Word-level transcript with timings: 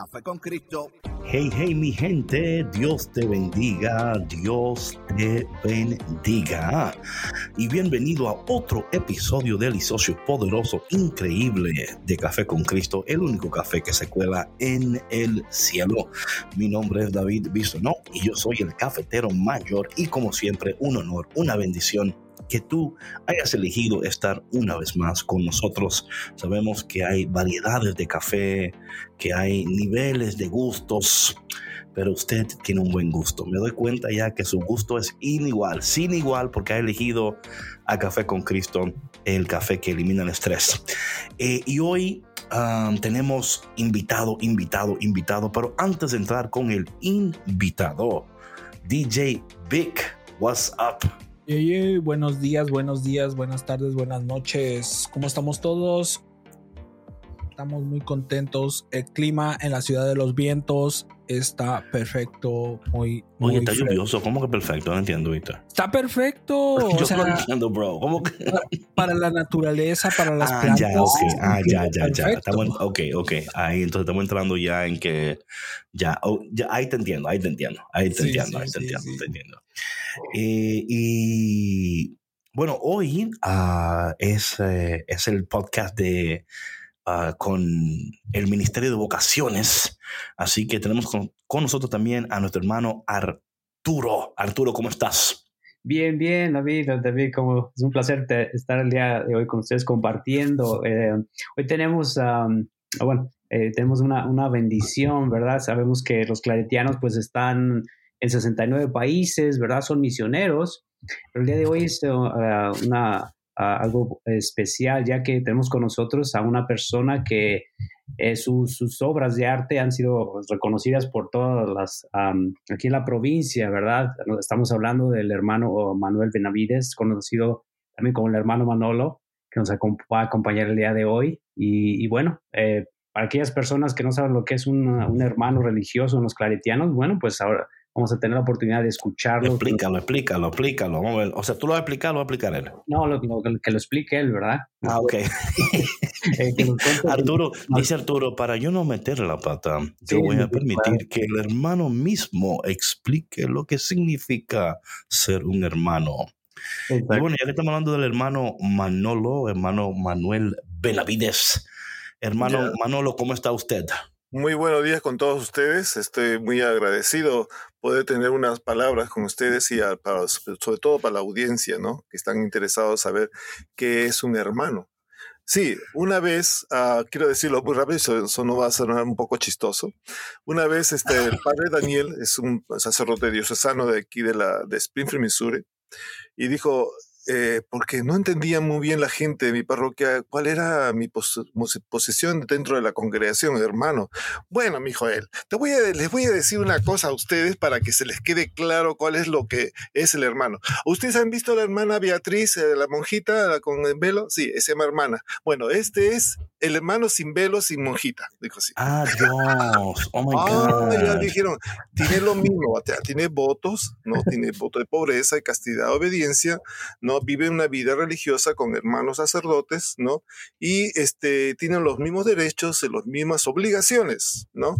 Café 0.00 0.22
con 0.22 0.38
Cristo. 0.38 0.90
Hey, 1.26 1.50
hey, 1.52 1.74
mi 1.74 1.92
gente, 1.92 2.66
Dios 2.72 3.12
te 3.12 3.26
bendiga, 3.26 4.14
Dios 4.30 4.98
te 5.14 5.46
bendiga. 5.62 6.94
Y 7.58 7.68
bienvenido 7.68 8.30
a 8.30 8.42
otro 8.48 8.86
episodio 8.92 9.58
del 9.58 9.76
Isocio 9.76 10.16
Poderoso, 10.24 10.84
increíble 10.88 11.98
de 12.06 12.16
Café 12.16 12.46
con 12.46 12.64
Cristo, 12.64 13.04
el 13.06 13.20
único 13.20 13.50
café 13.50 13.82
que 13.82 13.92
se 13.92 14.06
cuela 14.06 14.48
en 14.58 15.02
el 15.10 15.44
cielo. 15.50 16.10
Mi 16.56 16.66
nombre 16.66 17.04
es 17.04 17.12
David 17.12 17.48
Bisonó 17.52 17.96
y 18.14 18.26
yo 18.26 18.34
soy 18.34 18.56
el 18.60 18.74
cafetero 18.74 19.28
mayor 19.28 19.90
y 19.98 20.06
como 20.06 20.32
siempre, 20.32 20.76
un 20.78 20.96
honor, 20.96 21.28
una 21.34 21.56
bendición 21.56 22.16
que 22.50 22.60
tú 22.60 22.94
hayas 23.26 23.54
elegido 23.54 24.02
estar 24.02 24.42
una 24.52 24.76
vez 24.76 24.96
más 24.96 25.24
con 25.24 25.44
nosotros. 25.44 26.06
Sabemos 26.34 26.84
que 26.84 27.04
hay 27.04 27.24
variedades 27.24 27.94
de 27.94 28.06
café, 28.06 28.74
que 29.16 29.32
hay 29.32 29.64
niveles 29.64 30.36
de 30.36 30.48
gustos, 30.48 31.36
pero 31.94 32.12
usted 32.12 32.46
tiene 32.62 32.80
un 32.80 32.90
buen 32.90 33.10
gusto. 33.10 33.46
Me 33.46 33.58
doy 33.58 33.70
cuenta 33.70 34.08
ya 34.12 34.34
que 34.34 34.44
su 34.44 34.58
gusto 34.58 34.98
es 34.98 35.16
inigual, 35.20 35.82
sin 35.82 36.12
igual, 36.12 36.50
porque 36.50 36.74
ha 36.74 36.78
elegido 36.78 37.38
a 37.86 37.98
Café 37.98 38.26
con 38.26 38.42
Cristo, 38.42 38.92
el 39.24 39.46
café 39.46 39.80
que 39.80 39.92
elimina 39.92 40.22
el 40.22 40.28
estrés. 40.28 40.84
Eh, 41.38 41.60
y 41.66 41.78
hoy 41.78 42.22
um, 42.52 42.96
tenemos 42.98 43.68
invitado, 43.76 44.36
invitado, 44.40 44.96
invitado, 45.00 45.50
pero 45.50 45.74
antes 45.78 46.12
de 46.12 46.18
entrar 46.18 46.50
con 46.50 46.70
el 46.70 46.88
invitado, 47.00 48.26
DJ 48.86 49.42
Vic, 49.68 50.16
what's 50.40 50.72
up? 50.78 51.29
Buenos 52.00 52.40
días, 52.40 52.70
buenos 52.70 53.02
días, 53.02 53.34
buenas 53.34 53.66
tardes, 53.66 53.94
buenas 53.94 54.22
noches. 54.22 55.08
¿Cómo 55.12 55.26
estamos 55.26 55.60
todos? 55.60 56.22
Estamos 57.50 57.82
muy 57.82 58.00
contentos. 58.00 58.86
El 58.92 59.04
clima 59.06 59.58
en 59.60 59.72
la 59.72 59.82
ciudad 59.82 60.06
de 60.06 60.14
los 60.14 60.36
vientos 60.36 61.08
está 61.26 61.84
perfecto, 61.90 62.80
muy. 62.92 63.24
Oye, 63.40 63.58
está 63.58 63.72
lluvioso. 63.72 64.22
¿Cómo 64.22 64.40
que 64.40 64.46
perfecto? 64.46 64.92
No 64.92 64.98
entiendo 64.98 65.30
ahorita. 65.30 65.64
Está 65.66 65.90
perfecto. 65.90 66.88
Yo 66.98 67.16
no 67.16 67.26
entiendo, 67.26 67.68
bro. 67.68 67.98
¿Cómo 67.98 68.22
que? 68.22 68.32
Para, 68.94 69.14
la 69.14 69.30
naturaleza, 69.32 70.08
para 70.16 70.36
las 70.36 70.52
ah, 70.52 70.60
plantas. 70.60 70.92
Ya, 70.92 71.02
okay. 71.02 71.28
Ah, 71.42 71.60
ya, 71.66 71.84
ya, 71.92 72.08
ya. 72.12 72.30
Estamos, 72.30 72.68
ok, 72.80 73.00
ok. 73.16 73.32
Ahí 73.54 73.82
entonces 73.82 74.02
estamos 74.02 74.22
entrando 74.22 74.56
ya 74.56 74.86
en 74.86 75.00
que. 75.00 75.40
Ya, 75.92 76.16
oh, 76.22 76.44
ya 76.52 76.68
ahí 76.70 76.88
te 76.88 76.94
entiendo, 76.94 77.28
ahí 77.28 77.40
te 77.40 77.48
entiendo. 77.48 77.80
Ahí 77.92 78.08
te 78.08 78.22
entiendo, 78.22 78.58
ahí 78.58 78.70
te 78.70 78.78
entiendo, 78.78 79.10
te 79.18 79.24
entiendo. 79.26 79.60
Eh, 80.34 80.84
y 80.88 82.20
bueno, 82.52 82.76
hoy 82.80 83.30
uh, 83.46 84.12
es, 84.18 84.58
eh, 84.58 85.04
es 85.06 85.28
el 85.28 85.46
podcast 85.46 85.96
de 85.96 86.46
uh, 87.06 87.36
con 87.38 87.62
el 88.32 88.48
Ministerio 88.48 88.90
de 88.90 88.96
Vocaciones. 88.96 89.98
Así 90.36 90.66
que 90.66 90.80
tenemos 90.80 91.06
con, 91.06 91.30
con, 91.46 91.62
nosotros 91.62 91.90
también 91.90 92.26
a 92.30 92.40
nuestro 92.40 92.60
hermano 92.60 93.04
Arturo. 93.06 94.34
Arturo, 94.36 94.72
¿cómo 94.72 94.88
estás? 94.88 95.46
Bien, 95.84 96.18
bien, 96.18 96.54
David. 96.54 96.90
David, 97.02 97.30
como 97.32 97.72
es 97.74 97.82
un 97.84 97.92
placer 97.92 98.26
estar 98.52 98.80
el 98.80 98.90
día 98.90 99.22
de 99.22 99.36
hoy 99.36 99.46
con 99.46 99.60
ustedes 99.60 99.84
compartiendo. 99.84 100.84
Eh, 100.84 101.12
hoy 101.56 101.66
tenemos, 101.68 102.16
um, 102.16 102.66
bueno, 103.00 103.30
tenemos 103.48 104.00
una, 104.00 104.26
una 104.28 104.48
bendición, 104.48 105.30
¿verdad? 105.30 105.60
Sabemos 105.60 106.02
que 106.02 106.24
los 106.24 106.40
claretianos 106.40 106.96
pues 107.00 107.16
están 107.16 107.84
en 108.20 108.30
69 108.30 108.88
países, 108.92 109.58
¿verdad? 109.58 109.80
Son 109.80 110.00
misioneros. 110.00 110.84
Pero 111.32 111.42
el 111.42 111.46
día 111.46 111.56
de 111.56 111.66
hoy 111.66 111.84
es 111.84 112.00
uh, 112.02 112.86
una, 112.86 113.32
uh, 113.58 113.62
algo 113.62 114.20
especial, 114.26 115.04
ya 115.04 115.22
que 115.22 115.40
tenemos 115.40 115.70
con 115.70 115.82
nosotros 115.82 116.34
a 116.34 116.42
una 116.42 116.66
persona 116.66 117.24
que 117.24 117.64
eh, 118.18 118.36
sus, 118.36 118.76
sus, 118.76 119.00
obras 119.02 119.36
de 119.36 119.46
arte 119.46 119.78
han 119.78 119.92
sido 119.92 120.40
reconocidas 120.50 121.06
por 121.06 121.30
todas 121.30 121.68
las, 121.70 122.06
um, 122.12 122.52
aquí 122.70 122.88
en 122.88 122.92
la 122.92 123.04
provincia, 123.04 123.70
¿verdad? 123.70 124.08
Estamos 124.38 124.72
hablando 124.72 125.10
del 125.10 125.30
hermano 125.30 125.94
Manuel 125.94 126.30
Benavides, 126.32 126.94
conocido 126.94 127.64
también 127.96 128.12
como 128.12 128.28
el 128.28 128.34
hermano 128.34 128.66
Manolo, 128.66 129.20
que 129.50 129.60
nos 129.60 129.70
va 129.70 130.20
a 130.20 130.24
acompañar 130.24 130.68
el 130.68 130.76
día 130.76 130.92
de 130.92 131.04
hoy. 131.04 131.40
Y, 131.56 132.04
y 132.04 132.08
bueno, 132.08 132.40
eh, 132.52 132.86
para 133.12 133.26
aquellas 133.26 133.52
personas 133.52 133.94
que 133.94 134.02
no 134.02 134.12
saben 134.12 134.34
lo 134.34 134.44
que 134.44 134.54
es 134.54 134.66
un, 134.66 134.88
un 134.88 135.22
hermano 135.22 135.62
religioso 135.62 136.16
en 136.16 136.24
los 136.24 136.34
claretianos, 136.34 136.92
bueno, 136.92 137.18
pues 137.20 137.40
ahora 137.40 137.68
vamos 137.94 138.12
a 138.12 138.18
tener 138.18 138.36
la 138.36 138.42
oportunidad 138.42 138.82
de 138.82 138.88
escucharlo. 138.88 139.48
Explícalo, 139.48 139.98
explícalo, 139.98 140.48
explícalo. 140.48 141.02
Vamos 141.02 141.14
a 141.14 141.24
ver. 141.24 141.32
O 141.34 141.42
sea, 141.42 141.56
tú 141.56 141.66
lo 141.66 141.72
vas 141.72 141.80
a 141.80 141.82
explicar, 141.82 142.12
lo 142.12 142.18
va 142.18 142.22
a 142.22 142.24
explicar 142.24 142.54
él. 142.54 142.70
No, 142.86 143.06
lo, 143.06 143.20
lo, 143.20 143.60
que 143.62 143.70
lo 143.70 143.76
explique 143.76 144.18
él, 144.18 144.32
¿verdad? 144.32 144.58
Ah, 144.82 145.00
ok. 145.00 145.14
eh, 146.38 146.54
Arturo, 147.08 147.52
dice 147.68 147.94
Arturo, 147.94 148.36
para 148.36 148.56
yo 148.56 148.70
no 148.70 148.84
meterle 148.84 149.26
la 149.26 149.38
pata, 149.38 149.80
sí, 149.80 150.14
yo 150.14 150.20
voy 150.20 150.40
a 150.40 150.48
permitir 150.48 151.08
que 151.08 151.20
el 151.20 151.38
hermano 151.38 151.88
mismo 151.88 152.60
explique 152.64 153.46
lo 153.46 153.64
que 153.64 153.78
significa 153.78 154.78
ser 155.08 155.44
un 155.44 155.64
hermano. 155.64 156.26
Exacto. 156.88 157.16
Y 157.16 157.20
bueno, 157.20 157.36
ya 157.38 157.44
que 157.44 157.50
estamos 157.50 157.70
hablando 157.70 157.92
del 157.92 158.04
hermano 158.04 158.56
Manolo, 158.60 159.48
hermano 159.48 159.92
Manuel 159.92 160.56
Benavides. 160.80 161.66
Hermano 162.20 162.60
yeah. 162.60 162.72
Manolo, 162.84 163.16
¿cómo 163.16 163.32
está 163.32 163.50
usted? 163.50 163.86
Muy 164.32 164.54
buenos 164.54 164.84
días 164.84 165.00
con 165.00 165.16
todos 165.16 165.42
ustedes. 165.42 165.96
Estoy 165.96 166.38
muy 166.38 166.60
agradecido 166.60 167.48
poder 167.80 168.04
tener 168.04 168.30
unas 168.30 168.60
palabras 168.60 169.10
con 169.10 169.24
ustedes 169.24 169.70
y 169.70 169.80
a, 169.80 169.96
para, 169.96 170.26
sobre 170.28 170.78
todo 170.78 170.98
para 170.98 171.14
la 171.14 171.20
audiencia, 171.20 171.78
¿no? 171.78 172.04
Que 172.10 172.16
están 172.16 172.42
interesados 172.42 172.92
en 172.92 172.98
saber 172.98 173.30
qué 173.76 174.06
es 174.06 174.22
un 174.22 174.36
hermano. 174.36 174.88
Sí, 175.44 175.76
una 175.94 176.20
vez, 176.20 176.64
uh, 176.70 177.04
quiero 177.10 177.26
decirlo 177.26 177.60
muy 177.62 177.74
rápido, 177.74 177.96
eso, 177.96 178.24
eso, 178.24 178.44
no 178.44 178.56
va 178.56 178.66
a 178.66 178.70
sonar 178.70 179.02
un 179.02 179.16
poco 179.16 179.36
chistoso. 179.36 179.92
Una 180.44 180.68
vez, 180.68 180.92
este, 180.92 181.16
el 181.24 181.38
padre 181.42 181.70
Daniel 181.72 182.14
es 182.22 182.38
un 182.38 182.64
sacerdote 182.78 183.32
diocesano 183.32 183.86
de 183.86 183.98
aquí 183.98 184.22
de, 184.22 184.34
la, 184.34 184.62
de 184.64 184.76
Springfield, 184.76 185.22
Missouri, 185.22 185.64
y 186.36 186.46
dijo, 186.46 186.92
eh, 187.32 187.62
porque 187.70 188.02
no 188.02 188.16
entendía 188.16 188.60
muy 188.60 188.80
bien 188.80 189.00
la 189.00 189.08
gente 189.08 189.46
de 189.46 189.52
mi 189.52 189.62
parroquia 189.62 190.22
cuál 190.22 190.48
era 190.48 190.92
mi 190.92 191.06
pos 191.06 191.40
posesión 191.88 192.40
dentro 192.40 192.74
de 192.74 192.82
la 192.82 192.90
congregación, 192.90 193.56
hermano. 193.56 194.10
Bueno, 194.48 194.80
mi 194.80 194.92
Joel, 194.92 195.28
te 195.46 195.54
voy 195.54 195.70
a, 195.70 195.78
les 195.92 196.10
voy 196.10 196.24
a 196.24 196.32
decir 196.32 196.58
una 196.58 196.82
cosa 196.82 197.06
a 197.06 197.12
ustedes 197.12 197.56
para 197.56 197.78
que 197.78 197.92
se 197.92 198.04
les 198.04 198.20
quede 198.20 198.52
claro 198.52 198.96
cuál 198.96 199.14
es 199.14 199.28
lo 199.28 199.46
que 199.46 199.70
es 199.94 200.14
el 200.14 200.24
hermano. 200.24 200.58
¿Ustedes 200.84 201.14
han 201.14 201.30
visto 201.30 201.52
a 201.52 201.54
la 201.54 201.62
hermana 201.62 202.00
Beatriz, 202.00 202.56
eh, 202.56 202.74
la 202.74 202.88
monjita 202.88 203.46
la 203.46 203.60
con 203.60 203.86
el 203.86 203.94
velo? 203.96 204.26
Sí, 204.28 204.50
es 204.52 204.68
mi 204.74 204.82
hermana. 204.82 205.22
Bueno, 205.44 205.70
este 205.70 206.16
es 206.16 206.36
el 206.58 206.74
hermano 206.74 207.08
sin 207.08 207.32
velo, 207.32 207.60
sin 207.60 207.84
monjita, 207.84 208.28
dijo 208.40 208.58
así. 208.58 208.72
Ah, 208.74 209.04
Dios. 209.04 210.10
Oh 210.12 210.22
my 210.24 210.34
God. 210.34 210.92
ya 211.00 211.14
dijeron, 211.14 211.58
tiene 211.94 212.20
lo 212.20 212.34
mismo, 212.34 212.80
tiene 213.04 213.28
votos, 213.28 213.94
¿no? 214.04 214.20
Tiene 214.28 214.50
voto 214.50 214.80
de 214.80 214.84
pobreza 214.84 215.38
y 215.38 215.42
castidad, 215.42 215.92
obediencia, 215.94 216.58
¿no? 217.00 217.19
Vive 217.24 217.48
una 217.48 217.68
vida 217.68 217.94
religiosa 217.94 218.54
con 218.54 218.74
hermanos 218.74 219.18
sacerdotes, 219.18 219.94
¿no? 219.98 220.22
Y 220.58 220.98
este, 220.98 221.54
tienen 221.54 221.84
los 221.84 221.98
mismos 221.98 222.24
derechos 222.24 222.82
y 222.82 222.88
las 222.88 223.06
mismas 223.06 223.46
obligaciones, 223.46 224.48
¿no? 224.52 224.76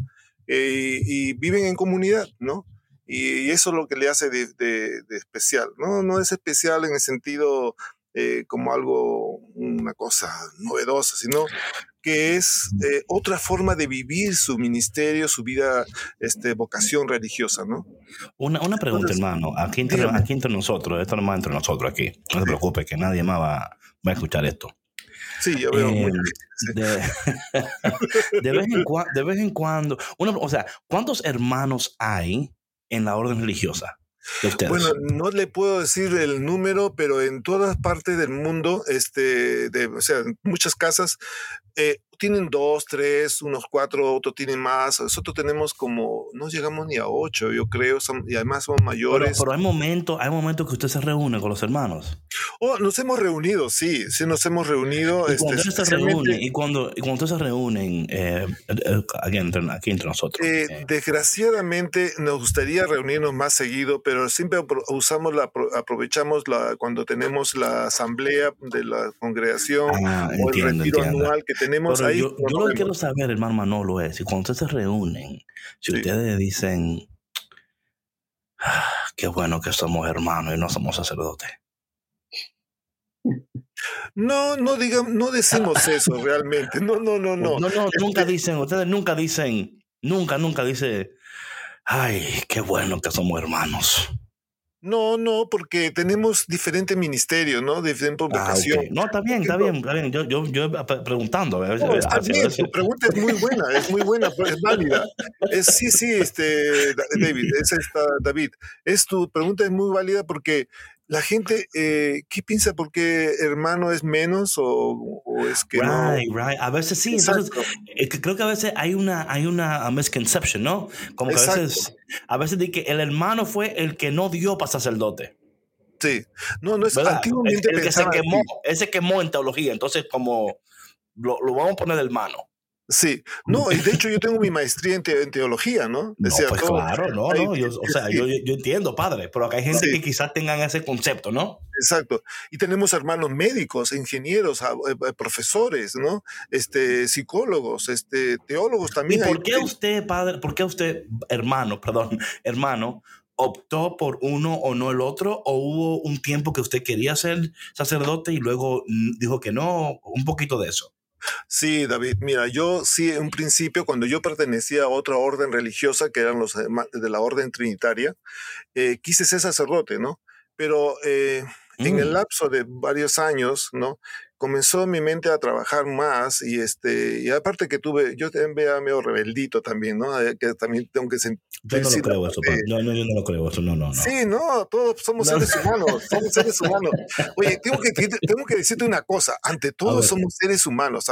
Eh, 0.46 1.00
y 1.04 1.34
viven 1.34 1.66
en 1.66 1.76
comunidad, 1.76 2.28
¿no? 2.38 2.66
Y 3.06 3.50
eso 3.50 3.70
es 3.70 3.76
lo 3.76 3.88
que 3.88 3.96
le 3.96 4.08
hace 4.08 4.31
de 4.31 5.02
especial, 5.10 5.69
¿no? 5.78 6.02
No 6.02 6.20
es 6.20 6.32
especial 6.32 6.84
en 6.84 6.92
el 6.92 7.00
sentido 7.00 7.75
eh, 8.14 8.44
como 8.46 8.72
algo, 8.72 9.38
una 9.54 9.94
cosa 9.94 10.32
novedosa, 10.58 11.16
sino 11.16 11.44
que 12.02 12.36
es 12.36 12.70
eh, 12.82 13.02
otra 13.08 13.38
forma 13.38 13.74
de 13.74 13.86
vivir 13.86 14.34
su 14.34 14.56
ministerio, 14.58 15.28
su 15.28 15.42
vida, 15.44 15.84
este, 16.18 16.54
vocación 16.54 17.08
religiosa, 17.08 17.64
¿no? 17.66 17.86
Una, 18.38 18.60
una 18.62 18.78
pregunta, 18.78 19.12
Entonces, 19.12 19.18
hermano, 19.18 19.52
aquí 19.56 19.82
entre, 19.82 20.08
aquí 20.10 20.32
entre 20.32 20.50
nosotros, 20.52 21.00
esto 21.00 21.14
no 21.16 21.22
más 21.22 21.36
entre 21.36 21.52
nosotros 21.52 21.90
aquí, 21.90 22.10
no 22.34 22.40
se 22.40 22.46
preocupe 22.46 22.84
que 22.86 22.96
nadie 22.96 23.22
más 23.22 23.38
va, 23.38 23.58
va 24.06 24.10
a 24.10 24.12
escuchar 24.12 24.44
esto. 24.46 24.68
Sí, 25.40 25.58
yo 25.58 25.70
veo 25.70 25.90
muy 25.90 26.10
Em, 26.10 26.12
de, 26.74 27.02
de 28.42 28.52
vez 28.52 28.66
en 28.66 28.84
cua- 28.84 29.06
de 29.14 29.22
vez 29.22 29.38
en 29.38 29.50
cuando, 29.50 29.96
una- 30.18 30.32
o 30.32 30.48
sea, 30.48 30.66
¿cuántos 30.88 31.24
hermanos 31.24 31.96
hay 31.98 32.50
en 32.88 33.04
la 33.04 33.16
orden 33.16 33.40
religiosa? 33.40 33.98
Bueno, 34.69 34.87
no 35.00 35.31
le 35.31 35.46
puedo 35.46 35.81
decir 35.81 36.14
el 36.14 36.44
número, 36.44 36.94
pero 36.94 37.22
en 37.22 37.43
todas 37.43 37.76
partes 37.76 38.19
del 38.19 38.28
mundo, 38.31 38.84
este, 38.87 39.70
de, 39.70 39.87
o 39.87 40.00
sea, 40.00 40.19
en 40.19 40.38
muchas 40.43 40.75
casas 40.75 41.17
eh, 41.76 41.99
tienen 42.20 42.49
dos, 42.50 42.84
tres, 42.84 43.43
unos 43.43 43.64
cuatro, 43.69 44.14
otros 44.14 44.34
tienen 44.37 44.61
más. 44.61 45.00
Nosotros 45.00 45.34
tenemos 45.34 45.75
como, 45.75 46.26
no 46.34 46.49
llegamos 46.49 46.87
ni 46.87 46.99
a 46.99 47.08
ocho, 47.08 47.50
yo 47.50 47.67
creo, 47.67 47.99
y 48.28 48.37
además 48.37 48.67
pero, 48.69 48.84
mayores. 48.84 49.38
pero 49.38 49.52
hay 49.52 49.61
momentos, 49.61 50.19
hay 50.20 50.31
momentos 50.31 50.67
que 50.69 50.75
usted 50.75 50.88
se 50.88 51.00
reúne 51.00 51.40
con 51.40 51.49
los 51.50 51.62
hermanos. 51.62 52.19
Oh, 52.61 52.78
nos 52.78 52.99
hemos 52.99 53.19
reunido, 53.19 53.70
sí, 53.70 54.11
sí, 54.11 54.26
nos 54.26 54.44
hemos 54.46 54.69
reunido. 54.69 55.25
Y 55.28 55.32
este, 55.32 55.44
cuando 55.44 55.62
ustedes 55.62 55.88
se 55.88 55.96
reúnen, 55.96 56.43
y 56.43 56.50
cuando, 56.50 56.90
y 56.94 57.00
cuando 57.00 57.25
ustedes 57.25 57.31
se 57.38 57.44
reúnen, 57.44 58.06
eh, 58.11 58.46
eh, 58.69 59.02
aquí, 59.23 59.38
entre, 59.38 59.62
aquí 59.73 59.90
entre 59.90 60.06
nosotros. 60.08 60.46
eh, 60.46 60.66
eh, 60.70 60.84
desgraciadamente 60.87 62.12
nos 62.19 62.38
gustaría 62.38 62.87
reunirnos 62.87 63.32
más 63.32 63.55
seguido, 63.55 64.02
pero 64.02 64.28
siempre 64.28 64.61
usamos 64.88 65.34
la, 65.34 65.50
apro- 65.50 65.75
aprovechamos 65.75 66.46
la, 66.49 66.76
cuando 66.76 67.05
tenemos 67.06 67.55
la 67.55 67.87
asamblea 67.87 68.52
de 68.61 68.84
la 68.84 69.12
congregación 69.19 69.90
ah, 70.06 70.28
o 70.31 70.50
el 70.50 70.62
retiro 70.62 70.69
entiendo. 70.70 71.19
anual 71.25 71.44
que 71.46 71.55
tenemos 71.55 71.99
Pero 71.99 72.09
ahí. 72.10 72.18
yo, 72.18 72.36
yo 72.36 72.58
lo 72.60 72.68
que 72.68 72.74
quiero 72.74 72.94
saber, 72.94 73.30
hermano 73.30 73.54
Manolo, 73.54 74.00
es 74.00 74.16
si 74.16 74.24
cuando 74.24 74.50
ustedes 74.52 74.70
se 74.70 74.76
reúnen, 74.76 75.42
si 75.80 75.92
Sí. 75.92 75.96
ustedes 75.98 76.38
dicen, 76.38 77.08
"Ah, 78.58 78.84
qué 79.16 79.26
bueno 79.28 79.60
que 79.60 79.72
somos 79.72 80.08
hermanos 80.08 80.54
y 80.54 80.58
no 80.58 80.68
somos 80.68 80.96
sacerdotes. 80.96 81.50
No, 84.14 84.56
no 84.56 84.76
digamos, 84.76 85.12
no 85.12 85.30
decimos 85.30 85.74
eso 85.88 86.12
realmente. 86.22 86.80
No, 86.80 86.96
no, 87.00 87.18
no, 87.18 87.36
no. 87.36 87.58
no, 87.58 87.68
no, 87.68 87.88
nunca 87.98 88.24
dicen, 88.24 88.56
ustedes 88.56 88.86
nunca 88.86 89.14
dicen, 89.14 89.82
nunca, 90.02 90.38
nunca 90.38 90.64
dice, 90.64 91.10
ay, 91.84 92.24
qué 92.48 92.60
bueno 92.60 93.00
que 93.00 93.10
somos 93.10 93.40
hermanos. 93.40 94.08
No, 94.82 95.18
no, 95.18 95.48
porque 95.50 95.90
tenemos 95.90 96.46
diferentes 96.46 96.96
ministerios, 96.96 97.62
¿no? 97.62 97.82
Diferente 97.82 98.24
Ah, 98.24 98.28
vocación. 98.28 98.86
No, 98.92 99.04
está 99.04 99.20
bien, 99.20 99.42
está 99.42 99.58
bien, 99.58 99.76
está 99.76 99.92
bien. 99.92 100.10
Yo, 100.10 100.24
yo, 100.24 100.46
yo 100.46 100.70
pre- 100.86 101.00
preguntando. 101.02 101.58
No, 101.58 101.94
está 101.94 102.16
a 102.16 102.20
bien, 102.20 102.48
tu 102.50 102.70
pregunta 102.70 103.08
es 103.08 103.16
muy 103.20 103.34
buena, 103.34 103.64
es 103.76 103.90
muy 103.90 104.00
buena, 104.02 104.28
es 104.28 104.60
válida. 104.62 105.04
Es, 105.50 105.66
sí, 105.66 105.90
sí, 105.90 106.10
este, 106.14 106.94
Da- 106.94 107.04
David, 107.20 107.44
es 107.60 107.72
esta, 107.72 108.00
David, 108.22 108.50
es 108.86 109.04
tu 109.04 109.28
pregunta 109.30 109.64
es 109.64 109.70
muy 109.70 109.94
válida 109.94 110.24
porque 110.24 110.68
la 111.10 111.22
gente, 111.22 111.66
eh, 111.74 112.22
¿qué 112.28 112.40
piensa? 112.40 112.74
¿Por 112.74 112.92
qué 112.92 113.34
hermano 113.40 113.90
es 113.90 114.04
menos 114.04 114.56
o, 114.58 115.22
o 115.24 115.44
es 115.44 115.64
que 115.64 115.78
no? 115.78 116.14
Right, 116.14 116.30
right. 116.32 116.60
A 116.60 116.70
veces 116.70 117.00
sí. 117.00 117.16
Entonces, 117.16 117.50
creo 118.20 118.36
que 118.36 118.44
a 118.44 118.46
veces 118.46 118.72
hay 118.76 118.94
una, 118.94 119.26
hay 119.28 119.44
una 119.46 119.90
misconception, 119.90 120.62
¿no? 120.62 120.88
Como 121.16 121.32
que 121.32 121.36
a 121.36 121.54
veces, 121.56 121.96
a 122.28 122.36
veces 122.36 122.58
de 122.58 122.70
que 122.70 122.82
el 122.82 123.00
hermano 123.00 123.44
fue 123.44 123.74
el 123.82 123.96
que 123.96 124.12
no 124.12 124.28
dio 124.28 124.56
para 124.56 124.70
sacerdote. 124.70 125.36
Sí, 125.98 126.24
no, 126.60 126.78
no 126.78 126.86
es 126.86 126.94
¿verdad? 126.94 127.14
El, 127.14 127.16
antiguamente 127.16 127.70
el 127.72 127.82
que 127.82 127.90
se 127.90 128.04
quemó, 128.08 128.40
ese 128.62 128.88
quemó 128.88 129.20
en 129.20 129.32
teología. 129.32 129.72
Entonces, 129.72 130.06
como 130.08 130.58
lo, 131.16 131.38
lo 131.44 131.54
vamos 131.54 131.72
a 131.72 131.76
poner 131.76 131.96
de 131.96 132.04
hermano. 132.04 132.50
Sí, 132.92 133.22
no, 133.46 133.70
y 133.70 133.76
de 133.76 133.92
hecho 133.92 134.08
yo 134.08 134.19
tengo 134.19 134.40
mi 134.40 134.50
maestría 134.50 134.96
en, 134.96 135.04
te- 135.04 135.22
en 135.22 135.31
teología, 135.31 135.88
¿no? 135.88 136.16
No, 136.19 136.31
pues 136.48 136.60
claro, 136.60 137.08
no, 137.14 137.28
no. 137.32 137.54
Yo, 137.54 137.69
o 137.69 137.87
sea, 137.87 138.08
sí. 138.08 138.16
yo, 138.16 138.26
yo 138.26 138.54
entiendo, 138.54 138.96
padre, 138.96 139.28
pero 139.28 139.44
acá 139.46 139.58
hay 139.58 139.62
gente 139.62 139.87
Sí. 139.87 139.92
que 139.92 140.00
quizás 140.00 140.32
tengan 140.34 140.58
ese 140.60 140.84
concepto, 140.84 141.31
¿no? 141.31 141.60
Exacto. 141.81 142.25
Y 142.50 142.58
tenemos 142.58 142.92
hermanos 142.92 143.31
médicos, 143.31 143.92
ingenieros, 143.92 144.62
a- 144.62 144.72
eh, 144.72 145.12
profesores, 145.16 145.94
¿no? 145.94 146.25
Este, 146.50 147.06
psicólogos, 147.06 147.88
este, 147.88 148.38
teólogos 148.48 148.90
¿Y 148.90 148.94
también. 148.94 149.20
por 149.20 149.37
hay- 149.37 149.42
qué 149.44 149.56
usted, 149.58 150.04
padre, 150.06 150.38
por 150.38 150.56
qué 150.56 150.64
usted, 150.64 151.04
hermano, 151.28 151.81
perdón, 151.81 152.10
hermano, 152.44 153.04
optó 153.37 153.96
por 153.96 154.19
uno 154.20 154.54
o 154.56 154.75
no 154.75 154.90
el 154.90 155.00
otro? 155.00 155.42
¿O 155.44 155.54
hubo 155.58 156.00
un 156.02 156.20
tiempo 156.20 156.52
que 156.52 156.60
usted 156.60 156.82
quería 156.82 157.14
ser 157.14 157.52
sacerdote 157.72 158.32
y 158.32 158.38
luego 158.38 158.82
mm, 158.88 159.19
dijo 159.20 159.38
que 159.38 159.52
no? 159.52 160.00
Un 160.02 160.25
poquito 160.25 160.58
de 160.60 160.70
eso. 160.70 160.92
Sí, 161.49 161.87
David, 161.87 162.17
mira, 162.20 162.46
yo 162.49 162.84
sí, 162.84 163.11
en 163.11 163.22
un 163.25 163.31
principio, 163.31 163.84
cuando 163.84 164.06
yo 164.06 164.22
pertenecía 164.22 164.84
a 164.84 164.88
otra 164.88 165.17
orden 165.17 165.52
religiosa, 165.52 166.11
que 166.11 166.20
eran 166.20 166.38
los 166.38 166.55
de 166.55 167.11
la 167.11 167.20
orden 167.20 167.50
trinitaria, 167.52 168.14
eh, 168.75 168.99
quise 169.02 169.25
ser 169.25 169.40
sacerdote, 169.40 169.99
¿no? 169.99 170.20
Pero 170.56 170.96
eh, 171.05 171.44
en 171.82 171.99
el 171.99 172.11
Mm. 172.11 172.12
lapso 172.14 172.49
de 172.49 172.64
varios 172.69 173.19
años, 173.19 173.70
¿no? 173.72 174.00
Comenzó 174.40 174.87
mi 174.87 175.02
mente 175.02 175.28
a 175.28 175.37
trabajar 175.37 175.84
más 175.84 176.40
y 176.40 176.58
este, 176.60 177.20
y 177.20 177.28
aparte 177.28 177.69
que 177.69 177.78
tuve, 177.78 178.14
yo 178.16 178.31
también 178.31 178.69
era 178.69 178.81
medio 178.81 179.02
rebeldito 179.02 179.60
también, 179.60 179.98
¿no? 179.98 180.19
Eh, 180.19 180.34
Que 180.40 180.54
también 180.54 180.88
tengo 180.90 181.10
que 181.10 181.19
sentir. 181.19 181.44
Yo 181.62 181.78
no 181.78 181.90
lo 181.90 181.96
creo 182.02 182.26
eso, 182.26 182.40
padre. 182.46 182.62
No, 182.66 182.82
no, 182.82 182.94
yo 182.94 183.04
no 183.04 183.14
lo 183.20 183.22
creo 183.25 183.50
eso. 183.50 183.60
No, 183.60 183.76
no, 183.76 183.88
no. 183.88 183.94
Sí, 183.94 184.25
no, 184.26 184.66
todos 184.70 185.02
somos 185.02 185.31
No. 185.31 185.38
seres 185.38 185.54
humanos, 185.62 186.04
somos 186.08 186.32
seres 186.32 186.58
humanos. 186.62 186.90
Oye, 187.37 187.60
tengo 187.62 187.78
que, 187.81 187.92
tengo 187.92 188.46
que 188.46 188.56
decirte 188.56 188.82
una 188.84 189.02
cosa, 189.02 189.37
ante 189.42 189.72
todo 189.72 190.02
somos 190.02 190.34
seres 190.38 190.64
humanos, 190.64 191.04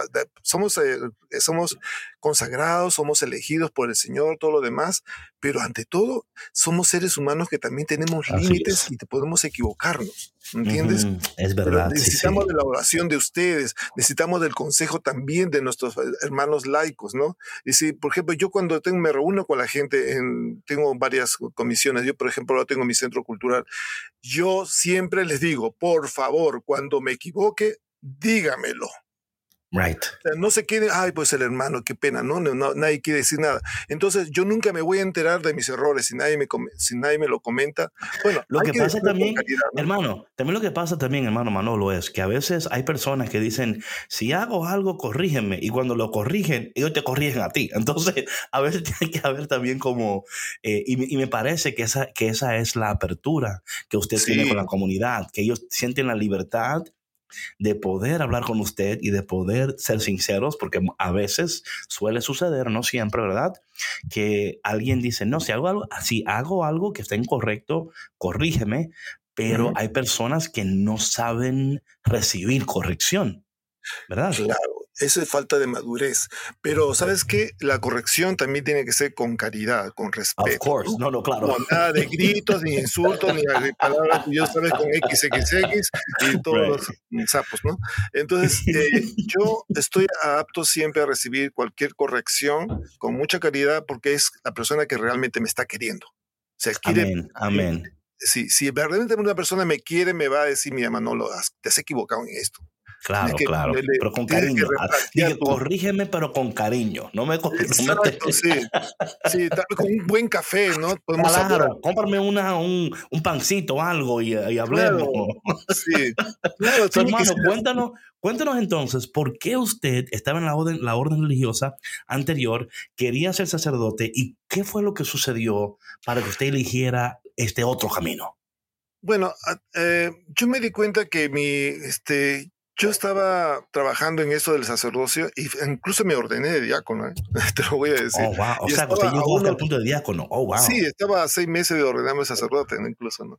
somos, 0.43 0.79
eh, 0.79 0.99
somos 1.39 1.77
consagrados, 2.21 2.95
somos 2.95 3.23
elegidos 3.23 3.71
por 3.71 3.89
el 3.89 3.97
Señor, 3.97 4.37
todo 4.39 4.51
lo 4.51 4.61
demás, 4.61 5.03
pero 5.41 5.61
ante 5.61 5.85
todo 5.85 6.27
somos 6.53 6.89
seres 6.89 7.17
humanos 7.17 7.49
que 7.49 7.59
también 7.59 7.87
tenemos 7.87 8.31
Así 8.31 8.45
límites 8.45 8.85
es. 8.85 8.91
y 8.91 8.97
te 8.97 9.07
podemos 9.07 9.45
equivocarnos, 9.45 10.35
¿entiendes? 10.53 11.07
Es 11.37 11.55
Pero 11.55 11.71
verdad. 11.71 11.91
sí, 11.91 11.99
sí. 11.99 12.05
necesitamos 12.07 12.47
de 12.47 12.55
la 12.55 12.63
oración 12.65 13.09
de 13.09 13.17
ustedes, 13.17 13.75
necesitamos 13.97 14.41
del 14.41 14.55
consejo 14.55 15.01
también 15.01 15.51
de 15.51 15.63
nuestros 15.63 15.97
eh, 15.97 16.01
hermanos 16.23 16.67
laicos, 16.67 17.15
¿no? 17.15 17.37
Y 17.65 17.73
si, 17.75 17.93
por 17.93 18.13
ejemplo, 18.13 18.35
yo 18.35 18.51
cuando 18.51 18.81
tengo, 18.81 18.99
me 18.99 19.13
reúno 19.13 19.47
con 19.47 19.59
la 19.59 19.69
gente, 19.69 20.13
en, 20.15 20.63
tengo 20.67 20.95
varias 20.97 21.37
comisiones, 21.55 22.05
yo 22.05 22.17
por 22.17 22.29
ejemplo 22.29 22.57
ahora 22.57 22.67
tengo 22.67 22.85
mi 22.85 22.95
centro 22.95 23.23
cultural, 23.23 23.65
yo 24.23 24.67
siempre 24.67 25.25
les 25.25 25.41
digo, 25.41 25.73
por 25.73 26.09
favor, 26.09 26.63
cuando 26.65 27.01
me 27.01 27.13
equivoque, 27.13 27.77
dígamelo. 28.01 28.89
Right. 29.71 29.99
O 30.03 30.21
sea, 30.23 30.33
no 30.39 30.51
se 30.51 30.65
queden, 30.65 30.89
ay, 30.93 31.13
pues 31.13 31.31
el 31.35 31.43
hermano, 31.43 31.83
qué 31.85 31.95
pena, 31.95 32.23
¿no? 32.23 32.41
No, 32.41 32.55
no, 32.55 32.73
nadie 32.75 33.03
quiere 33.03 33.19
decir 33.19 33.39
nada. 33.39 33.61
Entonces, 33.89 34.31
yo 34.31 34.47
nunca 34.47 34.73
me 34.73 34.81
voy 34.81 34.99
a 34.99 35.03
enterar 35.03 35.43
de 35.43 35.53
mis 35.53 35.69
errores 35.69 36.07
si 36.07 36.17
nadie 36.17 36.39
me, 36.39 36.47
si 36.77 36.97
nadie 36.97 37.19
me 37.19 37.29
lo 37.29 37.41
comenta. 37.41 37.93
Bueno, 38.25 38.43
Lo 38.49 38.61
que 38.61 38.73
pasa 38.73 38.99
también, 39.01 39.35
calidad, 39.35 39.61
¿no? 39.75 39.81
hermano, 39.81 40.25
también 40.37 40.55
lo 40.55 40.61
que 40.63 40.71
pasa 40.71 40.97
también, 40.97 41.27
hermano 41.27 41.51
Manolo, 41.51 41.93
es 41.93 42.11
que 42.11 42.23
a 42.23 42.27
veces 42.27 42.67
hay 42.71 42.85
personas 42.85 43.29
que 43.29 43.41
dicen, 43.41 43.83
si 44.09 44.33
hago 44.33 44.67
algo, 44.67 44.97
corrígeme. 44.97 45.59
Y 45.61 45.69
cuando 45.69 45.95
lo 45.97 46.11
corrigen, 46.11 46.73
ellos 46.75 46.95
te 46.95 47.05
corrigen 47.05 47.43
a 47.43 47.51
ti. 47.51 47.69
Entonces, 47.75 48.25
a 48.53 48.61
veces 48.63 48.85
tiene 48.85 49.13
que 49.13 49.21
haber 49.23 49.49
también 49.49 49.79
como, 49.79 50.25
eh, 50.63 50.83
y, 50.87 50.97
me- 50.97 51.07
y 51.11 51.17
me 51.19 51.27
parece 51.27 51.75
que 51.75 51.83
esa, 51.83 52.07
que 52.15 52.29
esa 52.29 52.57
es 52.57 52.75
la 52.75 52.89
apertura 52.89 53.63
que 53.91 53.99
usted 53.99 54.17
tiene 54.25 54.49
con 54.49 54.57
la 54.57 54.65
comunidad, 54.65 55.27
que 55.31 55.43
ellos 55.43 55.67
sienten 55.69 56.07
la 56.07 56.15
libertad 56.15 56.83
de 57.59 57.75
poder 57.75 58.23
hablar 58.23 58.45
con 58.45 58.61
usted 58.61 58.99
y 59.01 59.11
de 59.11 59.23
poder 59.23 59.75
ser 59.79 60.01
sinceros, 60.01 60.57
porque 60.57 60.81
a 60.99 61.13
veces 61.13 61.63
suele 61.89 62.21
suceder, 62.21 62.71
no 62.71 62.83
siempre, 62.83 63.23
¿verdad? 63.23 63.53
Que 64.11 64.61
alguien 64.63 65.01
dice, 65.01 65.27
no, 65.27 65.41
si 65.41 65.53
hago 65.53 65.69
algo, 65.69 65.89
si 66.03 66.25
hago 66.27 66.65
algo 66.65 66.93
que 66.93 67.03
está 67.03 67.17
incorrecto, 67.17 67.91
corrígeme, 68.17 68.91
pero 69.35 69.73
hay 69.77 69.89
personas 69.89 70.49
que 70.49 70.65
no 70.65 70.99
saben 70.99 71.83
recibir 72.03 72.67
corrección, 72.67 73.45
¿verdad? 74.09 74.35
Claro, 74.35 74.78
eso 75.01 75.23
es 75.23 75.29
falta 75.29 75.59
de 75.59 75.67
madurez. 75.67 76.29
Pero, 76.61 76.95
¿sabes 76.95 77.25
qué? 77.25 77.53
La 77.61 77.81
corrección 77.81 78.37
también 78.37 78.65
tiene 78.65 78.85
que 78.85 78.93
ser 78.93 79.15
con 79.15 79.37
caridad, 79.37 79.93
con 79.95 80.09
Of 80.09 80.15
respeto. 80.17 80.59
course, 80.59 80.97
no, 80.99 81.11
no, 81.11 81.23
claro. 81.23 81.57
Nada 81.71 81.93
de 81.93 82.07
gritos, 82.07 82.63
ni 82.63 82.75
insultos, 82.77 83.35
ni 83.35 83.43
palabras, 83.79 84.25
yo 84.29 84.47
sabes, 84.47 84.73
con 84.73 84.89
XXX 84.93 85.89
y 86.33 86.43
todos 86.43 86.89
los 87.11 87.31
sapos, 87.31 87.61
¿no? 87.65 87.79
Entonces, 88.13 88.67
eh, 88.69 89.05
yo 89.17 89.65
estoy 89.69 90.07
apto 90.23 90.65
siempre 90.65 91.03
a 91.03 91.07
recibir 91.07 91.53
cualquier 91.53 91.95
corrección 91.95 92.83
con 92.99 93.15
mucha 93.15 93.41
caridad 93.41 93.85
porque 93.87 94.15
es 94.15 94.31
la 94.45 94.53
persona 94.53 94.87
que 94.87 94.97
realmente 94.97 95.41
me 95.41 95.49
está 95.49 95.67
queriendo. 95.67 96.07
O 96.07 96.61
sea, 96.61 96.73
quiere, 96.75 97.03
Amén, 97.03 97.31
amén. 97.35 97.99
si, 98.19 98.51
si 98.51 98.71
verdaderamente 98.71 99.15
una 99.15 99.35
persona 99.37 99.65
me 99.65 99.79
quiere, 99.79 100.13
me 100.13 100.27
va 100.29 100.43
a 100.43 100.47
decir, 100.47 100.73
mira, 100.73 100.91
Manolo, 100.91 101.29
te 101.61 101.69
has 101.69 101.79
equivocado 101.79 102.23
en 102.23 102.37
esto. 102.37 102.61
Claro, 103.05 103.37
que- 103.37 103.45
claro. 103.45 103.73
le- 103.75 103.83
Pero 103.99 104.13
con 104.13 104.27
cariño. 104.27 104.67
Ah, 104.79 104.89
Dije, 105.15 105.39
corrígeme, 105.39 106.07
pero 106.07 106.33
con 106.33 106.53
cariño. 106.53 107.11
No 107.13 107.27
me, 107.27 107.39
co- 107.39 107.53
no 107.53 108.03
sí. 108.33 108.51
Sí, 109.31 109.49
tal 109.49 109.65
vez 109.69 109.77
con 109.77 109.87
un 109.87 110.07
buen 110.07 110.29
café, 110.29 110.71
¿no? 110.79 110.97
Podemos 111.05 111.35
hablar. 111.37 111.59
Claro, 111.59 111.81
cómprame 111.81 112.19
una, 112.19 112.57
un, 112.57 112.91
un 113.11 113.23
pancito, 113.23 113.81
algo 113.81 114.21
y, 114.21 114.35
y 114.35 114.59
hablemos. 114.59 115.09
Sí. 115.75 116.13
Claro, 116.59 116.85
hermano, 116.95 117.33
cuéntanos, 117.47 117.91
cuéntanos 118.21 118.59
entonces, 118.59 119.07
¿por 119.07 119.39
qué 119.39 119.57
usted 119.57 120.07
estaba 120.11 120.39
en 120.39 120.47
la 120.47 120.55
orden, 120.57 120.85
la 120.85 120.97
orden 120.97 121.23
religiosa 121.23 121.77
anterior, 122.07 122.69
quería 122.97 123.33
ser 123.33 123.47
sacerdote 123.47 124.11
y 124.13 124.37
qué 124.49 124.65
fue 124.65 124.83
lo 124.83 124.93
que 124.95 125.05
sucedió 125.05 125.79
para 126.05 126.21
que 126.23 126.29
usted 126.29 126.47
eligiera 126.47 127.21
este 127.37 127.65
otro 127.65 127.89
camino? 127.89 128.37
Bueno, 129.01 129.33
eh, 129.75 130.11
yo 130.37 130.49
me 130.49 130.59
di 130.59 130.73
cuenta 130.73 131.07
que 131.07 131.29
mi, 131.29 131.41
este, 131.43 132.51
yo 132.81 132.91
estaba 132.91 133.67
trabajando 133.73 134.23
en 134.23 134.31
eso 134.31 134.53
del 134.53 134.65
sacerdocio 134.65 135.29
y 135.35 135.49
incluso 135.67 136.05
me 136.05 136.15
ordené 136.15 136.49
de 136.49 136.61
diácono, 136.61 137.09
¿eh? 137.09 137.15
te 137.57 137.65
lo 137.65 137.77
voy 137.77 137.91
a 137.91 137.95
decir. 137.95 138.25
Oh, 138.25 138.37
wow. 138.37 138.55
O 138.61 138.71
sea, 138.71 138.87
usted 138.89 139.11
llegó 139.11 139.39
hasta 139.39 139.51
el 139.51 139.57
punto 139.57 139.79
de 139.79 139.85
diácono. 139.85 140.29
Oh, 140.31 140.47
wow. 140.47 140.59
Sí, 140.59 140.79
estaba 140.79 141.25
a 141.25 141.29
seis 141.29 141.49
meses 141.49 141.77
de 141.77 141.83
ordenarme 141.83 142.25
sacerdote, 142.25 142.77
incluso, 142.77 143.25
¿no? 143.25 143.37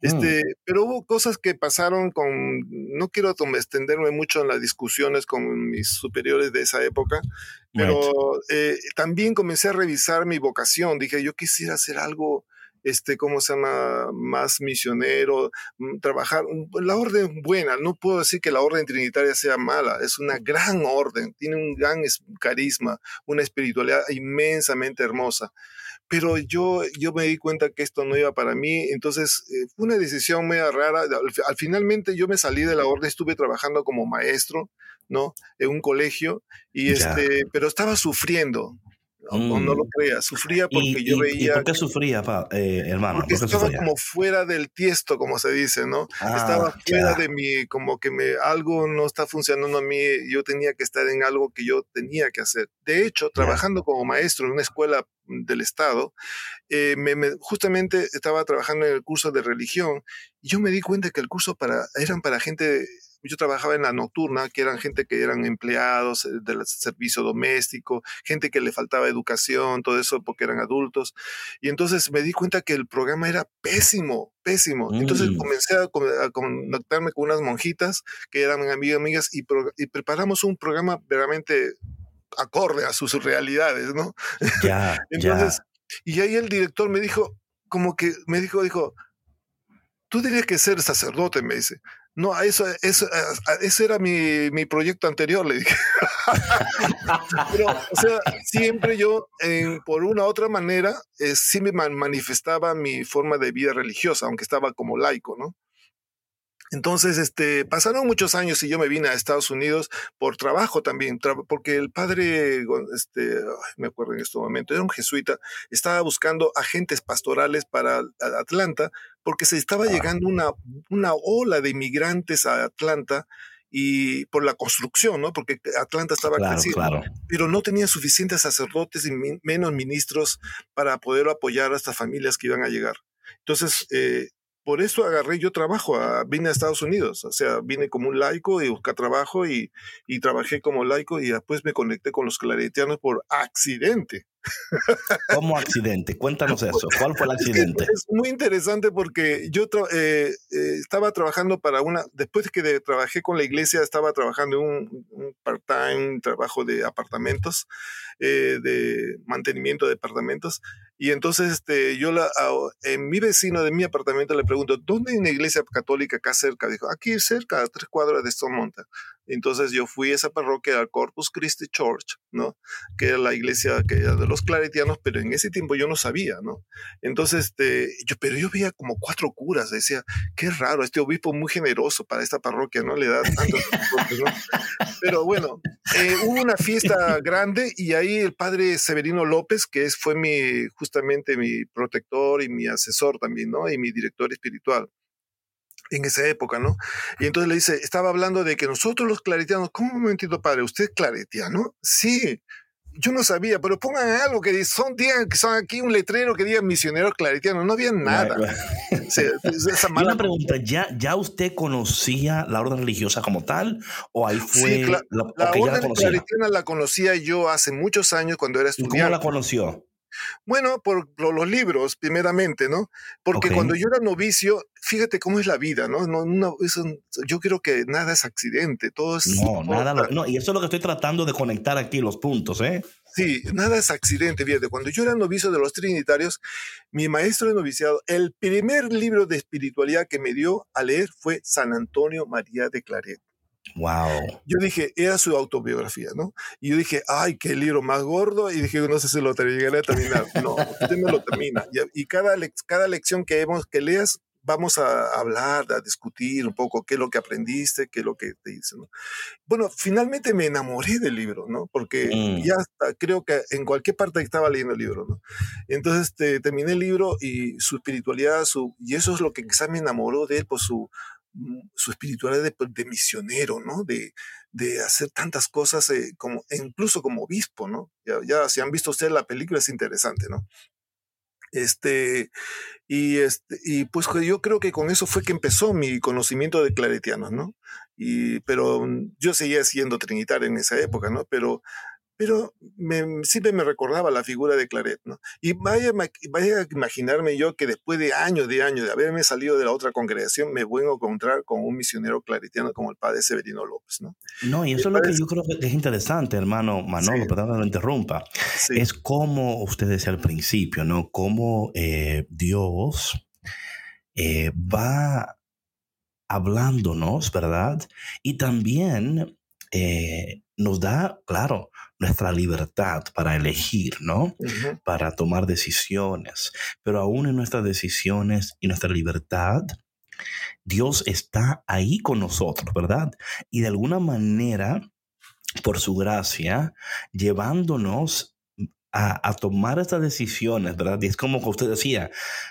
Este, 0.00 0.38
mm. 0.38 0.54
Pero 0.64 0.84
hubo 0.84 1.04
cosas 1.04 1.36
que 1.36 1.54
pasaron 1.54 2.10
con, 2.10 2.60
no 2.70 3.08
quiero 3.08 3.34
extenderme 3.54 4.10
mucho 4.10 4.40
en 4.40 4.48
las 4.48 4.62
discusiones 4.62 5.26
con 5.26 5.68
mis 5.68 5.90
superiores 5.90 6.52
de 6.52 6.62
esa 6.62 6.82
época, 6.82 7.20
pero 7.74 8.40
eh, 8.48 8.78
también 8.96 9.34
comencé 9.34 9.68
a 9.68 9.72
revisar 9.72 10.24
mi 10.24 10.38
vocación. 10.38 10.98
Dije, 10.98 11.22
yo 11.22 11.34
quisiera 11.34 11.74
hacer 11.74 11.98
algo 11.98 12.46
este, 12.88 13.16
¿cómo 13.16 13.40
se 13.40 13.54
llama? 13.54 14.10
Más 14.12 14.60
misionero, 14.60 15.50
mm, 15.78 16.00
trabajar, 16.00 16.44
la 16.80 16.96
orden 16.96 17.42
buena, 17.42 17.76
no 17.80 17.94
puedo 17.94 18.20
decir 18.20 18.40
que 18.40 18.50
la 18.50 18.60
orden 18.60 18.86
trinitaria 18.86 19.34
sea 19.34 19.56
mala, 19.56 19.98
es 20.02 20.18
una 20.18 20.38
gran 20.38 20.82
orden, 20.84 21.34
tiene 21.34 21.56
un 21.56 21.74
gran 21.74 22.02
carisma, 22.40 23.00
una 23.26 23.42
espiritualidad 23.42 24.02
inmensamente 24.08 25.02
hermosa. 25.02 25.52
Pero 26.08 26.38
yo, 26.38 26.82
yo 26.98 27.12
me 27.12 27.24
di 27.24 27.36
cuenta 27.36 27.68
que 27.68 27.82
esto 27.82 28.04
no 28.04 28.16
iba 28.16 28.32
para 28.32 28.54
mí, 28.54 28.90
entonces 28.90 29.44
eh, 29.50 29.68
fue 29.76 29.86
una 29.86 29.98
decisión 29.98 30.48
media 30.48 30.70
rara. 30.70 31.02
Al, 31.02 31.56
finalmente 31.56 32.16
yo 32.16 32.26
me 32.26 32.38
salí 32.38 32.62
de 32.62 32.74
la 32.74 32.86
orden, 32.86 33.06
estuve 33.06 33.36
trabajando 33.36 33.84
como 33.84 34.06
maestro, 34.06 34.70
¿no? 35.08 35.34
En 35.58 35.68
un 35.68 35.80
colegio, 35.80 36.42
y 36.72 36.92
este, 36.92 37.42
pero 37.52 37.68
estaba 37.68 37.96
sufriendo, 37.96 38.78
no, 39.30 39.60
no 39.60 39.74
lo 39.74 39.84
mm. 39.84 39.88
creas, 39.96 40.24
sufría 40.24 40.68
porque 40.68 41.04
yo 41.04 41.18
veía... 41.18 41.52
¿Y 41.52 41.54
por 41.54 41.64
qué 41.64 41.74
sufría, 41.74 42.22
eh, 42.52 42.82
hermano? 42.86 43.20
Porque 43.20 43.34
estaba 43.34 43.70
como 43.70 43.96
fuera 43.96 44.44
del 44.44 44.70
tiesto, 44.70 45.18
como 45.18 45.38
se 45.38 45.52
dice, 45.52 45.86
¿no? 45.86 46.08
estaba 46.20 46.68
ah, 46.68 46.80
fuera 46.86 47.14
de 47.14 47.28
mí, 47.28 47.66
como 47.66 47.98
que 47.98 48.10
me, 48.10 48.34
algo 48.42 48.86
no 48.86 49.06
está 49.06 49.26
funcionando 49.26 49.78
a 49.78 49.82
mí, 49.82 49.98
yo 50.30 50.42
tenía 50.42 50.72
que 50.74 50.84
estar 50.84 51.06
en 51.08 51.22
algo 51.22 51.50
que 51.54 51.64
yo 51.66 51.82
tenía 51.92 52.30
que 52.30 52.40
hacer. 52.40 52.68
De 52.84 53.06
hecho, 53.06 53.30
trabajando 53.30 53.82
como 53.82 54.04
maestro 54.04 54.46
en 54.46 54.52
una 54.52 54.62
escuela 54.62 55.06
del 55.26 55.60
Estado, 55.60 56.14
eh, 56.68 56.94
me, 56.96 57.14
justamente 57.40 58.08
estaba 58.12 58.44
trabajando 58.44 58.86
en 58.86 58.94
el 58.94 59.02
curso 59.02 59.30
de 59.30 59.42
religión 59.42 60.02
y 60.40 60.48
yo 60.48 60.60
me 60.60 60.70
di 60.70 60.80
cuenta 60.80 61.10
que 61.10 61.20
el 61.20 61.28
curso 61.28 61.54
para, 61.54 61.86
eran 61.96 62.20
para 62.22 62.40
gente 62.40 62.86
yo 63.22 63.36
trabajaba 63.36 63.74
en 63.74 63.82
la 63.82 63.92
nocturna, 63.92 64.48
que 64.48 64.62
eran 64.62 64.78
gente 64.78 65.04
que 65.06 65.22
eran 65.22 65.44
empleados 65.44 66.24
eh, 66.24 66.30
del 66.42 66.64
servicio 66.66 67.22
doméstico, 67.22 68.02
gente 68.24 68.50
que 68.50 68.60
le 68.60 68.72
faltaba 68.72 69.08
educación, 69.08 69.82
todo 69.82 69.98
eso 69.98 70.22
porque 70.22 70.44
eran 70.44 70.60
adultos. 70.60 71.14
Y 71.60 71.68
entonces 71.68 72.10
me 72.12 72.22
di 72.22 72.32
cuenta 72.32 72.62
que 72.62 72.74
el 72.74 72.86
programa 72.86 73.28
era 73.28 73.46
pésimo, 73.60 74.32
pésimo. 74.42 74.92
Entonces 74.92 75.30
mm. 75.30 75.36
comencé 75.36 75.76
a, 75.76 75.88
conectarme 76.30 77.12
con 77.12 77.24
unas 77.24 77.40
monjitas 77.40 78.02
que 78.30 78.42
eran 78.42 78.68
amigas, 78.70 78.98
amigas 78.98 79.28
y, 79.32 79.44
y 79.76 79.86
preparamos 79.86 80.44
un 80.44 80.56
programa 80.56 80.98
verdaderamente 81.08 81.74
acorde 82.36 82.84
a 82.84 82.92
sus 82.92 83.12
realidades, 83.22 83.94
¿no? 83.94 84.14
Ya, 84.62 84.98
entonces, 85.10 85.60
y 86.04 86.20
ahí 86.20 86.34
el 86.34 86.48
director 86.48 86.88
me 86.88 87.00
dijo, 87.00 87.36
como 87.68 87.96
que 87.96 88.12
me 88.26 88.40
dijo, 88.40 88.62
dijo, 88.62 88.94
tú 90.08 90.22
tenías 90.22 90.46
que 90.46 90.58
ser 90.58 90.80
sacerdote, 90.82 91.42
me 91.42 91.54
dice. 91.54 91.80
No, 92.18 92.36
eso, 92.42 92.64
eso, 92.82 93.06
ese 93.60 93.84
era 93.84 94.00
mi, 94.00 94.50
mi, 94.50 94.66
proyecto 94.66 95.06
anterior, 95.06 95.46
le 95.46 95.60
dije. 95.60 95.76
Pero, 97.52 97.66
o 97.68 97.96
sea, 97.96 98.18
siempre 98.44 98.96
yo, 98.96 99.28
por 99.86 100.02
una 100.02 100.24
u 100.24 100.26
otra 100.26 100.48
manera, 100.48 101.00
eh, 101.20 101.36
sí 101.36 101.60
me 101.60 101.70
manifestaba 101.70 102.74
mi 102.74 103.04
forma 103.04 103.38
de 103.38 103.52
vida 103.52 103.72
religiosa, 103.72 104.26
aunque 104.26 104.42
estaba 104.42 104.72
como 104.72 104.98
laico, 104.98 105.36
¿no? 105.38 105.54
Entonces, 106.70 107.16
este, 107.18 107.64
pasaron 107.64 108.06
muchos 108.06 108.34
años 108.34 108.62
y 108.62 108.68
yo 108.68 108.78
me 108.78 108.88
vine 108.88 109.08
a 109.08 109.14
Estados 109.14 109.50
Unidos 109.50 109.88
por 110.18 110.36
trabajo 110.36 110.82
también, 110.82 111.18
porque 111.48 111.76
el 111.76 111.90
padre, 111.90 112.64
este, 112.94 113.40
me 113.76 113.86
acuerdo 113.86 114.14
en 114.14 114.20
este 114.20 114.38
momento, 114.38 114.74
era 114.74 114.82
un 114.82 114.90
jesuita, 114.90 115.38
estaba 115.70 116.00
buscando 116.02 116.52
agentes 116.56 117.00
pastorales 117.00 117.64
para 117.64 118.02
Atlanta, 118.40 118.90
porque 119.28 119.44
se 119.44 119.58
estaba 119.58 119.84
ah. 119.84 119.88
llegando 119.92 120.26
una, 120.26 120.52
una 120.88 121.12
ola 121.12 121.60
de 121.60 121.68
inmigrantes 121.68 122.46
a 122.46 122.64
Atlanta 122.64 123.26
y 123.70 124.24
por 124.24 124.42
la 124.42 124.54
construcción, 124.54 125.20
¿no? 125.20 125.34
Porque 125.34 125.60
Atlanta 125.78 126.14
estaba 126.14 126.38
creciendo, 126.38 127.02
pero 127.28 127.46
no 127.46 127.60
tenía 127.60 127.86
suficientes 127.88 128.40
sacerdotes 128.40 129.04
y 129.04 129.10
menos 129.42 129.72
ministros 129.72 130.40
para 130.72 130.96
poder 130.96 131.28
apoyar 131.28 131.74
a 131.74 131.76
estas 131.76 131.94
familias 131.94 132.38
que 132.38 132.46
iban 132.46 132.62
a 132.62 132.70
llegar. 132.70 132.96
Entonces, 133.40 133.86
eh, 133.90 134.30
por 134.64 134.80
eso 134.80 135.04
agarré 135.04 135.38
yo 135.38 135.52
trabajo, 135.52 135.96
a, 135.96 136.24
vine 136.24 136.48
a 136.48 136.52
Estados 136.52 136.80
Unidos, 136.80 137.26
o 137.26 137.30
sea, 137.30 137.60
vine 137.62 137.90
como 137.90 138.08
un 138.08 138.18
laico 138.18 138.62
y 138.62 138.70
busqué 138.70 138.94
trabajo 138.94 139.46
y, 139.46 139.70
y, 140.06 140.20
trabajé 140.20 140.62
como 140.62 140.86
laico 140.86 141.20
y 141.20 141.32
después 141.32 141.66
me 141.66 141.74
conecté 141.74 142.12
con 142.12 142.24
los 142.24 142.38
claretianos 142.38 142.96
por 142.96 143.26
accidente. 143.28 144.24
¿Cómo 145.34 145.58
accidente? 145.58 146.16
Cuéntanos 146.16 146.62
eso. 146.62 146.88
¿Cuál 146.98 147.16
fue 147.16 147.26
el 147.26 147.32
accidente? 147.32 147.84
Es, 147.84 148.06
muy 148.08 148.28
interesante 148.28 148.90
porque 148.90 149.48
yo 149.50 149.64
eh, 149.92 150.30
eh, 150.50 150.74
estaba 150.80 151.12
trabajando 151.12 151.58
para 151.58 151.82
una, 151.82 152.04
después 152.12 152.46
de 152.46 152.50
que 152.50 152.80
trabajé 152.80 153.22
con 153.22 153.36
la 153.36 153.44
iglesia, 153.44 153.82
estaba 153.82 154.12
trabajando 154.12 154.58
en 154.60 154.64
un, 154.64 155.36
part-time 155.42 156.20
trabajo 156.20 156.64
de 156.64 156.84
apartamentos, 156.84 157.66
eh, 158.18 158.58
de 158.62 159.18
mantenimiento 159.26 159.86
de 159.86 159.94
apartamentos. 159.94 160.60
Y 160.96 161.12
entonces 161.12 161.52
este, 161.52 161.96
yo 161.96 162.12
la, 162.12 162.28
en 162.82 163.08
mi 163.08 163.20
vecino 163.20 163.62
de 163.62 163.70
mi 163.70 163.84
apartamento 163.84 164.34
le 164.34 164.44
pregunto, 164.44 164.76
¿dónde 164.78 165.12
hay 165.12 165.18
una 165.18 165.30
iglesia 165.30 165.62
católica 165.72 166.16
acá 166.16 166.34
cerca? 166.34 166.68
Dijo, 166.68 166.90
aquí 166.90 167.18
cerca, 167.20 167.62
a 167.62 167.66
tres 167.66 167.86
cuadras 167.88 168.22
de 168.24 168.30
Stone 168.30 168.56
Mountain. 168.56 168.86
Entonces 169.28 169.70
yo 169.72 169.86
fui 169.86 170.10
a 170.10 170.14
esa 170.14 170.30
parroquia, 170.30 170.78
al 170.78 170.90
Corpus 170.90 171.30
Christi 171.30 171.66
Church, 171.68 172.16
¿no? 172.32 172.56
Que 172.96 173.08
era 173.08 173.18
la 173.18 173.34
iglesia 173.34 173.82
que 173.86 173.96
era 173.96 174.16
de 174.16 174.26
los 174.26 174.42
claretianos, 174.42 174.98
pero 175.02 175.20
en 175.20 175.32
ese 175.32 175.50
tiempo 175.50 175.74
yo 175.74 175.86
no 175.86 175.96
sabía, 175.96 176.36
¿no? 176.42 176.64
Entonces, 177.02 177.46
este, 177.46 177.90
yo, 178.06 178.16
pero 178.18 178.36
yo 178.36 178.48
veía 178.50 178.72
como 178.72 178.96
cuatro 178.98 179.32
curas, 179.32 179.70
decía, 179.70 180.02
qué 180.34 180.50
raro, 180.50 180.82
este 180.82 181.00
obispo 181.00 181.32
muy 181.32 181.50
generoso 181.50 182.04
para 182.04 182.22
esta 182.22 182.38
parroquia, 182.38 182.82
¿no? 182.82 182.96
Le 182.96 183.06
da 183.06 183.22
tantos 183.22 183.60
¿no? 184.18 184.24
Pero 185.00 185.24
bueno, 185.24 185.60
eh, 185.96 186.16
hubo 186.24 186.40
una 186.40 186.56
fiesta 186.56 187.18
grande 187.22 187.72
y 187.76 187.92
ahí 187.92 188.16
el 188.16 188.34
padre 188.34 188.78
Severino 188.78 189.24
López, 189.24 189.66
que 189.66 189.84
es, 189.84 189.96
fue 189.96 190.14
mi, 190.14 190.66
justamente 190.74 191.36
mi 191.36 191.64
protector 191.66 192.42
y 192.42 192.48
mi 192.48 192.66
asesor 192.66 193.18
también, 193.18 193.50
¿no? 193.50 193.70
Y 193.70 193.78
mi 193.78 193.92
director 193.92 194.32
espiritual 194.32 194.88
en 195.90 196.04
esa 196.04 196.26
época, 196.26 196.58
¿no? 196.58 196.76
Y 197.18 197.26
entonces 197.26 197.48
le 197.48 197.54
dice, 197.54 197.74
estaba 197.82 198.10
hablando 198.10 198.44
de 198.44 198.56
que 198.56 198.66
nosotros 198.66 199.08
los 199.08 199.20
claretianos, 199.20 199.70
¿cómo 199.72 199.94
un 199.94 200.02
momentito, 200.02 200.40
padre? 200.40 200.62
¿Usted 200.62 200.84
es 200.84 200.90
claretiano? 200.94 201.74
Sí, 201.82 202.40
yo 203.00 203.12
no 203.12 203.22
sabía, 203.22 203.60
pero 203.60 203.78
pongan 203.78 204.08
algo 204.08 204.40
que 204.40 204.64
son, 204.64 204.96
digan 204.96 205.28
que 205.28 205.36
son 205.36 205.54
aquí 205.54 205.80
un 205.80 205.92
letrero 205.92 206.34
que 206.34 206.44
diga 206.44 206.62
misioneros 206.62 207.12
claretianos, 207.14 207.64
no 207.64 207.74
había 207.74 207.92
nada. 207.92 208.36
Una 209.96 210.16
pregunta, 210.16 210.56
¿ya, 210.62 210.88
¿ya 210.96 211.14
usted 211.14 211.54
conocía 211.54 212.44
la 212.48 212.60
orden 212.60 212.78
religiosa 212.78 213.22
como 213.22 213.44
tal? 213.44 213.78
¿O 214.12 214.26
ahí 214.26 214.38
fue? 214.38 214.84
la, 214.86 215.00
la, 215.10 215.50
orden 215.52 215.94
claretiana 215.94 216.48
la 216.48 216.64
conocía 216.64 217.14
yo 217.14 217.48
hace 217.48 217.70
muchos 217.70 218.12
años 218.12 218.36
cuando 218.36 218.60
era 218.60 218.70
estudiante. 218.70 218.98
¿Cómo 218.98 219.10
la 219.10 219.20
conoció? 219.20 219.87
Bueno, 220.44 220.80
por, 220.82 221.08
los 221.18 221.48
libros, 221.48 221.96
primeramente, 221.96 222.68
¿no? 222.68 222.90
Porque 223.22 223.50
cuando 223.50 223.74
yo 223.74 223.88
era 223.92 224.02
novicio, 224.02 224.64
fíjate 224.80 225.18
cómo 225.18 225.38
es 225.40 225.46
la 225.46 225.56
vida, 225.56 225.88
¿no? 225.88 226.06
no, 226.06 226.56
yo 227.26 227.40
creo 227.40 227.60
que 227.60 227.84
nada 227.86 228.12
es 228.12 228.24
accidente, 228.24 228.90
todo 228.90 229.18
es... 229.18 229.26
No, 229.26 229.62
nada, 229.64 230.08
no, 230.10 230.26
y 230.26 230.36
eso 230.36 230.50
es 230.50 230.54
lo 230.54 230.60
que 230.60 230.66
estoy 230.66 230.80
tratando 230.80 231.24
de 231.24 231.32
conectar 231.32 231.78
aquí, 231.78 232.00
los 232.00 232.16
puntos, 232.16 232.60
¿eh? 232.60 232.82
Sí, 233.14 233.42
nada 233.52 233.78
es 233.78 233.90
accidente, 233.90 234.44
fíjate, 234.44 234.68
cuando 234.68 234.90
yo 234.90 235.02
era 235.02 235.14
novicio 235.14 235.50
de 235.50 235.58
los 235.58 235.72
trinitarios, 235.72 236.40
mi 236.90 237.08
maestro 237.08 237.48
de 237.48 237.54
noviciado, 237.54 238.00
el 238.06 238.32
primer 238.32 238.92
libro 238.92 239.26
de 239.26 239.36
espiritualidad 239.36 240.06
que 240.08 240.18
me 240.18 240.34
dio 240.34 240.66
a 240.74 240.82
leer 240.82 241.08
fue 241.18 241.40
San 241.42 241.72
Antonio 241.72 242.26
María 242.26 242.68
de 242.68 242.82
Claret. 242.82 243.20
Wow. 243.76 244.40
Yo 244.46 244.58
dije, 244.60 244.92
era 244.96 245.18
su 245.18 245.36
autobiografía, 245.36 246.10
¿no? 246.14 246.34
Y 246.60 246.70
yo 246.70 246.76
dije, 246.76 247.02
ay, 247.08 247.36
qué 247.36 247.54
libro 247.54 247.82
más 247.82 248.02
gordo. 248.02 248.50
Y 248.50 248.60
dije, 248.60 248.80
no 248.80 248.98
sé 248.98 249.08
si 249.08 249.20
lo 249.20 249.32
llegaré 249.34 249.78
a 249.78 249.82
terminar. 249.82 250.26
No, 250.42 250.54
usted 250.54 250.96
me 250.96 251.10
lo 251.10 251.22
termina. 251.22 251.66
Y, 251.94 252.06
cada, 252.06 252.34
cada 252.66 252.86
lección 252.88 253.24
que, 253.24 253.40
hemos, 253.40 253.66
que 253.66 253.80
leas, 253.80 254.20
vamos 254.42 254.78
a 254.78 255.18
hablar, 255.18 255.66
a 255.72 255.80
discutir 255.80 256.46
un 256.46 256.54
poco 256.54 256.84
qué 256.84 256.94
es 256.94 257.00
lo 257.00 257.10
que 257.10 257.18
aprendiste, 257.18 257.88
qué 257.88 258.00
es 258.00 258.06
lo 258.06 258.16
que 258.16 258.32
te 258.42 258.52
dice, 258.52 258.76
¿no? 258.76 258.88
Bueno, 259.46 259.68
finalmente 259.68 260.32
me 260.32 260.46
enamoré 260.46 260.98
del 261.00 261.16
libro, 261.16 261.46
¿no? 261.48 261.66
Porque 261.70 262.08
mm. 262.12 262.44
ya 262.44 262.54
creo 262.98 263.24
que 263.24 263.42
en 263.50 263.64
cualquier 263.64 263.96
parte 263.96 264.22
estaba 264.22 264.48
leyendo 264.48 264.74
el 264.74 264.78
libro, 264.78 265.06
¿no? 265.08 265.20
Entonces 265.66 266.08
este, 266.08 266.40
terminé 266.40 266.72
el 266.72 266.78
libro 266.78 267.16
y 267.20 267.58
su 267.60 267.76
espiritualidad, 267.76 268.44
su, 268.44 268.74
y 268.78 268.94
eso 268.94 269.14
es 269.14 269.20
lo 269.20 269.32
que 269.32 269.46
quizás 269.46 269.68
me 269.68 269.78
enamoró 269.78 270.26
de 270.26 270.38
él, 270.38 270.46
por 270.46 270.60
su, 270.60 270.88
Mm, 270.90 271.17
su 271.74 271.90
espiritualidad 271.90 272.52
de, 272.58 272.84
misionero, 272.84 273.60
¿no? 273.60 273.84
De, 273.84 274.12
de, 274.52 274.82
hacer 274.82 275.10
tantas 275.10 275.48
cosas, 275.48 275.88
eh, 275.90 276.12
como, 276.16 276.44
e 276.50 276.56
incluso 276.56 277.02
como 277.02 277.24
obispo, 277.24 277.68
¿no? 277.68 277.90
Ya, 278.04 278.18
ya, 278.24 278.48
si 278.48 278.60
han 278.60 278.70
visto 278.70 278.90
ustedes 278.90 279.12
la 279.12 279.26
película 279.26 279.58
es 279.58 279.68
interesante, 279.68 280.26
¿no? 280.30 280.46
Este, 281.52 282.30
y, 282.86 283.18
este, 283.18 283.58
y 283.64 283.86
pues 283.86 284.06
yo 284.22 284.42
creo 284.42 284.60
que 284.60 284.72
con 284.72 284.90
eso 284.90 285.06
fue 285.06 285.22
que 285.22 285.32
empezó 285.32 285.72
mi 285.72 285.98
conocimiento 286.00 286.62
de 286.62 286.74
claretianos, 286.74 287.32
¿no? 287.32 287.54
y, 287.98 288.40
pero 288.40 288.86
yo 289.18 289.34
seguía 289.34 289.64
siendo 289.64 289.98
trinitario 289.98 290.48
en 290.48 290.56
esa 290.56 290.80
época, 290.80 291.10
¿no? 291.10 291.24
Pero 291.24 291.62
pero 292.18 292.52
me, 292.76 293.22
siempre 293.22 293.52
me 293.52 293.62
recordaba 293.62 294.10
la 294.10 294.24
figura 294.24 294.56
de 294.56 294.66
Claret, 294.66 295.00
¿no? 295.04 295.20
Y 295.40 295.52
vaya, 295.52 295.92
vaya 296.30 296.60
a 296.62 296.66
imaginarme 296.68 297.38
yo 297.38 297.54
que 297.54 297.68
después 297.68 298.00
de 298.00 298.12
años 298.12 298.48
de 298.48 298.62
años 298.64 298.86
de 298.86 298.92
haberme 298.92 299.22
salido 299.22 299.56
de 299.56 299.64
la 299.64 299.70
otra 299.70 299.92
congregación, 299.92 300.52
me 300.52 300.64
vuelvo 300.64 300.90
a 300.90 300.94
encontrar 300.94 301.44
con 301.44 301.64
un 301.64 301.76
misionero 301.76 302.20
claretiano 302.20 302.72
como 302.72 302.90
el 302.90 302.96
padre 302.96 303.22
Severino 303.22 303.64
López, 303.64 304.00
¿no? 304.00 304.16
No, 304.42 304.66
y 304.66 304.72
eso 304.72 304.88
es 304.88 304.94
lo 304.94 305.00
que 305.00 305.12
yo 305.16 305.26
creo 305.26 305.44
que 305.44 305.64
es 305.64 305.72
interesante, 305.72 306.36
hermano 306.36 306.82
Manolo, 306.82 307.24
perdón 307.28 307.52
que 307.52 307.58
lo 307.58 307.64
interrumpa. 307.64 308.24
Es 308.70 308.92
como 308.92 309.62
usted 309.62 309.86
decía 309.86 310.12
al 310.12 310.20
principio, 310.20 310.84
¿no? 310.84 311.10
Cómo 311.10 311.70
eh, 311.74 312.26
Dios 312.30 313.28
eh, 314.16 314.50
va 314.52 315.38
hablándonos, 316.26 317.30
¿verdad? 317.30 317.80
Y 318.24 318.36
también 318.38 319.38
eh, 319.70 320.42
nos 320.56 320.80
da, 320.80 321.20
claro, 321.24 321.70
nuestra 321.98 322.32
libertad 322.32 323.04
para 323.14 323.36
elegir, 323.36 323.96
¿no? 324.00 324.36
Para 324.84 325.12
tomar 325.12 325.46
decisiones. 325.46 326.52
Pero 326.82 327.00
aún 327.00 327.26
en 327.26 327.36
nuestras 327.36 327.64
decisiones 327.64 328.56
y 328.60 328.68
nuestra 328.68 328.90
libertad, 328.90 329.62
Dios 330.64 331.02
está 331.06 331.64
ahí 331.66 331.98
con 331.98 332.20
nosotros, 332.20 332.72
¿verdad? 332.74 333.10
Y 333.50 333.60
de 333.60 333.68
alguna 333.68 333.98
manera, 333.98 334.80
por 335.62 335.80
su 335.80 335.96
gracia, 335.96 336.72
llevándonos 337.12 338.36
a, 338.90 339.34
tomar 339.34 339.78
estas 339.78 340.00
decisiones, 340.00 340.76
¿verdad? 340.76 340.98
Y 341.02 341.06
es 341.06 341.16
como 341.16 341.40
que 341.40 341.48
usted 341.48 341.68
decía, 341.68 342.10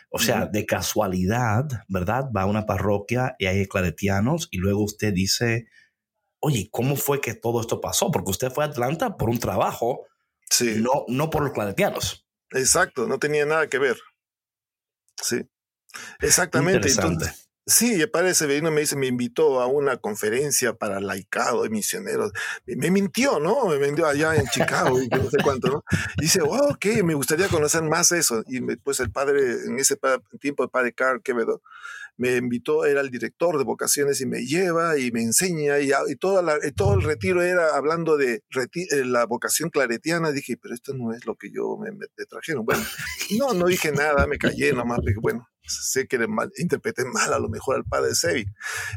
o 0.10 0.20
sea, 0.20 0.46
de 0.46 0.66
casualidad, 0.66 1.66
¿verdad? 1.88 2.26
Va 2.36 2.44
a 2.44 2.46
una 2.46 2.66
parroquia 2.66 3.36
y 3.40 3.48
hay 3.48 3.66
claretianos 3.66 4.48
y 4.52 4.58
luego 4.58 4.84
usted 4.84 5.14
dice, 5.14 5.68
oye, 6.48 6.70
¿cómo 6.72 6.96
fue 6.96 7.20
que 7.20 7.34
todo 7.34 7.60
esto 7.60 7.82
pasó? 7.82 8.10
Porque 8.10 8.32
usted 8.32 8.52
fue 8.52 8.64
a 8.64 8.68
Atlanta 8.68 9.18
por 9.18 9.30
un 9.30 9.38
trabajo, 9.38 10.06
sí. 10.50 10.76
no, 10.78 11.04
no 11.10 11.30
por 11.30 11.44
los 11.44 11.52
claretianos. 11.52 12.26
Exacto, 12.52 13.06
no 13.06 13.20
tenía 13.20 13.46
nada 13.46 13.68
que 13.68 13.78
ver. 13.78 13.98
Sí, 15.22 15.46
exactamente. 16.22 16.88
Entonces, 16.88 17.50
sí, 17.66 18.02
el 18.02 18.10
padre 18.10 18.34
Severino 18.34 18.72
me 18.72 18.80
dice, 18.80 18.96
me 18.96 19.08
invitó 19.08 19.60
a 19.60 19.68
una 19.68 19.98
conferencia 19.98 20.74
para 20.74 21.02
laicado 21.02 21.64
de 21.64 21.70
misioneros. 21.70 22.32
Me, 22.66 22.92
mintió, 22.92 23.42
¿no? 23.42 23.66
Me 23.66 23.76
vendió 23.78 24.08
allá 24.08 24.34
en 24.36 24.48
Chicago 24.48 25.02
y 25.02 25.10
no 25.10 25.30
sé 25.30 25.38
cuánto, 25.44 25.68
¿no? 25.68 25.84
Y 26.18 26.22
dice, 26.22 26.42
wow, 26.42 26.70
ok, 26.70 26.86
me 27.04 27.14
gustaría 27.14 27.50
conocer 27.50 27.84
más 27.84 28.14
eso. 28.14 28.42
Y 28.48 28.62
pues 28.78 29.02
el 29.02 29.12
padre, 29.12 29.42
en 29.66 29.78
ese 29.80 30.00
tiempo, 30.40 30.64
el 30.64 30.70
padre 30.70 30.94
Carl 30.94 31.22
Quevedo, 31.22 31.62
me 32.18 32.36
invitó, 32.36 32.86
era 32.86 33.02
el 33.02 33.10
director 33.10 33.58
de 33.58 33.64
vocaciones 33.64 34.20
y 34.22 34.26
me 34.26 34.46
lleva 34.46 34.98
y 34.98 35.12
me 35.12 35.22
enseña 35.22 35.80
y, 35.80 35.92
y 36.08 36.16
todo 36.16 36.94
el 36.94 37.04
retiro 37.04 37.42
era 37.42 37.76
hablando 37.76 38.18
de 38.18 38.44
eh, 38.56 39.06
la 39.06 39.26
vocación 39.26 39.70
claretiana. 39.70 40.32
Dije, 40.32 40.58
pero 40.58 40.74
esto 40.74 40.94
no 40.94 41.14
es 41.14 41.26
lo 41.26 41.36
que 41.36 41.52
yo 41.52 41.78
me, 41.78 41.92
trajeron. 42.28 42.66
Bueno, 42.66 42.84
no, 43.38 43.54
no 43.54 43.68
dije 43.68 43.92
nada, 43.92 44.28
me 44.28 44.38
callé 44.38 44.74
nomás, 44.74 45.00
porque 45.00 45.20
bueno, 45.22 45.48
sé 45.68 46.08
que 46.08 46.28
mal, 46.28 46.52
interpreté 46.58 47.06
mal 47.06 47.34
a 47.34 47.40
lo 47.40 47.50
mejor 47.50 47.76
al 47.76 47.86
padre 47.86 48.16
Sevi. 48.16 48.46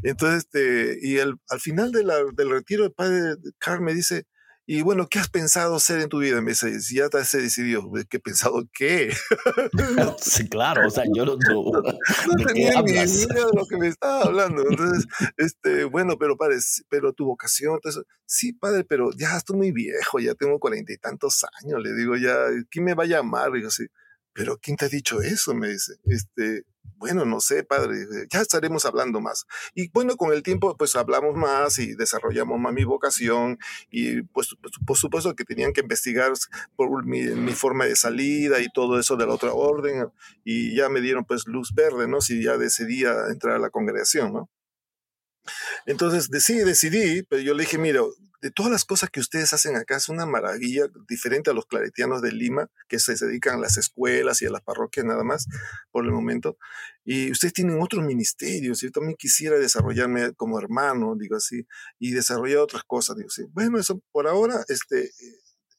Entonces, 0.02 0.44
este, 0.44 0.98
y 1.02 1.18
el, 1.18 1.36
al 1.48 1.60
final 1.60 1.92
de 1.92 2.00
del 2.34 2.50
retiro, 2.50 2.84
el 2.84 2.92
padre 2.92 3.36
Carl 3.58 3.82
me 3.82 3.94
dice, 3.94 4.26
y 4.72 4.82
bueno, 4.82 5.08
¿qué 5.08 5.18
has 5.18 5.28
pensado 5.28 5.74
hacer 5.74 6.00
en 6.00 6.08
tu 6.08 6.20
vida? 6.20 6.40
Me 6.40 6.50
dice, 6.50 6.78
si 6.78 6.98
ya 6.98 7.08
te 7.08 7.18
has 7.18 7.32
decidido, 7.32 7.90
¿qué 8.08 8.18
he 8.18 8.20
pensado 8.20 8.62
qué? 8.72 9.10
sí, 10.18 10.48
claro, 10.48 10.86
o 10.86 10.90
sea, 10.90 11.02
yo 11.12 11.24
no, 11.24 11.36
no, 11.50 11.72
no 11.72 12.46
tenía 12.46 12.80
ni 12.80 12.92
idea 12.92 13.46
de 13.46 13.52
lo 13.52 13.66
que 13.66 13.76
me 13.78 13.88
estaba 13.88 14.22
hablando. 14.22 14.62
Entonces, 14.70 15.06
este, 15.38 15.82
bueno, 15.82 16.18
pero 16.20 16.36
padre, 16.36 16.58
pero 16.88 17.12
tu 17.12 17.24
vocación, 17.24 17.74
entonces, 17.74 18.04
sí, 18.26 18.52
padre, 18.52 18.84
pero 18.84 19.10
ya 19.18 19.36
estoy 19.36 19.56
muy 19.56 19.72
viejo, 19.72 20.20
ya 20.20 20.34
tengo 20.36 20.60
cuarenta 20.60 20.92
y 20.92 20.98
tantos 20.98 21.44
años, 21.64 21.82
le 21.82 21.92
digo, 21.92 22.14
ya, 22.14 22.36
¿quién 22.70 22.84
me 22.84 22.94
va 22.94 23.02
a 23.02 23.08
llamar? 23.08 23.50
Digo, 23.50 23.70
sí, 23.70 23.88
pero 24.32 24.58
¿quién 24.58 24.76
te 24.76 24.86
ha 24.86 24.88
dicho 24.88 25.20
eso? 25.22 25.54
Me 25.54 25.68
dice, 25.68 25.94
este, 26.04 26.64
bueno, 27.00 27.24
no 27.24 27.40
sé, 27.40 27.64
padre, 27.64 27.96
ya 28.30 28.40
estaremos 28.42 28.84
hablando 28.84 29.20
más. 29.20 29.46
Y 29.74 29.90
bueno, 29.90 30.16
con 30.16 30.32
el 30.32 30.42
tiempo, 30.42 30.76
pues 30.76 30.96
hablamos 30.96 31.34
más 31.34 31.78
y 31.78 31.94
desarrollamos 31.94 32.60
más 32.60 32.74
mi 32.74 32.84
vocación 32.84 33.58
y 33.90 34.22
pues, 34.22 34.54
pues 34.60 34.74
por 34.86 34.96
supuesto 34.96 35.34
que 35.34 35.44
tenían 35.44 35.72
que 35.72 35.80
investigar 35.80 36.32
por 36.76 37.06
mi, 37.06 37.22
mi, 37.22 37.52
forma 37.52 37.86
de 37.86 37.96
salida 37.96 38.60
y 38.60 38.68
todo 38.72 38.98
eso 39.00 39.16
de 39.16 39.26
la 39.26 39.34
otra 39.34 39.52
orden 39.52 40.08
y 40.44 40.76
ya 40.76 40.88
me 40.90 41.00
dieron 41.00 41.24
pues 41.24 41.46
luz 41.46 41.72
verde, 41.74 42.06
¿no? 42.06 42.20
Si 42.20 42.42
ya 42.42 42.58
decidía 42.58 43.14
entrar 43.30 43.56
a 43.56 43.60
la 43.60 43.70
congregación, 43.70 44.32
¿no? 44.34 44.50
Entonces, 45.86 46.28
sí, 46.44 46.58
decidí, 46.58 47.22
pero 47.22 47.42
yo 47.42 47.54
le 47.54 47.62
dije, 47.62 47.78
mira, 47.78 48.02
de 48.40 48.50
todas 48.50 48.72
las 48.72 48.84
cosas 48.84 49.10
que 49.10 49.20
ustedes 49.20 49.52
hacen 49.52 49.76
acá 49.76 49.96
es 49.96 50.08
una 50.08 50.26
maravilla, 50.26 50.86
diferente 51.08 51.50
a 51.50 51.52
los 51.52 51.66
claretianos 51.66 52.22
de 52.22 52.32
Lima, 52.32 52.68
que 52.88 52.98
se 52.98 53.14
dedican 53.14 53.56
a 53.56 53.60
las 53.60 53.76
escuelas 53.76 54.40
y 54.42 54.46
a 54.46 54.50
las 54.50 54.62
parroquias 54.62 55.06
nada 55.06 55.24
más 55.24 55.46
por 55.90 56.04
el 56.04 56.12
momento. 56.12 56.56
Y 57.04 57.30
ustedes 57.30 57.52
tienen 57.52 57.80
otros 57.80 58.04
ministerios, 58.04 58.80
yo 58.80 58.90
también 58.90 59.16
quisiera 59.18 59.58
desarrollarme 59.58 60.32
como 60.34 60.58
hermano, 60.58 61.14
digo 61.18 61.36
así, 61.36 61.66
y 61.98 62.12
desarrollar 62.12 62.58
otras 62.58 62.84
cosas, 62.84 63.16
digo 63.16 63.28
así. 63.28 63.44
Bueno, 63.52 63.78
eso 63.78 64.00
por 64.12 64.26
ahora, 64.26 64.64
este, 64.68 65.10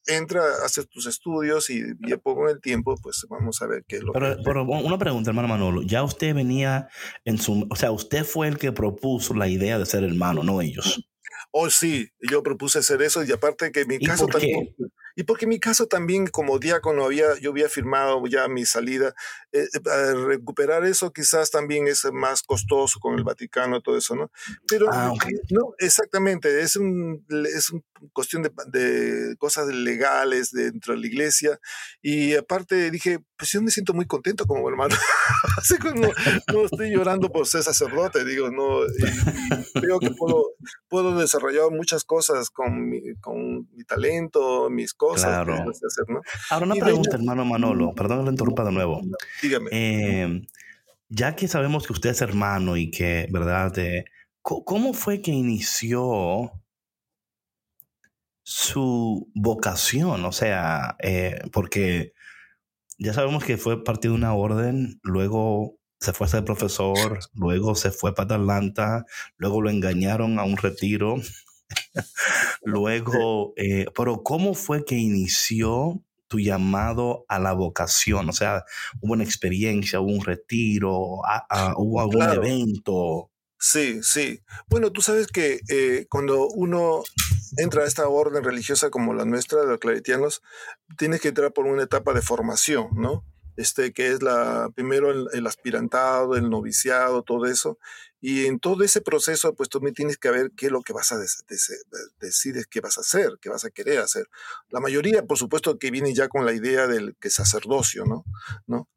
entra, 0.06 0.42
hace 0.64 0.84
tus 0.86 1.06
estudios 1.06 1.70
y 1.70 1.80
ya 2.06 2.20
en 2.24 2.48
el 2.48 2.60
tiempo, 2.60 2.96
pues 3.02 3.24
vamos 3.28 3.60
a 3.62 3.66
ver 3.66 3.84
qué 3.86 3.96
es 3.96 4.02
lo 4.02 4.12
pero, 4.12 4.36
que... 4.36 4.42
Pero 4.44 4.64
una 4.64 4.98
pregunta, 4.98 5.30
hermano 5.30 5.48
Manolo. 5.48 5.82
Ya 5.82 6.02
usted 6.02 6.34
venía 6.34 6.88
en 7.24 7.38
su... 7.38 7.66
O 7.70 7.76
sea, 7.76 7.90
usted 7.92 8.24
fue 8.24 8.48
el 8.48 8.58
que 8.58 8.72
propuso 8.72 9.34
la 9.34 9.48
idea 9.48 9.78
de 9.78 9.86
ser 9.86 10.04
hermano, 10.04 10.42
no 10.42 10.60
ellos. 10.60 11.11
Oh, 11.52 11.70
sí, 11.70 12.08
yo 12.18 12.42
propuse 12.42 12.78
hacer 12.80 13.02
eso 13.02 13.22
y 13.22 13.30
aparte 13.30 13.70
que 13.72 13.84
mi 13.84 13.98
caso 13.98 14.26
también... 14.26 14.74
Y 15.16 15.24
porque 15.24 15.44
en 15.44 15.50
mi 15.50 15.60
caso 15.60 15.86
también 15.86 16.26
como 16.26 16.58
diácono 16.58 17.04
había, 17.04 17.38
yo 17.40 17.50
había 17.50 17.68
firmado 17.68 18.22
ya 18.26 18.48
mi 18.48 18.64
salida, 18.64 19.14
eh, 19.52 19.66
eh 19.72 20.14
recuperar 20.14 20.84
eso 20.84 21.12
quizás 21.12 21.50
también 21.50 21.86
es 21.88 22.06
más 22.12 22.42
costoso 22.42 23.00
con 23.00 23.16
el 23.18 23.24
Vaticano, 23.24 23.80
todo 23.80 23.96
eso, 23.96 24.16
¿no? 24.16 24.30
Pero 24.68 24.86
ah, 24.90 25.12
no, 25.50 25.74
exactamente, 25.78 26.60
es 26.60 26.76
un, 26.76 27.24
es 27.54 27.70
un 27.70 27.84
cuestión 28.12 28.42
de, 28.42 28.50
de, 28.66 29.36
cosas 29.36 29.68
legales 29.68 30.50
dentro 30.50 30.94
de 30.94 31.00
la 31.00 31.06
iglesia. 31.06 31.60
Y 32.00 32.34
aparte 32.34 32.90
dije, 32.90 33.20
pues 33.36 33.50
yo 33.52 33.62
me 33.62 33.70
siento 33.70 33.94
muy 33.94 34.06
contento 34.06 34.46
como 34.46 34.68
hermano, 34.68 34.94
así 35.58 35.76
que 35.76 35.92
no, 35.92 36.08
no, 36.52 36.64
estoy 36.64 36.90
llorando 36.90 37.30
por 37.30 37.46
ser 37.46 37.62
sacerdote, 37.62 38.24
digo, 38.24 38.50
no, 38.50 38.80
creo 39.74 39.98
que 40.00 40.10
puedo, 40.10 40.52
puedo 40.88 41.16
desarrollar 41.18 41.70
muchas 41.70 42.04
cosas 42.04 42.50
con 42.50 42.88
mi, 42.88 43.00
con 43.20 43.68
mi 43.72 43.84
talento, 43.84 44.70
mis 44.70 44.94
Claro. 45.10 45.64
Ahora 46.50 46.66
una 46.66 46.74
pregunta, 46.74 47.16
hermano 47.16 47.44
Manolo, 47.44 47.94
perdón 47.94 48.18
que 48.18 48.24
lo 48.24 48.30
interrumpa 48.30 48.64
de 48.64 48.72
nuevo. 48.72 49.00
Dígame. 49.42 49.68
Eh, 49.72 50.46
ya 51.08 51.36
que 51.36 51.48
sabemos 51.48 51.86
que 51.86 51.92
usted 51.92 52.10
es 52.10 52.22
hermano 52.22 52.76
y 52.76 52.90
que, 52.90 53.26
¿verdad? 53.30 53.72
¿Cómo 54.40 54.94
fue 54.94 55.20
que 55.20 55.30
inició 55.30 56.52
su 58.42 59.30
vocación? 59.34 60.24
O 60.24 60.32
sea, 60.32 60.96
eh, 61.00 61.40
porque 61.52 62.12
ya 62.98 63.12
sabemos 63.12 63.44
que 63.44 63.58
fue 63.58 63.84
parte 63.84 64.08
de 64.08 64.14
una 64.14 64.34
orden, 64.34 65.00
luego 65.02 65.76
se 66.00 66.12
fue 66.12 66.26
a 66.26 66.30
ser 66.30 66.44
profesor, 66.44 67.20
luego 67.34 67.74
se 67.74 67.90
fue 67.90 68.14
para 68.14 68.34
Atlanta, 68.36 69.04
luego 69.36 69.60
lo 69.60 69.70
engañaron 69.70 70.38
a 70.38 70.44
un 70.44 70.56
retiro 70.56 71.16
Luego, 72.62 73.52
eh, 73.56 73.86
pero 73.94 74.22
¿cómo 74.22 74.54
fue 74.54 74.84
que 74.84 74.96
inició 74.96 76.02
tu 76.28 76.38
llamado 76.38 77.24
a 77.28 77.38
la 77.38 77.52
vocación? 77.52 78.28
O 78.28 78.32
sea, 78.32 78.64
¿hubo 79.00 79.12
una 79.12 79.24
experiencia, 79.24 80.00
hubo 80.00 80.12
un 80.12 80.24
retiro, 80.24 81.20
hubo 81.76 82.00
algún 82.00 82.22
evento? 82.22 83.32
Sí, 83.64 84.02
sí. 84.02 84.42
Bueno, 84.66 84.90
tú 84.90 85.02
sabes 85.02 85.28
que 85.28 85.60
eh, 85.68 86.06
cuando 86.10 86.48
uno 86.48 87.04
entra 87.58 87.84
a 87.84 87.86
esta 87.86 88.08
orden 88.08 88.42
religiosa 88.42 88.90
como 88.90 89.14
la 89.14 89.24
nuestra, 89.24 89.60
de 89.60 89.68
los 89.68 89.78
claretianos, 89.78 90.42
tienes 90.98 91.20
que 91.20 91.28
entrar 91.28 91.52
por 91.52 91.66
una 91.66 91.84
etapa 91.84 92.12
de 92.12 92.22
formación, 92.22 92.88
¿no? 92.96 93.24
Este, 93.56 93.92
que 93.92 94.08
es 94.08 94.20
la, 94.20 94.68
primero 94.74 95.12
el, 95.30 95.46
aspirantado, 95.46 96.34
el 96.34 96.50
noviciado, 96.50 97.22
todo 97.22 97.46
eso. 97.46 97.78
Y 98.24 98.46
en 98.46 98.60
todo 98.60 98.84
ese 98.84 99.00
proceso, 99.00 99.52
pues 99.56 99.68
tú 99.68 99.80
tienes 99.92 100.16
que 100.16 100.30
ver 100.30 100.52
qué 100.56 100.66
es 100.66 100.72
lo 100.72 100.82
que 100.82 100.92
vas 100.92 101.10
a 101.10 101.18
decidir, 101.18 102.66
qué 102.70 102.80
vas 102.80 102.96
a 102.96 103.00
hacer, 103.00 103.32
qué 103.40 103.48
vas 103.48 103.64
a 103.64 103.70
querer 103.70 103.98
hacer. 103.98 104.28
La 104.70 104.78
mayoría, 104.78 105.26
por 105.26 105.38
supuesto, 105.38 105.76
que 105.76 105.90
viene 105.90 106.14
ya 106.14 106.28
con 106.28 106.46
la 106.46 106.52
idea 106.52 106.86
del 106.86 107.16
que 107.20 107.30
sacerdocio, 107.30 108.04
¿no? 108.04 108.24
¿no? 108.68 108.88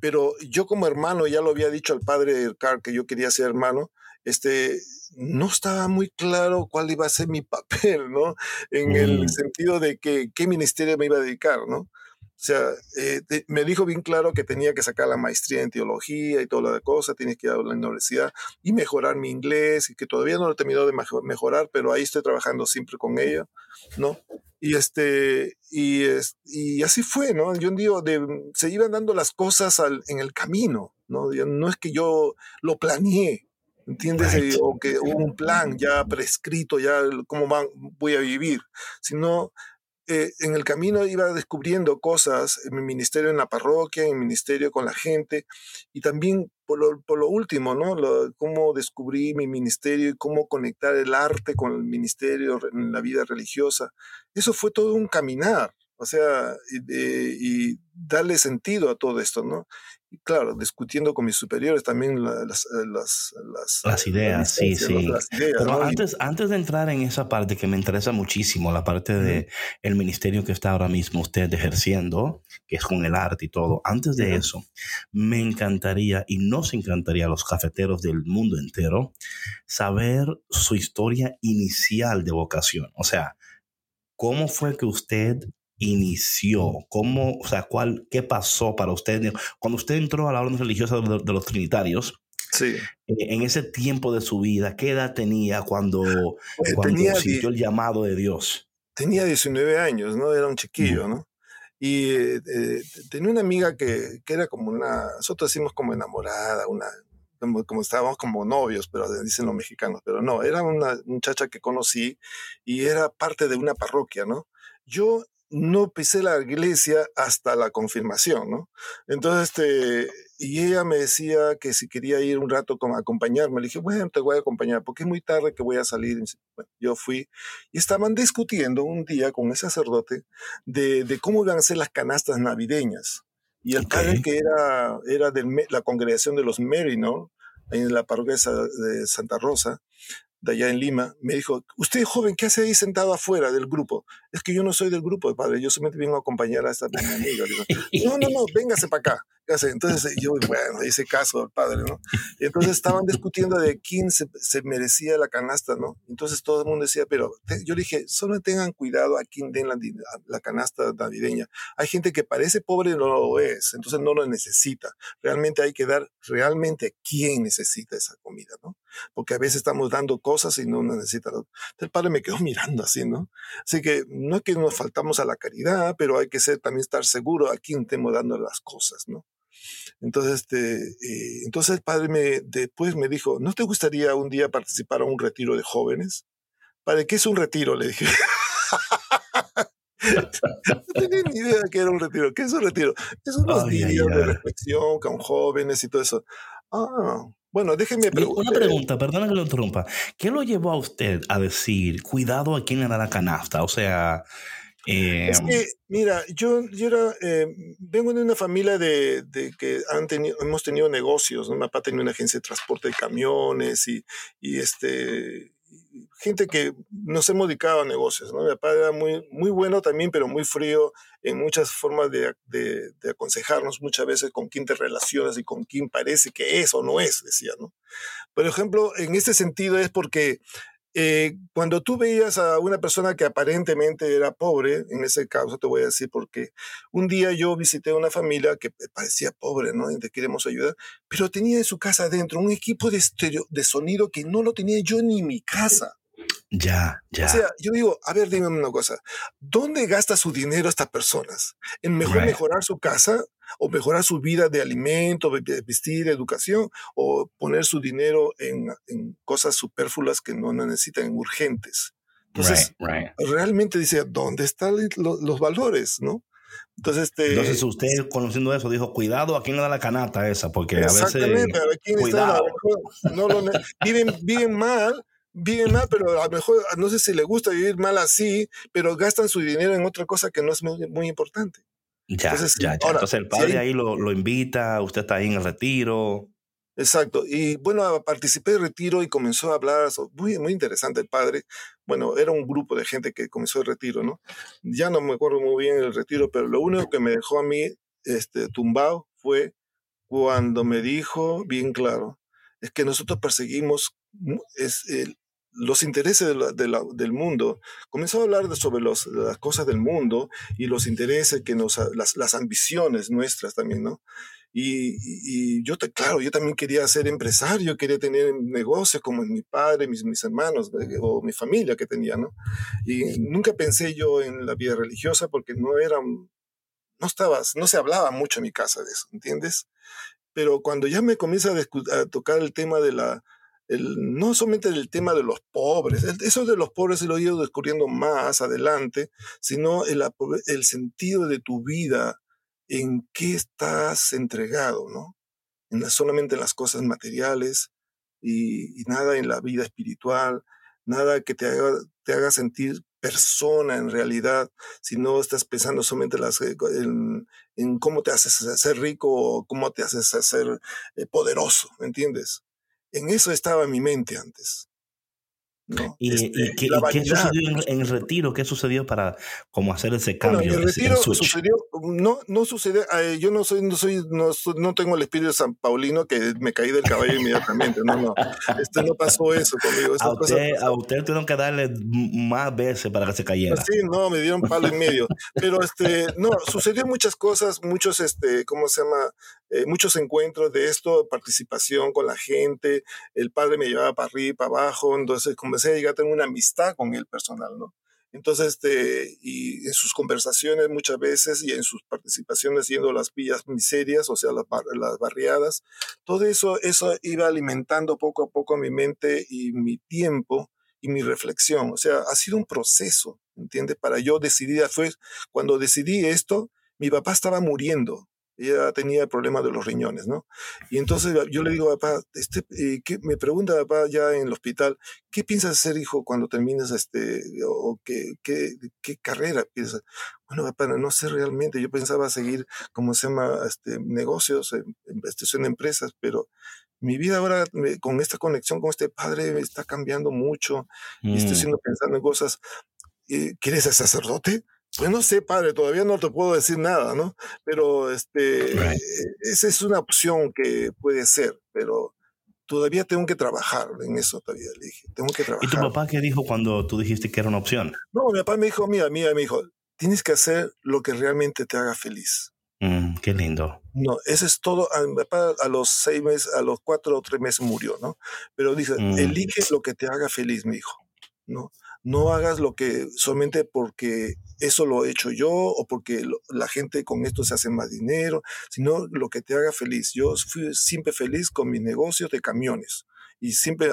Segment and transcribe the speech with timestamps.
[0.00, 3.46] Pero yo como hermano, ya lo había dicho al padre Carl que yo quería ser
[3.46, 3.90] hermano,
[4.26, 4.78] este,
[5.16, 8.34] no estaba muy claro cuál iba a ser mi papel, ¿no?
[8.70, 9.28] En el mm.
[9.28, 11.88] sentido de que qué ministerio me iba a dedicar, ¿no?
[12.36, 16.42] O sea, eh, me dijo bien claro que tenía que sacar la maestría en teología
[16.42, 19.94] y toda la cosa, tenía que ir a la universidad y mejorar mi inglés, y
[19.94, 20.92] que todavía no lo he terminado de
[21.22, 23.46] mejorar, pero ahí estoy trabajando siempre con ella,
[23.96, 24.18] ¿no?
[24.60, 26.04] Y, este, y,
[26.44, 27.54] y así fue, ¿no?
[27.54, 28.20] Yo digo, de,
[28.54, 31.30] se iban dando las cosas en el camino, ¿no?
[31.30, 33.48] No es que yo lo planeé,
[33.86, 34.58] ¿entiendes?
[34.60, 37.46] O que hubo un plan ya prescrito, ya cómo
[37.98, 38.60] voy a vivir,
[39.00, 39.52] sino
[40.06, 44.26] eh, en el camino iba descubriendo cosas en mi ministerio en la parroquia, en mi
[44.26, 45.46] ministerio con la gente
[45.92, 47.96] y también por lo, último, ¿no?
[48.36, 53.24] cómo descubrí mi ministerio y cómo conectar el arte con el ministerio en la vida
[53.24, 53.92] religiosa.
[54.34, 59.68] Eso fue todo un caminar, o sea, y, darle sentido a todo esto, ¿no?
[60.22, 63.34] Claro, discutiendo con mis superiores también las, las,
[63.84, 65.08] las, ideas, sí, sí.
[65.36, 69.48] Pero antes, antes de entrar en esa parte que me interesa muchísimo, la parte del
[69.82, 73.80] el ministerio que está ahora mismo usted ejerciendo, que es con el arte y todo,
[73.84, 74.64] antes de eso,
[75.12, 79.12] me encantaría, y nos encantaría a los cafeteros del mundo entero,
[79.66, 82.90] saber su historia inicial de vocación.
[82.94, 83.36] O sea,
[84.16, 85.38] ¿cómo fue que usted
[85.78, 86.86] inició?
[86.88, 89.32] ¿Cómo, o sea, cuál, qué pasó para usted?
[89.58, 92.14] Cuando usted entró a la orden religiosa de, los trinitarios,
[92.52, 92.76] sí.
[93.06, 97.56] Eh, en ese tiempo de su vida, ¿qué edad tenía cuando, eh, cuando sintió el
[97.56, 98.68] llamado de Dios?
[98.94, 100.32] Tenía 19 años, ¿no?
[100.32, 101.28] Era un chiquillo, ¿no?
[101.80, 106.86] Y eh, tenía una amiga que, que, era como una, nosotros decimos como enamorada, una,
[107.38, 111.60] como, como, estábamos como novios, pero dicen los mexicanos, pero no, era una muchacha que
[111.60, 112.18] conocí
[112.64, 114.46] y era parte de una parroquia, ¿no?
[114.86, 118.68] Yo no pisé la iglesia hasta la confirmación, ¿no?
[119.06, 123.68] Entonces, este, y ella me decía que si quería ir un rato a acompañarme, le
[123.68, 126.18] dije, bueno, te voy a acompañar, porque es muy tarde que voy a salir.
[126.80, 127.28] yo fui
[127.70, 130.24] y estaban discutiendo un día con el sacerdote
[130.66, 133.22] de, de cómo iban a ser las canastas navideñas.
[133.62, 137.30] Y el padre que era, era de la congregación de los Mary, ¿no?
[137.70, 139.80] En la parroquia de Santa Rosa,
[140.44, 144.04] de allá en Lima, me dijo, usted joven, ¿qué hace ahí sentado afuera del grupo?
[144.30, 146.86] Es que yo no soy del grupo, padre, yo solamente vengo a acompañar a esta
[146.86, 147.44] amiga.
[148.04, 149.26] no, no, no, véngase para acá.
[149.46, 152.00] Entonces yo, bueno, hice caso al padre, ¿no?
[152.38, 154.26] Y entonces estaban discutiendo de quién se,
[154.62, 155.98] merecía la canasta, ¿no?
[156.08, 157.32] Entonces todo el mundo decía, pero
[157.64, 159.76] yo le dije, solo tengan cuidado a quién den la,
[160.26, 161.48] la, canasta navideña.
[161.76, 164.92] Hay gente que parece pobre y no lo es, entonces no lo necesita.
[165.22, 168.76] Realmente hay que dar realmente a quién necesita esa comida, ¿no?
[169.12, 171.30] Porque a veces estamos dando cosas y no necesita.
[171.30, 173.30] Entonces el padre me quedó mirando así, ¿no?
[173.64, 176.80] Así que no es que nos faltamos a la caridad, pero hay que ser, también
[176.80, 179.26] estar seguro a quién estemos dando las cosas, ¿no?
[180.00, 184.48] Entonces, este, eh, entonces el padre me, después me dijo, ¿no te gustaría un día
[184.48, 186.24] participar a un retiro de jóvenes?
[186.84, 187.74] ¿Para qué es un retiro?
[187.74, 188.04] Le dije.
[190.04, 192.32] no tenía ni idea que era un retiro.
[192.34, 192.94] ¿Qué es un retiro?
[193.24, 196.24] Es unos días de reflexión con jóvenes y todo eso.
[196.70, 198.44] Ah, bueno, déjeme preguntar.
[198.48, 199.86] Una pregunta, perdona que lo interrumpa.
[200.18, 203.62] ¿Qué lo llevó a usted a decir, cuidado a quién le da la canasta?
[203.62, 204.24] O sea,
[204.86, 207.46] es em, que, mira, yo, yo era, eh,
[207.78, 211.54] vengo de una familia de, de, que han tenido, hemos tenido negocios, ¿no?
[211.54, 214.04] Mi papá tenía una agencia de transporte de camiones y,
[214.40, 215.52] y este,
[216.18, 218.42] gente que nos hemos dedicado a negocios, ¿no?
[218.42, 220.92] Mi papá era muy, muy bueno también, pero muy frío
[221.22, 225.64] en muchas formas de, de, de, aconsejarnos muchas veces con quién te relacionas y con
[225.64, 227.72] quién parece que es o no es, decía, ¿no?
[228.34, 230.40] Por ejemplo, en este sentido es porque
[230.94, 235.66] eh, cuando tú veías a una persona que aparentemente era pobre, en ese caso te
[235.66, 236.50] voy a decir porque
[236.92, 239.90] un día yo visité una familia que parecía pobre, ¿no?
[239.90, 240.76] Y te queremos ayudar,
[241.08, 243.02] pero tenía en su casa adentro un equipo de,
[243.48, 245.96] de sonido que no lo tenía yo ni en mi casa.
[246.50, 247.26] Ya, ya.
[247.26, 248.96] O sea, yo digo, a ver, dime una cosa,
[249.40, 251.56] ¿dónde gasta su dinero estas personas?
[251.82, 253.24] ¿En mejor mejorar su casa
[253.58, 258.68] o mejorar su vida de alimento, vestir, educación o poner su dinero en,
[259.24, 261.94] cosas superfluas que no necesitan, urgentes?
[262.28, 262.74] Entonces,
[263.18, 266.22] realmente dice, ¿dónde están los valores, no?
[266.76, 270.50] Entonces, este, Entonces usted conociendo eso dijo, cuidado a quién le da la canata esa,
[270.52, 271.16] porque a veces...
[272.00, 272.44] cuidado.
[273.14, 273.44] no lo,
[273.84, 277.76] viven, viven mal viven mal, pero a lo mejor no sé si le gusta vivir
[277.76, 281.60] mal así, pero gastan su dinero en otra cosa que no es muy, importante.
[282.08, 282.90] Ya, Entonces, ya, ya.
[282.90, 286.28] Entonces el padre ahí lo, lo, invita, usted está ahí en el retiro.
[286.76, 287.24] Exacto.
[287.26, 291.42] Y bueno, participé del retiro y comenzó a hablar, muy, muy interesante el padre.
[291.86, 294.20] Bueno, era un grupo de gente que comenzó el retiro, ¿no?
[294.62, 297.42] Ya no me acuerdo muy bien el retiro, pero lo único que me dejó a
[297.42, 297.70] mí
[298.04, 299.54] este, tumbado fue
[300.08, 302.18] cuando me dijo bien claro,
[302.60, 303.96] es que nosotros perseguimos
[304.56, 305.16] es el,
[305.54, 310.86] los intereses del mundo, comenzó a hablar sobre los, las cosas del mundo y los
[310.86, 314.02] intereses que nos, las, las ambiciones nuestras también, ¿no?
[314.56, 319.88] Y, y, yo, claro, yo también quería ser empresario, quería tener negocios como mi padre,
[319.88, 322.36] mis, mis hermanos eh, o mi familia que tenía, ¿no?
[322.84, 327.78] Y nunca pensé yo en la vida religiosa porque no era, no estaba, no se
[327.78, 329.66] hablaba mucho en mi casa de eso, ¿entiendes?
[330.32, 333.24] Pero cuando ya me comienza a, a tocar el tema de la,
[333.68, 337.40] el, no solamente el tema de los pobres, eso de los pobres lo he ido
[337.40, 342.20] descubriendo más adelante, sino el, sentido de tu vida,
[342.68, 345.16] en qué estás entregado, ¿no?
[345.70, 347.70] En solamente en las cosas materiales
[348.20, 350.44] y, nada en la vida espiritual,
[350.86, 354.50] nada que te haga, te haga sentir persona en realidad,
[354.80, 359.72] si no estás pensando solamente eh, en, en, cómo te haces ser rico o cómo
[359.72, 360.58] te haces ser
[360.96, 362.42] eh, poderoso, ¿me entiendes?
[362.94, 364.68] En eso estaba mi mente antes.
[365.98, 366.68] ¿Y, este, qué,
[367.06, 368.34] sucedió en, el retiro?
[368.34, 369.16] ¿Qué sucedió para
[369.50, 370.42] como hacer ese cambio?
[370.42, 374.74] en el retiro sucedió, no, no sucedió, eh, yo no soy, no soy, no, no,
[374.74, 378.14] tengo el espíritu de San Paulino que me caí del caballo inmediatamente, no, no,
[378.60, 379.94] este no pasó eso conmigo.
[380.00, 383.56] A usted, a usted, tuvieron que darle más veces para que se cayera.
[383.56, 388.44] Sí, no, me dieron palo en medio, pero este, no, sucedió muchas cosas, muchos, este,
[388.44, 388.96] ¿cómo se llama?
[389.54, 392.82] Eh, muchos encuentros de esto, participación con la gente,
[393.14, 396.24] el padre me llevaba para arriba, para abajo, entonces comencé a llegar a tener una
[396.24, 397.72] amistad con el personal, ¿no?
[398.10, 403.46] Entonces, este, y en sus conversaciones muchas veces y en sus participaciones yendo las villas
[403.46, 405.62] miserias, o sea, las, las barriadas,
[406.02, 411.02] todo eso, eso iba alimentando poco a poco mi mente y mi tiempo y mi
[411.02, 411.70] reflexión.
[411.72, 413.76] O sea, ha sido un proceso, ¿entiendes?
[413.76, 414.90] Para yo decidir, fue
[415.30, 420.26] cuando decidí esto, mi papá estaba muriendo ella tenía problemas de los riñones, ¿no?
[420.70, 422.98] Y entonces yo le digo, papá, este, eh, ¿qué?
[423.02, 424.78] me pregunta papá ya en el hospital,
[425.10, 429.82] ¿qué piensas hacer, hijo, cuando termines este, o qué, qué, qué carrera piensas?
[430.28, 434.54] Bueno, papá, no sé realmente, yo pensaba seguir, como se llama, este, negocios,
[434.86, 436.28] investigación de empresas, pero
[436.80, 437.44] mi vida ahora,
[437.80, 440.66] con esta conexión con este padre, está cambiando mucho,
[441.02, 441.36] y estoy mm.
[441.36, 442.40] siendo pensando en cosas,
[443.08, 444.44] eh, ¿quieres ser sacerdote?
[444.76, 447.16] Pues no sé, padre, todavía no te puedo decir nada, ¿no?
[447.44, 448.52] Pero este,
[449.20, 451.94] esa es una opción que puede ser, pero
[452.46, 455.48] todavía tengo que trabajar en eso todavía, le dije, tengo que trabajar.
[455.48, 457.72] ¿Y tu papá qué dijo cuando tú dijiste que era una opción?
[457.92, 459.42] No, mi papá me dijo, mira, mira, me dijo,
[459.76, 462.32] tienes que hacer lo que realmente te haga feliz.
[462.60, 463.60] Mm, qué lindo.
[463.74, 464.72] No, eso es todo.
[464.72, 467.98] A mi papá a los seis meses, a los cuatro o tres meses murió, ¿no?
[468.34, 468.98] Pero dice, mm.
[468.98, 470.78] elige lo que te haga feliz, mi hijo,
[471.26, 471.52] ¿no?
[471.84, 476.82] No hagas lo que solamente porque eso lo he hecho yo o porque la gente
[476.82, 479.92] con esto se hace más dinero, sino lo que te haga feliz.
[479.94, 482.86] Yo fui siempre feliz con mis negocios de camiones
[483.20, 483.70] y siempre,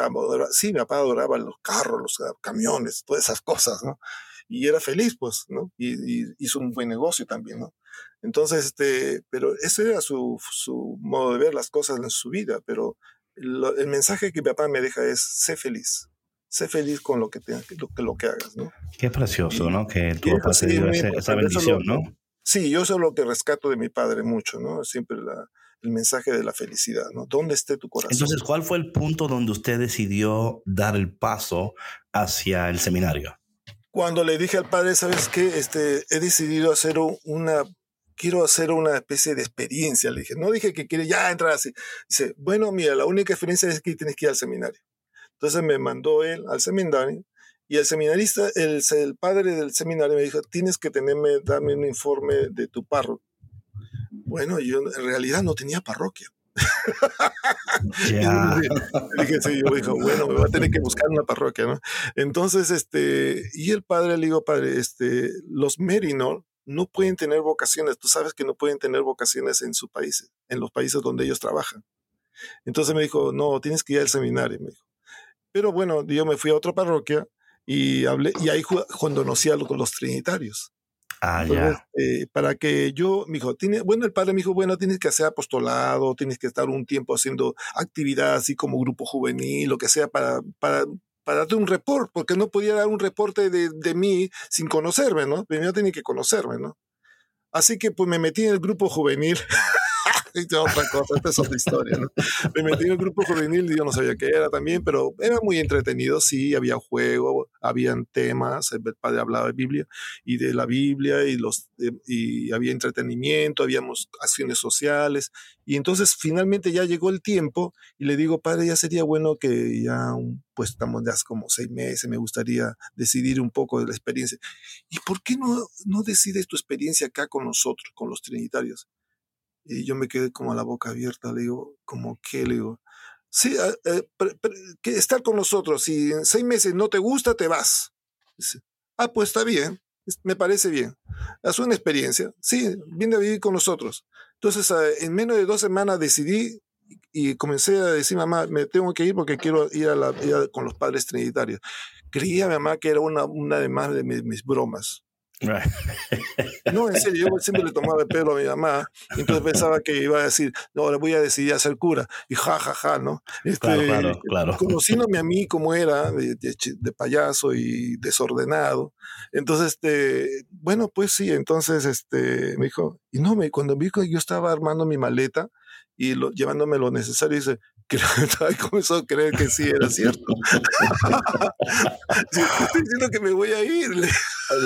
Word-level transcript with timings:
sí, 0.51 0.67
mi 0.67 0.79
papá 0.79 0.97
adoraba 0.97 1.37
los 1.37 1.55
carros, 1.61 2.17
los 2.19 2.33
camiones, 2.41 3.03
todas 3.05 3.23
esas 3.23 3.41
cosas, 3.41 3.83
¿no? 3.83 3.99
Y 4.47 4.67
era 4.67 4.79
feliz, 4.79 5.17
pues, 5.19 5.45
¿no? 5.49 5.71
Y, 5.77 6.23
hizo 6.37 6.59
un 6.59 6.71
buen 6.71 6.89
negocio 6.89 7.25
también, 7.25 7.59
¿no? 7.59 7.73
Entonces, 8.21 8.65
este, 8.65 9.23
pero 9.29 9.55
ese 9.55 9.89
era 9.89 10.01
su, 10.01 10.37
su 10.51 10.97
modo 11.01 11.33
de 11.33 11.39
ver 11.39 11.53
las 11.53 11.69
cosas 11.69 11.97
en 11.97 12.09
su 12.09 12.29
vida, 12.29 12.59
pero 12.65 12.97
el 13.35 13.87
mensaje 13.87 14.31
que 14.31 14.41
mi 14.41 14.49
papá 14.49 14.67
me 14.67 14.81
deja 14.81 15.03
es, 15.05 15.21
sé 15.21 15.57
feliz, 15.57 16.10
sé 16.51 16.67
feliz 16.67 16.99
con 16.99 17.19
lo 17.19 17.29
que, 17.29 17.39
te, 17.39 17.53
lo, 17.77 17.89
lo, 17.95 18.15
que 18.17 18.27
hagas, 18.27 18.57
¿no? 18.57 18.71
Qué 18.99 19.09
precioso, 19.09 19.69
¿no? 19.69 19.87
Que 19.87 20.15
tu 20.15 20.29
papá 20.31 20.51
te 20.51 20.67
dio 20.67 20.89
esa, 20.89 21.33
bendición, 21.33 21.81
¿no? 21.85 22.01
Sí, 22.43 22.69
yo 22.69 22.81
eso 22.81 22.95
es 22.95 22.99
lo 22.99 23.13
que 23.13 23.23
rescato 23.23 23.69
de 23.69 23.77
mi 23.77 23.87
padre 23.87 24.23
mucho, 24.23 24.59
¿no? 24.59 24.83
Siempre 24.83 25.17
la, 25.17 25.47
el 25.81 25.91
mensaje 25.91 26.33
de 26.33 26.43
la 26.43 26.51
felicidad, 26.51 27.05
¿no? 27.13 27.25
¿Dónde 27.25 27.53
esté 27.53 27.77
tu 27.77 27.87
corazón? 27.87 28.11
Entonces, 28.13 28.43
¿cuál 28.43 28.63
fue 28.63 28.77
el 28.77 28.91
punto 28.91 29.29
donde 29.29 29.53
usted 29.53 29.79
decidió 29.79 30.61
dar 30.65 30.97
el 30.97 31.15
paso 31.15 31.73
hacia 32.11 32.69
el 32.69 32.79
seminario? 32.79 33.37
Cuando 33.89 34.25
le 34.25 34.37
dije 34.37 34.57
al 34.57 34.69
padre, 34.69 34.95
¿sabes 34.95 35.29
qué? 35.29 35.57
Este, 35.57 36.03
he 36.09 36.19
decidido 36.19 36.71
hacer 36.73 36.97
una 37.23 37.63
quiero 38.15 38.43
hacer 38.43 38.71
una 38.71 38.97
especie 38.97 39.35
de 39.35 39.41
experiencia, 39.41 40.11
le 40.11 40.19
dije. 40.19 40.35
No 40.37 40.51
dije 40.51 40.73
que 40.73 40.85
quiere 40.85 41.07
ya 41.07 41.31
entrar 41.31 41.53
así. 41.53 41.73
Dice, 42.07 42.35
bueno, 42.37 42.71
mira, 42.71 42.93
la 42.93 43.05
única 43.05 43.33
experiencia 43.33 43.67
es 43.69 43.81
que 43.81 43.95
tienes 43.95 44.15
que 44.15 44.25
ir 44.25 44.29
al 44.29 44.35
seminario. 44.35 44.79
Entonces 45.41 45.63
me 45.63 45.79
mandó 45.79 46.23
él 46.23 46.45
al 46.49 46.61
seminario 46.61 47.25
y 47.67 47.77
el 47.77 47.85
seminarista, 47.85 48.47
el, 48.53 48.83
el 48.91 49.15
padre 49.15 49.55
del 49.55 49.73
seminario 49.73 50.15
me 50.15 50.21
dijo, 50.21 50.41
tienes 50.43 50.77
que 50.77 50.91
tenerme, 50.91 51.39
darme 51.43 51.73
un 51.73 51.83
informe 51.83 52.49
de 52.51 52.67
tu 52.67 52.85
párroco. 52.85 53.23
Bueno, 54.11 54.59
yo 54.59 54.81
en 54.81 55.03
realidad 55.03 55.41
no 55.41 55.55
tenía 55.55 55.81
parroquia. 55.81 56.27
Yeah. 58.09 58.59
dije, 59.17 59.41
sí, 59.41 59.61
yo 59.65 59.73
dije, 59.73 59.89
bueno, 59.89 60.27
me 60.27 60.35
va 60.35 60.45
a 60.45 60.49
tener 60.49 60.69
que 60.69 60.79
buscar 60.79 61.09
una 61.09 61.23
parroquia, 61.23 61.65
¿no? 61.65 61.79
Entonces, 62.15 62.69
este, 62.69 63.41
y 63.53 63.71
el 63.71 63.81
padre 63.81 64.17
le 64.17 64.25
digo, 64.25 64.43
padre, 64.43 64.77
este, 64.77 65.29
los 65.47 65.79
Merinor 65.79 66.43
no 66.65 66.87
pueden 66.87 67.15
tener 67.15 67.41
vocaciones. 67.41 67.97
Tú 67.97 68.07
sabes 68.07 68.33
que 68.33 68.43
no 68.43 68.53
pueden 68.55 68.77
tener 68.77 69.01
vocaciones 69.01 69.61
en 69.61 69.73
su 69.73 69.89
país, 69.89 70.29
en 70.49 70.59
los 70.59 70.69
países 70.69 71.01
donde 71.01 71.23
ellos 71.23 71.39
trabajan. 71.39 71.83
Entonces 72.65 72.93
me 72.93 73.01
dijo, 73.01 73.31
no, 73.31 73.59
tienes 73.61 73.83
que 73.83 73.93
ir 73.93 73.99
al 74.01 74.09
seminario, 74.09 74.59
me 74.59 74.69
dijo. 74.69 74.90
Pero 75.51 75.71
bueno, 75.71 76.05
yo 76.05 76.25
me 76.25 76.37
fui 76.37 76.51
a 76.51 76.55
otra 76.55 76.73
parroquia 76.73 77.27
y 77.65 78.05
hablé, 78.05 78.33
y 78.41 78.49
ahí 78.49 78.63
cuando 78.63 79.21
conocí 79.21 79.49
a 79.49 79.55
los, 79.55 79.91
trinitarios. 79.91 80.71
Ah, 81.21 81.45
ya. 81.45 81.87
Eh, 81.97 82.25
para 82.31 82.55
que 82.55 82.93
yo, 82.93 83.25
me 83.27 83.33
dijo, 83.33 83.55
tiene, 83.55 83.81
bueno, 83.81 84.05
el 84.05 84.13
padre 84.13 84.33
me 84.33 84.37
dijo, 84.37 84.53
bueno, 84.53 84.77
tienes 84.77 84.97
que 84.97 85.07
hacer 85.07 85.27
apostolado, 85.27 86.15
tienes 86.15 86.39
que 86.39 86.47
estar 86.47 86.69
un 86.69 86.85
tiempo 86.85 87.13
haciendo 87.13 87.53
actividad 87.75 88.35
así 88.35 88.55
como 88.55 88.79
grupo 88.79 89.05
juvenil, 89.05 89.69
lo 89.69 89.77
que 89.77 89.87
sea, 89.87 90.07
para, 90.07 90.41
para, 90.57 90.85
para 91.23 91.39
darte 91.39 91.55
un 91.55 91.67
reporte, 91.67 92.09
porque 92.13 92.35
no 92.35 92.49
podía 92.49 92.73
dar 92.73 92.87
un 92.87 92.99
reporte 92.99 93.51
de, 93.51 93.69
de 93.69 93.93
mí 93.93 94.31
sin 94.49 94.67
conocerme, 94.67 95.27
¿no? 95.27 95.45
Primero 95.45 95.73
tenía 95.73 95.91
que 95.91 96.01
conocerme, 96.01 96.57
¿no? 96.57 96.77
Así 97.51 97.77
que 97.77 97.91
pues 97.91 98.09
me 98.09 98.17
metí 98.17 98.45
en 98.45 98.53
el 98.53 98.59
grupo 98.59 98.89
juvenil. 98.89 99.37
otra 100.59 100.83
cosa, 100.91 101.15
esta 101.15 101.29
es 101.29 101.39
otra 101.39 101.55
historia, 101.55 101.97
¿no? 101.97 102.11
Me 102.55 102.63
metí 102.63 102.85
en 102.85 102.91
el 102.91 102.97
grupo 102.97 103.23
juvenil 103.23 103.71
y 103.71 103.77
yo 103.77 103.83
no 103.83 103.91
sabía 103.91 104.15
qué 104.15 104.27
era 104.27 104.49
también, 104.49 104.83
pero 104.83 105.13
era 105.19 105.39
muy 105.41 105.59
entretenido, 105.59 106.21
sí, 106.21 106.55
había 106.55 106.75
juego, 106.75 107.49
habían 107.61 108.05
temas, 108.05 108.71
el 108.71 108.81
padre 108.95 109.21
hablaba 109.21 109.47
de 109.47 109.53
Biblia 109.53 109.87
y 110.23 110.37
de 110.37 110.53
la 110.53 110.65
Biblia 110.65 111.23
y, 111.23 111.37
los, 111.37 111.69
eh, 111.79 111.91
y 112.07 112.51
había 112.51 112.71
entretenimiento, 112.71 113.63
habíamos 113.63 114.09
acciones 114.21 114.57
sociales 114.57 115.31
y 115.65 115.75
entonces 115.75 116.15
finalmente 116.17 116.71
ya 116.71 116.85
llegó 116.85 117.09
el 117.09 117.21
tiempo 117.21 117.73
y 117.97 118.05
le 118.05 118.17
digo, 118.17 118.41
padre, 118.41 118.67
ya 118.67 118.75
sería 118.75 119.03
bueno 119.03 119.37
que 119.37 119.81
ya, 119.83 120.13
pues 120.53 120.71
estamos 120.71 121.03
ya 121.05 121.13
como 121.25 121.49
seis 121.49 121.69
meses, 121.69 122.09
me 122.09 122.17
gustaría 122.17 122.77
decidir 122.95 123.39
un 123.39 123.51
poco 123.51 123.79
de 123.79 123.85
la 123.85 123.91
experiencia. 123.91 124.37
¿Y 124.89 124.99
por 125.05 125.21
qué 125.21 125.37
no, 125.37 125.67
no 125.85 126.03
decides 126.03 126.47
tu 126.47 126.55
experiencia 126.55 127.07
acá 127.07 127.27
con 127.27 127.45
nosotros, 127.45 127.91
con 127.93 128.09
los 128.09 128.21
trinitarios? 128.21 128.87
Y 129.63 129.85
yo 129.85 129.95
me 129.95 130.07
quedé 130.07 130.31
como 130.31 130.51
a 130.51 130.55
la 130.55 130.63
boca 130.63 130.89
abierta, 130.89 131.31
le 131.31 131.41
digo, 131.41 131.75
¿cómo 131.85 132.19
qué? 132.21 132.45
Le 132.45 132.55
digo, 132.55 132.79
sí, 133.29 133.55
eh, 133.57 133.77
eh, 133.85 134.07
que 134.81 134.91
estar 134.91 135.21
con 135.23 135.35
nosotros, 135.35 135.83
si 135.83 136.11
en 136.11 136.25
seis 136.25 136.43
meses 136.43 136.73
no 136.73 136.89
te 136.89 136.97
gusta, 136.97 137.33
te 137.33 137.47
vas. 137.47 137.93
Dice, 138.37 138.59
ah, 138.97 139.11
pues 139.11 139.29
está 139.29 139.43
bien, 139.43 139.81
me 140.23 140.35
parece 140.35 140.69
bien. 140.69 140.95
Haz 141.43 141.59
una 141.59 141.75
experiencia, 141.75 142.33
sí, 142.41 142.75
viene 142.87 143.15
a 143.15 143.19
vivir 143.19 143.39
con 143.39 143.53
nosotros. 143.53 144.05
Entonces, 144.35 144.69
eh, 144.71 145.05
en 145.05 145.13
menos 145.13 145.37
de 145.37 145.45
dos 145.45 145.61
semanas 145.61 145.99
decidí 145.99 146.59
y 147.13 147.35
comencé 147.35 147.77
a 147.77 147.85
decir, 147.85 148.17
mamá, 148.17 148.47
me 148.47 148.65
tengo 148.65 148.93
que 148.93 149.05
ir 149.05 149.15
porque 149.15 149.37
quiero 149.37 149.67
ir, 149.71 149.89
a 149.89 149.95
la, 149.95 150.13
con 150.51 150.65
los 150.65 150.73
padres 150.75 151.05
trinitarios. 151.05 151.59
Creía 152.09 152.47
mamá 152.47 152.77
que 152.77 152.89
era 152.89 152.99
una, 152.99 153.25
una 153.25 153.59
de 153.59 153.69
más 153.69 153.93
de 153.93 154.03
mis 154.03 154.43
bromas. 154.43 155.03
No, 156.73 156.89
en 156.89 156.95
serio, 156.95 157.27
yo 157.29 157.39
siempre 157.39 157.63
le 157.63 157.71
tomaba 157.71 158.01
el 158.01 158.07
pelo 158.07 158.35
a 158.35 158.39
mi 158.39 158.45
mamá, 158.45 158.87
y 159.15 159.21
entonces 159.21 159.43
pensaba 159.43 159.79
que 159.81 159.97
iba 159.97 160.19
a 160.19 160.23
decir, 160.23 160.51
no, 160.73 160.91
le 160.91 160.97
voy 160.97 161.13
a 161.13 161.21
decidir 161.21 161.53
a 161.53 161.59
ser 161.59 161.77
cura, 161.77 162.07
y 162.29 162.35
ja, 162.35 162.59
ja, 162.59 162.73
ja, 162.73 162.99
¿no? 162.99 163.23
Este, 163.43 163.59
claro, 163.59 164.19
claro, 164.23 164.57
Conociéndome 164.57 165.17
a 165.17 165.23
mí 165.23 165.47
como 165.47 165.73
era, 165.73 166.11
de, 166.11 166.35
de, 166.35 166.91
payaso 166.91 167.53
y 167.53 167.97
desordenado, 167.97 168.93
entonces, 169.31 169.67
este, 169.67 170.45
bueno, 170.49 170.89
pues 170.93 171.11
sí, 171.11 171.31
entonces, 171.31 171.85
este, 171.85 172.57
me 172.57 172.65
dijo, 172.65 172.99
y 173.11 173.19
no, 173.19 173.35
me, 173.35 173.49
cuando 173.49 173.75
vi 173.75 173.89
que 173.89 174.09
yo 174.09 174.17
estaba 174.17 174.51
armando 174.51 174.85
mi 174.85 174.97
maleta, 174.97 175.49
y 175.97 176.15
lo, 176.15 176.31
llevándome 176.31 176.77
lo 176.77 176.89
necesario, 176.91 177.35
dice, 177.35 177.59
comenzó 178.69 178.95
a 178.95 179.05
creer 179.05 179.33
que 179.33 179.47
sí 179.47 179.69
era 179.69 179.89
cierto. 179.89 180.21
estoy 182.31 182.81
diciendo 182.81 183.09
que 183.11 183.19
me 183.19 183.31
voy 183.31 183.51
a 183.51 183.63
ir. 183.63 183.89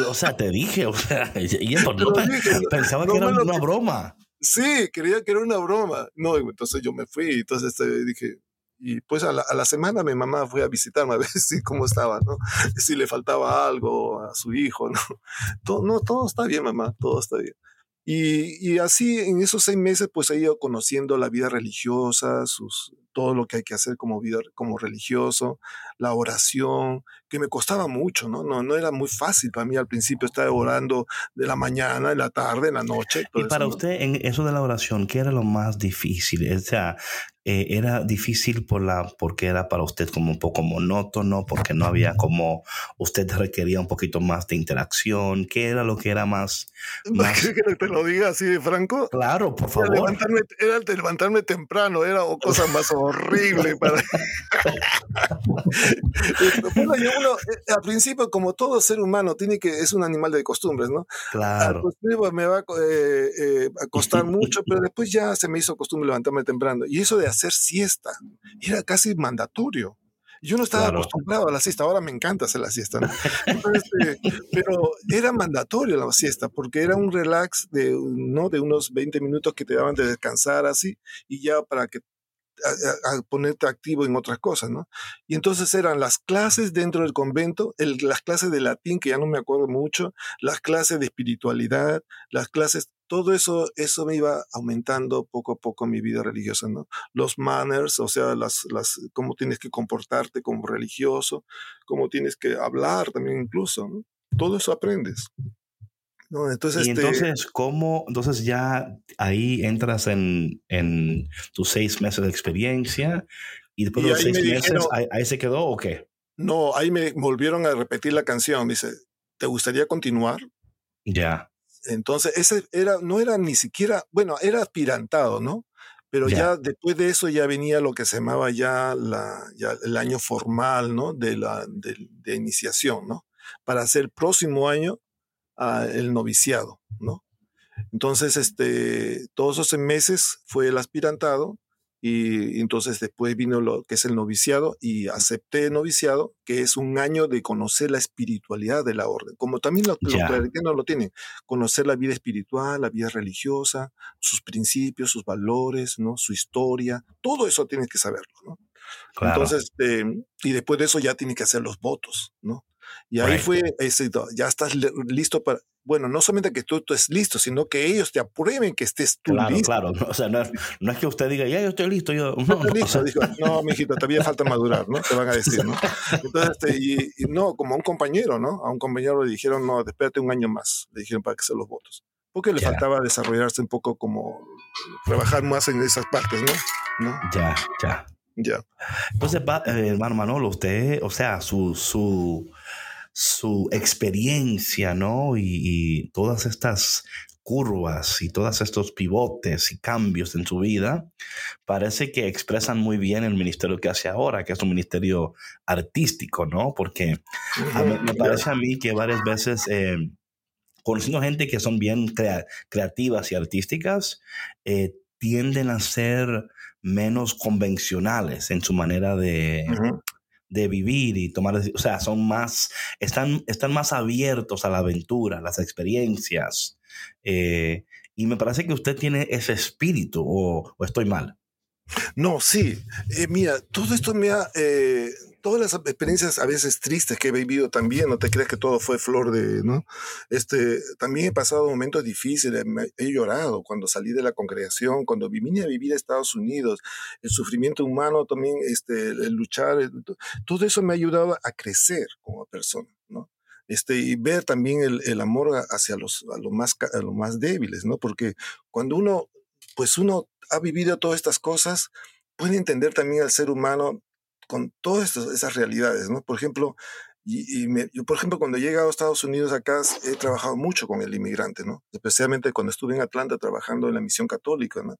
o 0.08 0.14
sea, 0.14 0.36
te 0.36 0.50
dije, 0.50 0.86
o 0.86 0.94
sea, 0.94 1.32
y 1.36 1.76
pensaba 2.70 3.06
que 3.06 3.18
era 3.18 3.28
una 3.28 3.60
broma. 3.60 4.16
Sí, 4.40 4.90
creía 4.94 5.24
que 5.24 5.32
era 5.32 5.42
una 5.42 5.58
broma. 5.58 6.08
No, 6.16 6.38
entonces 6.38 6.82
yo 6.82 6.94
me 6.94 7.06
fui, 7.06 7.40
entonces 7.40 7.70
este, 7.70 8.06
dije, 8.06 8.38
y 8.78 9.02
pues 9.02 9.24
a 9.24 9.32
la, 9.32 9.44
a 9.48 9.56
la, 9.56 9.66
semana 9.66 10.04
mi 10.04 10.16
mamá 10.16 10.48
fue 10.48 10.62
a 10.62 10.68
visitarme 10.68 11.14
a 11.14 11.18
ver 11.18 11.28
si 11.28 11.62
cómo 11.62 11.86
estaba, 11.86 12.20
¿no? 12.20 12.38
Si 12.76 12.96
le 12.96 13.08
faltaba 13.08 13.68
algo 13.68 14.22
a 14.22 14.36
su 14.36 14.54
hijo, 14.54 14.90
¿no? 14.90 15.00
Todo, 15.64 15.84
no, 15.84 16.00
todo 16.00 16.28
está 16.28 16.46
bien, 16.46 16.64
mamá, 16.64 16.94
todo 17.00 17.20
está 17.20 17.38
bien. 17.38 17.56
Y, 18.06 18.74
y, 18.74 18.78
así 18.78 19.20
en 19.20 19.42
esos 19.42 19.64
seis 19.64 19.78
meses 19.78 20.10
pues 20.14 20.30
he 20.30 20.38
ido 20.38 20.60
conociendo 20.60 21.18
la 21.18 21.30
vida 21.30 21.50
religiosa, 21.50 22.46
sus, 22.46 22.94
todo 23.14 23.34
lo 23.34 23.48
que 23.48 23.58
hay 23.58 23.64
que 23.64 23.74
hacer 23.74 23.98
como 23.98 24.22
vida, 24.22 24.40
como 24.54 24.78
religioso, 24.78 25.60
la 25.98 26.14
oración, 26.14 27.04
que 27.30 27.40
me 27.40 27.48
costaba 27.48 27.88
mucho, 27.88 28.30
¿no? 28.30 28.44
No, 28.44 28.64
no 28.64 28.76
era 28.76 28.92
muy 28.92 29.08
fácil 29.08 29.52
para 29.52 29.66
mí 29.66 29.76
al 29.76 29.88
principio 29.88 30.28
estar 30.28 30.48
orando 30.50 31.08
de 31.34 31.48
la 31.48 31.56
mañana, 31.56 32.10
de 32.10 32.16
la 32.16 32.30
tarde, 32.30 32.68
de 32.68 32.74
la 32.74 32.84
noche. 32.84 33.26
Y 33.34 33.46
para 33.46 33.68
usted, 33.68 34.02
en 34.02 34.20
eso 34.26 34.46
de 34.46 34.52
la 34.52 34.62
oración, 34.62 35.08
¿qué 35.08 35.20
era 35.20 35.32
lo 35.32 35.44
más 35.44 35.78
difícil? 35.78 36.52
O 36.52 36.60
sea, 36.60 36.98
eh, 37.48 37.78
era 37.78 38.04
difícil 38.04 38.66
por 38.66 38.82
la, 38.82 39.08
porque 39.20 39.46
era 39.46 39.70
para 39.70 39.84
usted 39.84 40.10
como 40.10 40.32
un 40.32 40.40
poco 40.40 40.64
monótono, 40.64 41.46
porque 41.46 41.76
no 41.76 41.86
había 41.86 42.16
como, 42.16 42.64
usted 42.98 43.30
requería 43.32 43.80
un 43.80 43.88
poquito 43.88 44.20
más 44.20 44.48
de 44.48 44.56
interacción. 44.56 45.46
¿Qué 45.46 45.68
era 45.68 45.84
lo 45.84 45.96
que 45.96 46.10
era 46.10 46.26
más... 46.26 46.68
más... 47.14 47.42
que 47.42 47.76
te 47.76 47.88
lo 47.88 48.04
diga 48.04 48.30
así 48.30 48.46
de 48.46 48.60
franco? 48.60 49.08
Claro, 49.10 49.54
por 49.56 49.70
favor. 49.70 49.90
Era 49.90 49.96
levantarme, 49.96 50.40
era 50.58 50.80
levantarme 50.80 51.44
temprano, 51.44 52.04
era 52.04 52.22
cosa 52.42 52.66
más 52.68 52.92
horrible 52.92 53.78
para... 53.78 54.02
uno, 56.76 56.94
eh, 56.96 57.74
al 57.74 57.82
principio, 57.82 58.30
como 58.30 58.54
todo 58.54 58.82
ser 58.82 59.00
humano, 59.00 59.36
tiene 59.36 59.60
que, 59.60 59.70
es 59.80 59.94
un 59.94 60.04
animal 60.04 60.32
de 60.32 60.44
costumbres, 60.44 60.90
¿no? 60.90 61.08
Claro. 61.32 61.84
me 62.34 62.46
va 62.46 62.60
eh, 62.60 63.30
eh, 63.40 63.70
a 63.82 63.88
costar 63.88 64.24
mucho, 64.26 64.64
pero 64.68 64.82
después 64.82 65.12
ya 65.12 65.36
se 65.36 65.48
me 65.48 65.60
hizo 65.60 65.76
costumbre 65.76 66.08
levantarme 66.08 66.44
temprano. 66.44 66.86
Y 66.88 67.02
eso 67.02 67.18
de 67.18 67.28
hacer 67.28 67.52
siesta 67.52 68.12
era 68.62 68.84
casi 68.84 69.16
mandatorio. 69.16 69.98
Yo 70.42 70.58
no 70.58 70.64
estaba 70.64 70.90
acostumbrado 70.90 71.48
a 71.48 71.52
la 71.52 71.60
siesta, 71.60 71.86
ahora 71.86 72.02
me 72.02 72.12
encanta 72.12 72.46
hacer 72.46 72.62
la 72.62 72.70
siesta, 72.70 73.00
¿no? 73.00 73.10
pero 74.52 74.92
era 75.12 75.32
mandatorio 75.32 75.98
la 75.98 76.12
siesta, 76.12 76.50
porque 76.50 76.84
era 76.84 76.96
un 76.96 77.12
relax 77.12 77.68
de, 77.72 77.98
¿no? 78.00 78.50
de 78.50 78.60
unos 78.60 78.94
20 78.94 79.22
minutos 79.22 79.54
que 79.54 79.66
te 79.66 79.74
daban 79.74 79.96
de 79.96 80.06
descansar 80.06 80.68
así, 80.68 81.00
y 81.28 81.42
ya 81.42 81.64
para 81.64 81.88
que 81.88 82.00
a, 82.64 83.22
ponerte 83.30 83.68
activo 83.68 84.06
en 84.06 84.16
otras 84.16 84.40
cosas, 84.40 84.70
¿no? 84.70 84.88
Y 85.28 85.36
entonces 85.36 85.74
eran 85.74 86.00
las 86.00 86.18
clases 86.18 86.74
dentro 86.74 87.04
del 87.04 87.14
convento, 87.14 87.74
las 87.78 88.22
clases 88.22 88.52
de 88.52 88.62
latín, 88.62 89.00
que 89.00 89.10
ya 89.10 89.18
no 89.18 89.26
me 89.26 89.38
acuerdo 89.38 89.68
mucho, 89.68 90.14
las 90.42 90.62
clases 90.62 91.00
de 91.00 91.06
espiritualidad, 91.06 92.04
las 92.30 92.48
clases, 92.48 92.90
todo 93.08 93.34
eso, 93.34 93.68
eso 93.76 94.06
me 94.06 94.16
iba 94.16 94.44
aumentando 94.54 95.26
poco 95.26 95.54
a 95.54 95.56
poco 95.58 95.86
mi 95.86 96.02
vida 96.02 96.24
religiosa, 96.24 96.68
¿no? 96.68 96.88
Los 97.14 97.38
manners, 97.38 98.00
o 98.00 98.08
sea, 98.08 98.36
las, 98.36 98.66
las, 98.72 99.00
cómo 99.14 99.36
tienes 99.36 99.60
que 99.60 99.70
comportarte 99.70 100.42
como 100.42 100.66
religioso, 100.66 101.46
cómo 101.86 102.10
tienes 102.10 102.36
que 102.36 102.56
hablar 102.56 103.12
también 103.12 103.42
incluso, 103.42 103.88
¿no? 103.88 104.04
Todo 104.38 104.58
eso 104.58 104.72
aprendes. 104.72 105.28
Entonces, 106.30 106.88
y 106.88 106.92
este 106.92 107.02
entonces, 107.02 107.46
¿cómo? 107.52 108.04
Entonces 108.08 108.44
ya 108.44 108.98
ahí 109.18 109.64
entras 109.64 110.08
en, 110.08 110.62
en 110.68 111.30
tus 111.54 111.70
seis 111.70 112.02
meses 112.02 112.24
de 112.24 112.30
experiencia 112.30 113.26
y 113.76 113.86
después 113.86 114.06
de 114.06 114.12
los 114.12 114.22
seis 114.22 114.44
meses, 114.44 114.88
¿ahí, 114.92 115.26
se 115.26 115.38
quedó 115.38 115.66
o 115.66 115.78
qué? 115.78 116.08
No, 116.38 116.76
ahí 116.76 116.92
me 116.92 117.12
volvieron 117.14 117.66
a 117.66 117.76
repetir 117.76 118.14
la 118.14 118.24
canción. 118.24 118.68
Dice, 118.68 118.90
¿te 119.38 119.46
gustaría 119.46 119.86
continuar? 119.86 120.40
Ya. 121.06 121.52
Entonces, 121.86 122.36
ese 122.38 122.66
era, 122.72 122.98
no 123.02 123.20
era 123.20 123.38
ni 123.38 123.56
siquiera, 123.56 124.04
bueno, 124.12 124.38
era 124.42 124.62
aspirantado, 124.62 125.40
¿no? 125.40 125.66
Pero 126.10 126.30
ya, 126.30 126.56
después 126.56 126.96
de 126.96 127.10
eso 127.10 127.28
ya 127.28 127.46
venía 127.46 127.82
lo 127.82 127.92
que 127.92 128.06
se 128.06 128.18
llamaba 128.18 128.50
ya, 128.50 128.96
la, 128.96 129.44
ya 129.58 129.76
el 129.84 129.98
año 129.98 130.18
formal, 130.18 130.96
¿no? 130.96 131.14
De, 131.14 131.36
la, 131.36 131.66
de, 131.68 131.96
de 132.10 132.36
iniciación, 132.36 133.06
¿no? 133.08 133.26
Para 133.66 133.82
hacer 133.82 134.04
el 134.04 134.10
próximo 134.10 134.70
año 134.70 135.00
el 135.58 136.14
noviciado, 136.14 136.82
¿no? 137.00 137.24
Entonces, 137.92 138.38
este, 138.38 139.28
todos 139.34 139.60
esos 139.60 139.80
meses 139.80 140.40
fue 140.46 140.68
el 140.68 140.78
aspirantado 140.78 141.60
y 142.02 142.60
entonces 142.60 143.00
después 143.00 143.36
vino 143.36 143.62
lo 143.62 143.84
que 143.84 143.96
es 143.96 144.06
el 144.06 144.16
noviciado 144.16 144.78
y 144.80 145.08
acepté 145.08 145.66
el 145.66 145.74
noviciado, 145.74 146.36
que 146.46 146.62
es 146.62 146.78
un 146.78 147.00
año 147.00 147.28
de 147.28 147.42
conocer 147.42 147.90
la 147.90 147.98
espiritualidad 147.98 148.86
de 148.86 148.94
la 148.94 149.08
orden, 149.08 149.36
como 149.38 149.60
también 149.60 149.88
los, 149.88 149.98
cristianos 149.98 150.76
lo 150.76 150.84
tienen, 150.84 151.12
conocer 151.46 151.88
la 151.88 151.96
vida 151.96 152.14
espiritual, 152.14 152.82
la 152.82 152.92
vida 152.92 153.10
religiosa, 153.10 153.92
sus 154.20 154.42
principios, 154.44 155.10
sus 155.10 155.26
valores, 155.26 155.98
¿no? 155.98 156.16
Su 156.16 156.32
historia, 156.32 157.04
todo 157.22 157.48
eso 157.48 157.66
tienes 157.66 157.88
que 157.88 157.98
saberlo, 157.98 158.34
¿no? 158.46 158.60
Entonces, 159.20 159.64
este, 159.64 160.06
y 160.44 160.52
después 160.52 160.78
de 160.78 160.86
eso 160.86 161.00
ya 161.00 161.16
tienes 161.16 161.36
que 161.36 161.44
hacer 161.44 161.62
los 161.62 161.80
votos, 161.80 162.34
¿no? 162.42 162.66
Y 163.10 163.20
ahí 163.20 163.38
fue 163.38 163.62
éxito. 163.80 164.28
Ya 164.36 164.48
estás 164.48 164.76
listo 164.76 165.44
para. 165.44 165.60
Bueno, 165.84 166.10
no 166.10 166.20
solamente 166.20 166.52
que 166.52 166.64
tú, 166.64 166.78
estés 166.78 167.10
listo, 167.10 167.38
sino 167.38 167.68
que 167.68 167.86
ellos 167.86 168.12
te 168.12 168.20
aprueben 168.20 168.74
que 168.74 168.84
estés 168.84 169.20
tú 169.22 169.34
claro, 169.34 169.52
listo. 169.52 169.68
Claro, 169.68 169.92
O 170.08 170.14
sea, 170.16 170.30
no, 170.30 170.42
es 170.42 170.98
que 170.98 171.06
usted 171.06 171.30
diga, 171.30 171.48
ya 171.48 171.62
yo 171.62 171.70
estoy 171.70 171.88
listo. 171.88 172.12
Yo, 172.12 172.36
no, 172.48 172.64
no, 172.64 172.74
listo. 172.74 173.04
No, 173.40 173.62
mijito, 173.62 173.94
todavía 173.94 174.24
falta 174.24 174.44
madurar, 174.44 174.90
¿no? 174.90 175.00
Te 175.02 175.16
van 175.16 175.30
a 175.30 175.36
decir, 175.36 175.64
¿no? 175.64 175.76
Entonces, 176.24 176.52
este, 176.52 176.78
y, 176.78 177.26
no, 177.30 177.56
como 177.56 177.76
a 177.76 177.78
un 177.78 177.84
compañero, 177.84 178.40
¿no? 178.40 178.66
A 178.66 178.72
un 178.72 178.80
compañero 178.80 179.24
le 179.24 179.30
dijeron, 179.30 179.66
no, 179.68 179.82
espérate 179.82 180.20
un 180.20 180.32
año 180.32 180.50
más. 180.50 180.88
Le 180.92 181.02
dijeron 181.02 181.22
para 181.22 181.36
que 181.36 181.44
se 181.44 181.54
los 181.54 181.68
votos. 181.68 182.04
Porque 182.32 182.52
le 182.52 182.60
faltaba 182.60 183.00
desarrollarse 183.00 183.62
un 183.62 183.68
poco 183.68 183.96
como 183.96 184.46
trabajar 185.06 185.44
más 185.44 185.68
en 185.68 185.82
esas 185.82 186.06
partes, 186.12 186.42
¿no? 186.42 187.12
¿No? 187.12 187.20
Ya, 187.34 187.56
ya. 187.82 188.06
Ya. 188.38 188.60
Entonces, 189.14 189.42
eh, 189.66 189.88
hermano 189.88 190.16
Manolo, 190.16 190.50
usted, 190.50 191.02
o 191.02 191.10
sea, 191.10 191.40
su, 191.40 191.74
su, 191.74 192.52
su 193.18 193.70
experiencia, 193.72 194.94
¿no? 194.94 195.38
Y, 195.38 196.12
todas 196.14 196.46
estas 196.46 197.06
curvas 197.44 198.22
y 198.22 198.30
todos 198.30 198.60
estos 198.60 198.92
pivotes 198.92 199.72
y 199.72 199.78
cambios 199.80 200.36
en 200.36 200.46
su 200.46 200.60
vida, 200.60 201.08
parece 201.64 202.12
que 202.12 202.28
expresan 202.28 202.78
muy 202.78 202.98
bien 202.98 203.24
el 203.24 203.36
ministerio 203.36 203.78
que 203.78 203.88
hace 203.88 204.10
ahora, 204.10 204.44
que 204.44 204.52
es 204.52 204.62
un 204.62 204.70
ministerio 204.70 205.34
artístico, 205.66 206.46
¿no? 206.46 206.74
Porque 206.76 207.20
me 208.04 208.14
parece 208.16 208.50
a 208.50 208.56
mí 208.56 208.78
que 208.80 208.92
varias 208.92 209.22
veces, 209.24 209.66
eh, 209.70 209.96
conociendo 210.84 211.22
gente 211.22 211.48
que 211.48 211.62
son 211.62 211.80
bien 211.80 212.14
creativas 212.70 213.32
y 213.32 213.36
artísticas, 213.36 214.20
eh, 214.66 214.96
tienden 215.20 215.70
a 215.70 215.80
ser 215.80 216.50
menos 216.82 217.34
convencionales 217.34 218.52
en 218.52 218.62
su 218.62 218.74
manera 218.74 219.16
de, 219.16 219.66
de 220.50 220.68
vivir 220.68 221.18
y 221.18 221.32
tomar, 221.32 221.56
o 221.56 221.78
sea, 221.78 222.00
son 222.00 222.28
más, 222.28 222.70
están, 223.00 223.44
están 223.48 223.74
más 223.74 223.94
abiertos 223.94 224.66
a 224.66 224.70
la 224.70 224.80
aventura, 224.80 225.42
las 225.42 225.60
experiencias. 225.60 226.78
Eh, 227.24 227.86
y 228.16 228.28
me 228.28 228.38
parece 228.38 228.66
que 228.66 228.74
usted 228.74 228.96
tiene 228.96 229.28
ese 229.30 229.54
espíritu, 229.54 230.24
o, 230.26 230.76
estoy 230.84 231.06
mal. 231.06 231.38
No, 232.16 232.40
sí. 232.40 232.80
Eh, 233.18 233.28
mira, 233.28 233.60
todo 233.72 233.94
esto 233.94 234.14
me 234.14 234.32
ha, 234.32 234.50
eh, 234.56 235.10
todas 235.46 235.62
las 235.62 235.76
experiencias 235.76 236.40
a 236.40 236.48
veces 236.48 236.80
tristes 236.80 237.20
que 237.20 237.28
he 237.28 237.32
vivido 237.32 237.70
también, 237.70 238.10
no 238.10 238.18
te 238.18 238.32
creas 238.32 238.48
que 238.48 238.58
todo 238.58 238.80
fue 238.80 238.98
flor 238.98 239.30
de, 239.30 239.64
¿no? 239.64 239.86
Este, 240.32 240.80
también 240.98 241.28
he 241.28 241.32
pasado 241.32 241.70
momentos 241.70 242.04
difíciles, 242.04 242.66
he 242.98 243.12
llorado 243.12 243.62
cuando 243.62 243.86
salí 243.86 244.12
de 244.12 244.24
la 244.24 244.32
congregación, 244.32 245.06
cuando 245.06 245.30
vine 245.30 245.62
a 245.62 245.68
vivir 245.68 245.94
a 245.94 245.98
Estados 245.98 246.34
Unidos, 246.34 246.80
el 247.22 247.30
sufrimiento 247.30 247.86
humano 247.86 248.26
también, 248.26 248.58
este, 248.68 249.10
el 249.10 249.34
luchar, 249.34 249.78
todo 250.48 250.66
eso 250.66 250.82
me 250.82 250.94
ha 250.94 250.96
ayudado 250.96 251.38
a 251.44 251.52
crecer 251.52 252.08
como 252.24 252.48
persona, 252.48 252.90
¿no? 253.08 253.30
Este, 253.68 253.98
y 253.98 254.16
ver 254.16 254.46
también 254.46 254.82
el, 254.82 255.02
el 255.06 255.22
amor 255.22 255.52
hacia 255.70 255.96
los, 255.96 256.26
a 256.34 256.40
los 256.40 256.52
más, 256.54 256.76
a 256.92 256.98
los 257.04 257.14
más 257.14 257.40
débiles, 257.40 257.86
¿no? 257.86 258.00
Porque 258.00 258.34
cuando 258.72 258.96
uno, 258.96 259.30
pues 259.76 260.00
uno 260.00 260.28
ha 260.50 260.60
vivido 260.60 260.98
todas 260.98 261.18
estas 261.18 261.38
cosas, 261.38 261.92
puede 262.36 262.58
entender 262.58 262.96
también 262.96 263.22
al 263.22 263.30
ser 263.30 263.52
humano 263.52 264.02
con 264.48 264.74
todas 264.82 265.16
esas 265.18 265.56
realidades, 265.56 266.10
¿no? 266.10 266.22
Por 266.22 266.38
ejemplo, 266.38 266.76
y, 267.28 267.68
yo, 267.92 268.04
por 268.04 268.18
ejemplo, 268.18 268.38
cuando 268.38 268.60
he 268.60 268.62
llegado 268.62 268.86
a 268.86 268.92
Estados 268.92 269.24
Unidos 269.24 269.52
acá, 269.52 269.82
he 270.04 270.16
trabajado 270.16 270.56
mucho 270.56 270.88
con 270.88 271.02
el 271.02 271.12
inmigrante, 271.16 271.66
¿no? 271.66 271.84
Especialmente 271.92 272.54
cuando 272.54 272.70
estuve 272.70 272.94
en 272.94 273.02
Atlanta 273.02 273.40
trabajando 273.40 273.88
en 273.88 273.96
la 273.96 274.02
misión 274.02 274.28
católica, 274.28 274.84
¿no? 274.84 274.96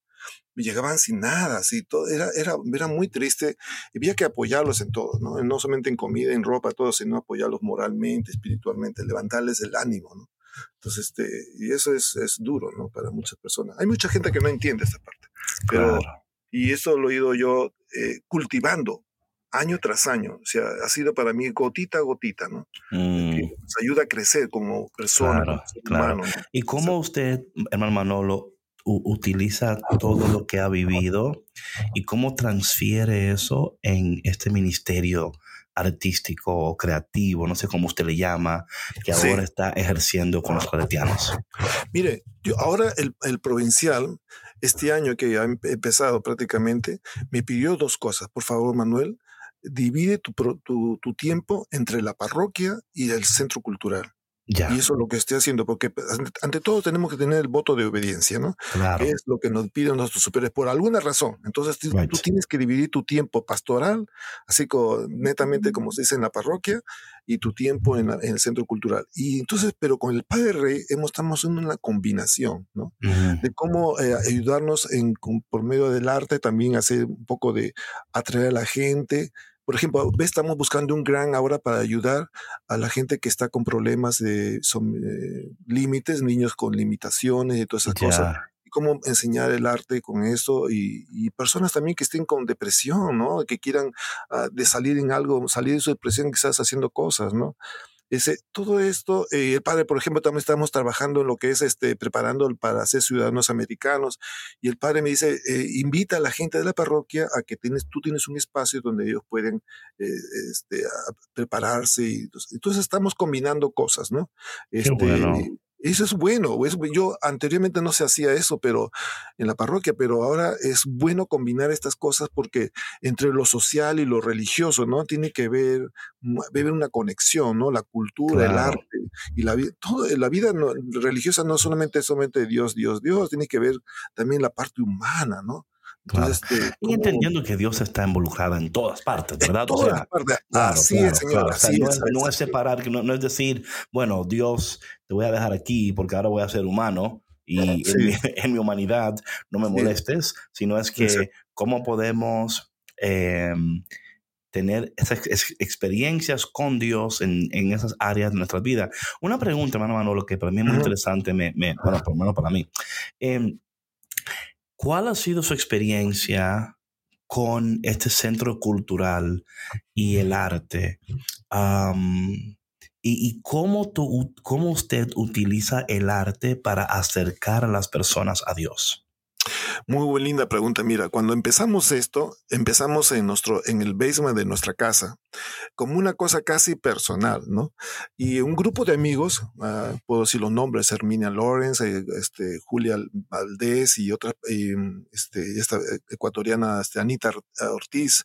Y 0.56 0.64
llegaban 0.64 0.98
sin 0.98 1.20
nada, 1.20 1.58
así, 1.58 1.84
todo, 1.84 2.08
era, 2.08 2.30
era, 2.36 2.56
era 2.74 2.88
muy 2.88 3.10
triste. 3.10 3.58
Y 3.94 4.00
había 4.00 4.16
que 4.16 4.26
apoyarlos 4.26 4.82
en 4.82 4.92
todo, 4.92 5.20
¿no? 5.20 5.44
No 5.44 5.60
solamente 5.60 5.92
en 5.92 5.98
comida, 5.98 6.34
en 6.34 6.44
ropa, 6.44 6.72
todo, 6.72 6.92
sino 6.92 7.18
apoyarlos 7.18 7.62
moralmente, 7.62 8.32
espiritualmente, 8.32 9.06
levantarles 9.06 9.62
el 9.62 9.76
ánimo, 9.76 10.10
¿no? 10.16 10.28
Entonces, 10.76 11.06
este, 11.06 11.30
y 11.60 11.72
eso 11.74 11.94
es, 11.94 12.16
es 12.16 12.38
duro, 12.40 12.72
¿no? 12.76 12.90
Para 12.90 13.12
muchas 13.12 13.38
personas. 13.38 13.78
Hay 13.78 13.86
mucha 13.86 14.10
gente 14.10 14.32
que 14.32 14.40
no 14.40 14.50
entiende 14.50 14.84
esta 14.84 14.98
parte. 14.98 15.28
Pero, 15.70 16.00
y 16.50 16.72
eso 16.72 16.98
lo 16.98 17.12
he 17.12 17.16
ido 17.16 17.36
yo 17.36 17.76
eh, 17.96 18.22
cultivando 18.28 19.05
año 19.58 19.78
tras 19.82 20.08
año. 20.08 20.36
O 20.36 20.46
sea, 20.46 20.64
ha 20.84 20.90
sido 20.90 21.14
para 21.14 21.34
mí 21.34 21.50
gotita 21.50 22.00
a 22.00 22.02
gotita, 22.02 22.48
¿no? 22.50 22.68
Mm. 22.92 23.40
nos 23.40 23.74
ayuda 23.82 24.04
a 24.04 24.08
crecer 24.08 24.50
como 24.50 24.90
persona, 24.98 25.64
claro, 25.84 26.22
¿Y 26.52 26.62
cómo 26.62 27.00
usted, 27.00 27.42
hermano 27.72 27.92
Manolo, 27.92 28.52
utiliza 28.86 29.80
todo 30.00 30.28
lo 30.28 30.46
que 30.46 30.60
ha 30.60 30.68
vivido 30.70 31.44
y 31.96 32.04
cómo 32.04 32.36
transfiere 32.36 33.32
eso 33.32 33.80
en 33.82 34.22
este 34.24 34.52
ministerio 34.52 35.32
artístico 35.74 36.56
o 36.56 36.78
creativo, 36.78 37.48
no 37.48 37.56
sé 37.56 37.68
cómo 37.68 37.88
usted 37.88 38.06
le 38.06 38.16
llama, 38.16 38.66
que 39.04 39.12
ahora 39.12 39.44
está 39.44 39.72
ejerciendo 39.72 40.42
con 40.42 40.56
los 40.56 40.70
claretianos? 40.70 41.38
Mire, 41.94 42.24
yo 42.44 42.58
ahora 42.60 42.94
el, 42.98 43.16
el 43.24 43.40
provincial, 43.40 44.20
este 44.62 44.94
año 44.94 45.16
que 45.16 45.38
ha 45.38 45.44
empezado 45.44 46.22
prácticamente, 46.22 47.02
me 47.30 47.44
pidió 47.44 47.76
dos 47.76 47.98
cosas. 47.98 48.30
Por 48.30 48.44
favor, 48.44 48.76
Manuel, 48.76 49.18
divide 49.72 50.18
tu, 50.18 50.34
tu, 50.34 51.00
tu, 51.02 51.14
tiempo 51.14 51.68
entre 51.72 52.02
la 52.02 52.14
parroquia 52.14 52.80
y 52.94 53.12
el 53.12 53.26
centro 53.26 53.62
cultural. 53.62 54.16
Y 54.48 54.62
eso 54.62 54.94
es 54.94 55.00
lo 55.00 55.08
que 55.08 55.18
estoy 55.18 55.38
haciendo, 55.38 55.66
porque 55.66 55.90
pues, 55.90 56.06
ante 56.44 56.62
todo 56.62 56.84
tenemos 56.84 57.10
que 57.10 57.18
tener 57.18 57.40
el 57.40 57.48
voto 57.48 57.76
de 57.76 57.86
obediencia, 57.86 58.38
¿no? 58.38 58.56
Claro. 58.74 59.04
Es 59.04 59.24
lo 59.26 59.40
que 59.40 59.50
nos 59.50 59.70
piden 59.72 59.98
nuestros 59.98 60.22
superiores 60.24 60.54
por 60.54 60.68
alguna 60.68 61.00
razón. 61.00 61.38
Entonces 61.46 61.80
tú, 61.80 61.90
tienes 62.22 62.46
que 62.46 62.60
dividir 62.60 62.92
tu 62.92 63.04
tiempo 63.04 63.44
pastoral, 63.44 64.06
así 64.46 64.68
como 64.68 65.08
netamente 65.08 65.72
como 65.72 65.92
se 65.92 66.04
dice 66.04 66.14
en 66.14 66.22
la 66.22 66.30
parroquia, 66.30 66.82
y 67.26 67.40
tu 67.40 67.54
tiempo 67.54 67.98
en, 67.98 68.12
el 68.22 68.40
centro 68.40 68.66
cultural. 68.66 69.08
Y 69.16 69.40
entonces, 69.40 69.74
pero 69.80 69.98
con 69.98 70.16
el 70.16 70.24
Padre 70.24 70.52
Rey 70.54 70.82
hemos, 70.90 71.08
estamos 71.08 71.44
en 71.44 71.58
una 71.58 71.78
combinación, 71.78 72.68
¿no? 72.76 72.94
De 73.00 73.52
cómo 73.56 74.00
eh, 74.00 74.16
ayudarnos 74.28 74.92
en, 74.92 75.16
por 75.50 75.64
medio 75.64 75.90
del 75.90 76.08
arte 76.08 76.38
también 76.38 76.76
hacer 76.76 77.06
un 77.06 77.26
poco 77.26 77.52
de 77.52 77.74
atraer 78.14 78.50
a 78.50 78.52
la 78.52 78.66
gente, 78.66 79.32
por 79.66 79.76
ejemplo, 79.76 80.12
estamos 80.20 80.56
buscando 80.58 80.94
un 80.94 81.04
gran 81.04 81.34
ahora 81.34 81.58
para 81.58 81.80
ayudar 81.80 82.30
a 82.68 82.78
la 82.78 82.88
gente 82.88 83.20
que 83.20 83.30
está 83.30 83.50
con 83.50 83.64
problemas 83.64 84.20
de 84.20 84.60
son, 84.62 84.96
eh, 84.96 85.50
límites, 85.66 86.22
niños 86.22 86.56
con 86.56 86.74
limitaciones 86.74 87.58
y 87.58 87.66
todas 87.66 87.88
esas 87.88 87.96
cosas. 87.96 88.38
Y 88.64 88.70
cómo 88.70 89.00
enseñar 89.06 89.52
el 89.52 89.66
arte 89.66 90.02
con 90.02 90.24
eso 90.24 90.70
y, 90.70 91.30
personas 91.32 91.74
también 91.74 91.96
que 91.96 92.04
estén 92.04 92.26
con 92.26 92.46
depresión, 92.46 93.18
¿no? 93.18 93.44
Que 93.46 93.58
quieran 93.58 93.88
uh, 94.30 94.50
de 94.52 94.66
salir 94.66 95.00
en 95.00 95.12
algo, 95.12 95.48
salir 95.48 95.74
de 95.74 95.80
su 95.82 95.90
depresión 95.90 96.32
quizás 96.32 96.60
haciendo 96.60 96.90
cosas, 96.92 97.34
¿no? 97.34 97.58
Ese, 98.16 98.38
todo 98.52 98.80
esto, 98.80 99.28
eh, 99.32 99.54
el 99.54 99.62
padre, 99.62 99.86
por 99.86 99.98
ejemplo, 99.98 100.22
también 100.22 100.40
estamos 100.40 100.72
trabajando 100.72 101.22
en 101.22 101.28
lo 101.28 101.38
que 101.38 101.50
es 101.50 101.62
este, 101.62 101.96
preparando 101.96 102.50
para 102.56 102.86
ser 102.86 103.02
ciudadanos 103.02 103.50
americanos. 103.50 104.20
Y 104.62 104.70
el 104.70 104.78
padre 104.78 105.02
me 105.02 105.10
dice, 105.10 105.40
eh, 105.48 105.68
invita 105.76 106.18
a 106.18 106.20
la 106.20 106.32
gente 106.32 106.58
de 106.58 106.64
la 106.64 106.74
parroquia 106.74 107.28
a 107.36 107.42
que 107.42 107.58
tienes, 107.58 107.88
tú 107.90 108.02
tienes 108.02 108.28
un 108.28 108.38
espacio 108.38 108.82
donde 108.82 109.10
ellos 109.10 109.22
pueden 109.30 109.62
eh, 110.00 110.08
este, 110.52 110.84
prepararse. 111.34 112.04
Y, 112.04 112.30
entonces 112.52 112.82
estamos 112.82 113.16
combinando 113.16 113.72
cosas, 113.72 114.12
¿no? 114.12 114.30
Este, 114.72 114.92
eso 115.80 116.04
es 116.04 116.14
bueno. 116.14 116.58
yo 116.94 117.18
anteriormente 117.22 117.82
no 117.82 117.92
se 117.92 118.04
hacía 118.04 118.34
eso, 118.34 118.60
pero 118.60 118.92
en 119.38 119.48
la 119.48 119.56
parroquia, 119.56 119.94
pero 119.94 120.24
ahora 120.24 120.54
es 120.62 120.84
bueno 120.86 121.28
combinar 121.28 121.72
estas 121.72 121.96
cosas 121.96 122.30
porque 122.34 122.72
entre 123.02 123.30
lo 123.30 123.46
social 123.46 124.00
y 124.00 124.06
lo 124.06 124.22
religioso, 124.22 124.86
¿no? 124.86 125.04
Tiene 125.06 125.32
que 125.32 125.50
ver, 125.50 125.90
ver 126.52 126.72
una 126.72 126.90
conexión, 126.90 127.60
¿no? 127.60 127.72
La 127.72 127.84
cultura, 127.84 128.46
el 128.46 128.58
arte 128.58 128.98
y 129.36 129.44
la 129.44 129.56
vida. 129.56 129.72
Todo, 129.80 130.08
la 130.18 130.30
vida 130.30 130.52
religiosa 130.92 131.44
no 131.44 131.58
solamente 131.58 132.00
es 132.00 132.06
solamente 132.06 132.46
Dios, 132.46 132.76
Dios, 132.76 133.02
Dios, 133.02 133.30
tiene 133.30 133.48
que 133.48 133.60
ver 133.60 133.76
también 134.14 134.42
la 134.42 134.50
parte 134.50 134.82
humana, 134.82 135.42
¿no? 135.46 135.68
Este, 136.30 136.56
y 136.82 136.94
entendiendo 136.94 137.42
que 137.44 137.58
Dios 137.58 137.82
está 137.82 138.06
involucrado 138.06 138.56
en 138.58 138.72
todas 138.72 139.02
partes, 139.02 139.40
¿verdad? 139.40 139.62
En 139.64 139.68
todas 139.68 140.08
partes. 140.08 140.38
así 140.52 140.98
es, 141.00 141.18
Señor. 141.18 141.56
no, 142.12 142.30
es, 142.30 142.36
separar, 142.36 142.88
no, 142.88 143.14
es 143.14 143.22
decir, 143.22 143.66
bueno, 143.92 144.24
Dios, 144.24 144.82
te 145.08 145.16
voy 145.16 145.26
a 145.26 145.32
dejar 145.32 145.52
aquí 145.52 145.94
porque 145.94 146.16
ahora 146.16 146.30
voy 146.30 146.44
a 146.44 146.50
ser 146.50 146.66
humano 146.66 147.24
y 147.46 147.58
en, 148.36 148.54
mi, 148.54 148.60
humanidad 148.60 149.16
no 149.50 149.60
me 149.60 149.70
molestes, 149.70 150.36
sino 150.52 150.78
es 150.78 150.92
que 150.92 151.32
cómo 151.54 151.84
podemos 151.84 152.72
em, 152.98 153.84
tener 154.52 154.94
esas 154.98 155.26
experiencias 155.60 156.46
con 156.46 156.78
Dios 156.78 157.22
en, 157.22 157.50
en, 157.52 157.74
esas 157.74 157.96
áreas 157.98 158.32
de 158.32 158.38
nuestra 158.38 158.60
vida. 158.60 158.92
Una 159.22 159.40
pregunta, 159.40 159.78
hermano 159.78 159.96
Manolo, 159.96 160.26
que 160.26 160.38
para 160.38 160.52
mí 160.52 160.60
es 160.60 160.66
muy 160.66 160.78
interesante, 160.78 161.34
me, 161.34 161.52
me, 161.56 161.76
bueno, 161.84 162.00
por 162.04 162.14
lo 162.14 162.16
menos 162.16 162.36
para 162.36 162.52
mí. 162.52 162.68
Eh, 163.20 163.58
¿Cuál 164.76 165.08
ha 165.08 165.16
sido 165.16 165.42
su 165.44 165.54
experiencia 165.54 166.78
con 167.28 167.80
este 167.84 168.10
centro 168.10 168.60
cultural 168.60 169.46
y 169.94 170.18
el 170.18 170.34
arte? 170.34 171.00
y, 173.02 173.42
cómo, 173.44 173.94
cómo 174.42 174.70
usted 174.72 175.10
utiliza 175.16 175.86
el 175.88 176.10
arte 176.10 176.56
para 176.56 176.84
acercar 176.84 177.64
a 177.64 177.68
las 177.68 177.88
personas 177.88 178.44
a 178.48 178.54
Dios? 178.54 179.05
Muy 179.88 180.22
linda 180.22 180.48
pregunta. 180.48 180.84
Mira, 180.84 181.10
cuando 181.10 181.34
empezamos 181.34 181.92
esto, 181.92 182.36
empezamos 182.50 183.12
en 183.12 183.28
nuestro, 183.28 183.62
en 183.66 183.82
el 183.82 183.94
basement 183.94 184.38
de 184.38 184.46
nuestra 184.46 184.74
casa, 184.74 185.18
como 185.76 185.98
una 185.98 186.14
cosa 186.14 186.42
casi 186.42 186.76
personal, 186.76 187.44
¿no? 187.48 187.74
Y 188.18 188.40
un 188.40 188.56
grupo 188.56 188.86
de 188.86 188.94
amigos, 188.94 189.44
uh, 189.58 189.98
puedo 190.06 190.22
decir 190.22 190.42
los 190.42 190.52
nombres, 190.52 190.92
Herminia 190.92 191.30
Lawrence, 191.30 191.86
eh, 191.86 192.04
este, 192.18 192.60
Julia 192.66 192.98
Valdés 193.30 193.98
y 193.98 194.12
otra, 194.12 194.34
este, 195.12 195.60
esta 195.60 195.80
ecuatoriana, 196.10 196.82
este, 196.82 197.00
Anita 197.00 197.32
Ortiz, 197.72 198.24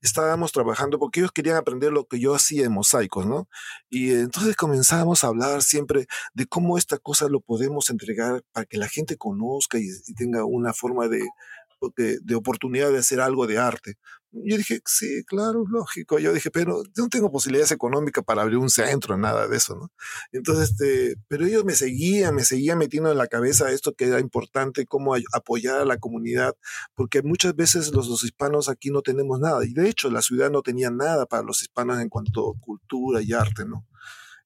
estábamos 0.00 0.52
trabajando 0.52 0.98
porque 0.98 1.20
ellos 1.20 1.32
querían 1.32 1.56
aprender 1.56 1.92
lo 1.92 2.06
que 2.06 2.20
yo 2.20 2.34
hacía 2.34 2.66
en 2.66 2.72
mosaicos, 2.72 3.26
¿no? 3.26 3.48
Y 3.90 4.12
entonces 4.12 4.56
comenzamos 4.56 5.24
a 5.24 5.28
hablar 5.28 5.62
siempre 5.62 6.06
de 6.34 6.46
cómo 6.46 6.78
esta 6.78 6.98
cosa 6.98 7.28
lo 7.28 7.40
podemos 7.40 7.90
entregar 7.90 8.42
para 8.52 8.66
que 8.66 8.78
la 8.78 8.88
gente 8.88 9.16
conozca 9.16 9.78
y, 9.78 9.88
y 10.06 10.14
tenga 10.14 10.44
una 10.62 10.72
forma 10.72 11.08
de, 11.08 11.22
de, 11.96 12.34
oportunidad 12.34 12.90
de 12.90 12.98
hacer 12.98 13.20
algo 13.20 13.46
de 13.46 13.58
arte. 13.58 13.96
Yo 14.30 14.56
dije, 14.56 14.80
sí, 14.86 15.24
claro, 15.26 15.64
lógico. 15.68 16.18
Yo 16.18 16.32
dije, 16.32 16.50
pero 16.50 16.82
yo 16.84 17.02
no 17.02 17.08
tengo 17.08 17.30
posibilidades 17.30 17.72
económicas 17.72 18.24
para 18.24 18.42
abrir 18.42 18.56
un 18.56 18.70
centro, 18.70 19.18
nada 19.18 19.46
de 19.46 19.56
eso, 19.56 19.76
¿no? 19.76 19.92
Entonces, 20.32 20.70
este, 20.70 21.16
pero 21.28 21.44
ellos 21.44 21.64
me 21.64 21.74
seguían, 21.74 22.34
me 22.34 22.44
seguían 22.44 22.78
metiendo 22.78 23.10
en 23.10 23.18
la 23.18 23.26
cabeza 23.26 23.70
esto 23.70 23.92
que 23.92 24.06
era 24.06 24.20
importante, 24.20 24.86
cómo 24.86 25.14
apoyar 25.34 25.80
a 25.80 25.84
la 25.84 25.98
comunidad, 25.98 26.54
porque 26.94 27.22
muchas 27.22 27.54
veces 27.54 27.92
los, 27.92 28.08
los 28.08 28.24
hispanos 28.24 28.70
aquí 28.70 28.90
no 28.90 29.02
tenemos 29.02 29.38
nada. 29.38 29.64
Y 29.66 29.74
de 29.74 29.88
hecho, 29.88 30.10
la 30.10 30.22
ciudad 30.22 30.50
no 30.50 30.62
tenía 30.62 30.90
nada 30.90 31.26
para 31.26 31.42
los 31.42 31.62
hispanos 31.62 32.00
en 32.00 32.08
cuanto 32.08 32.50
a 32.50 32.60
cultura 32.60 33.20
y 33.20 33.32
arte, 33.34 33.66
¿no? 33.66 33.86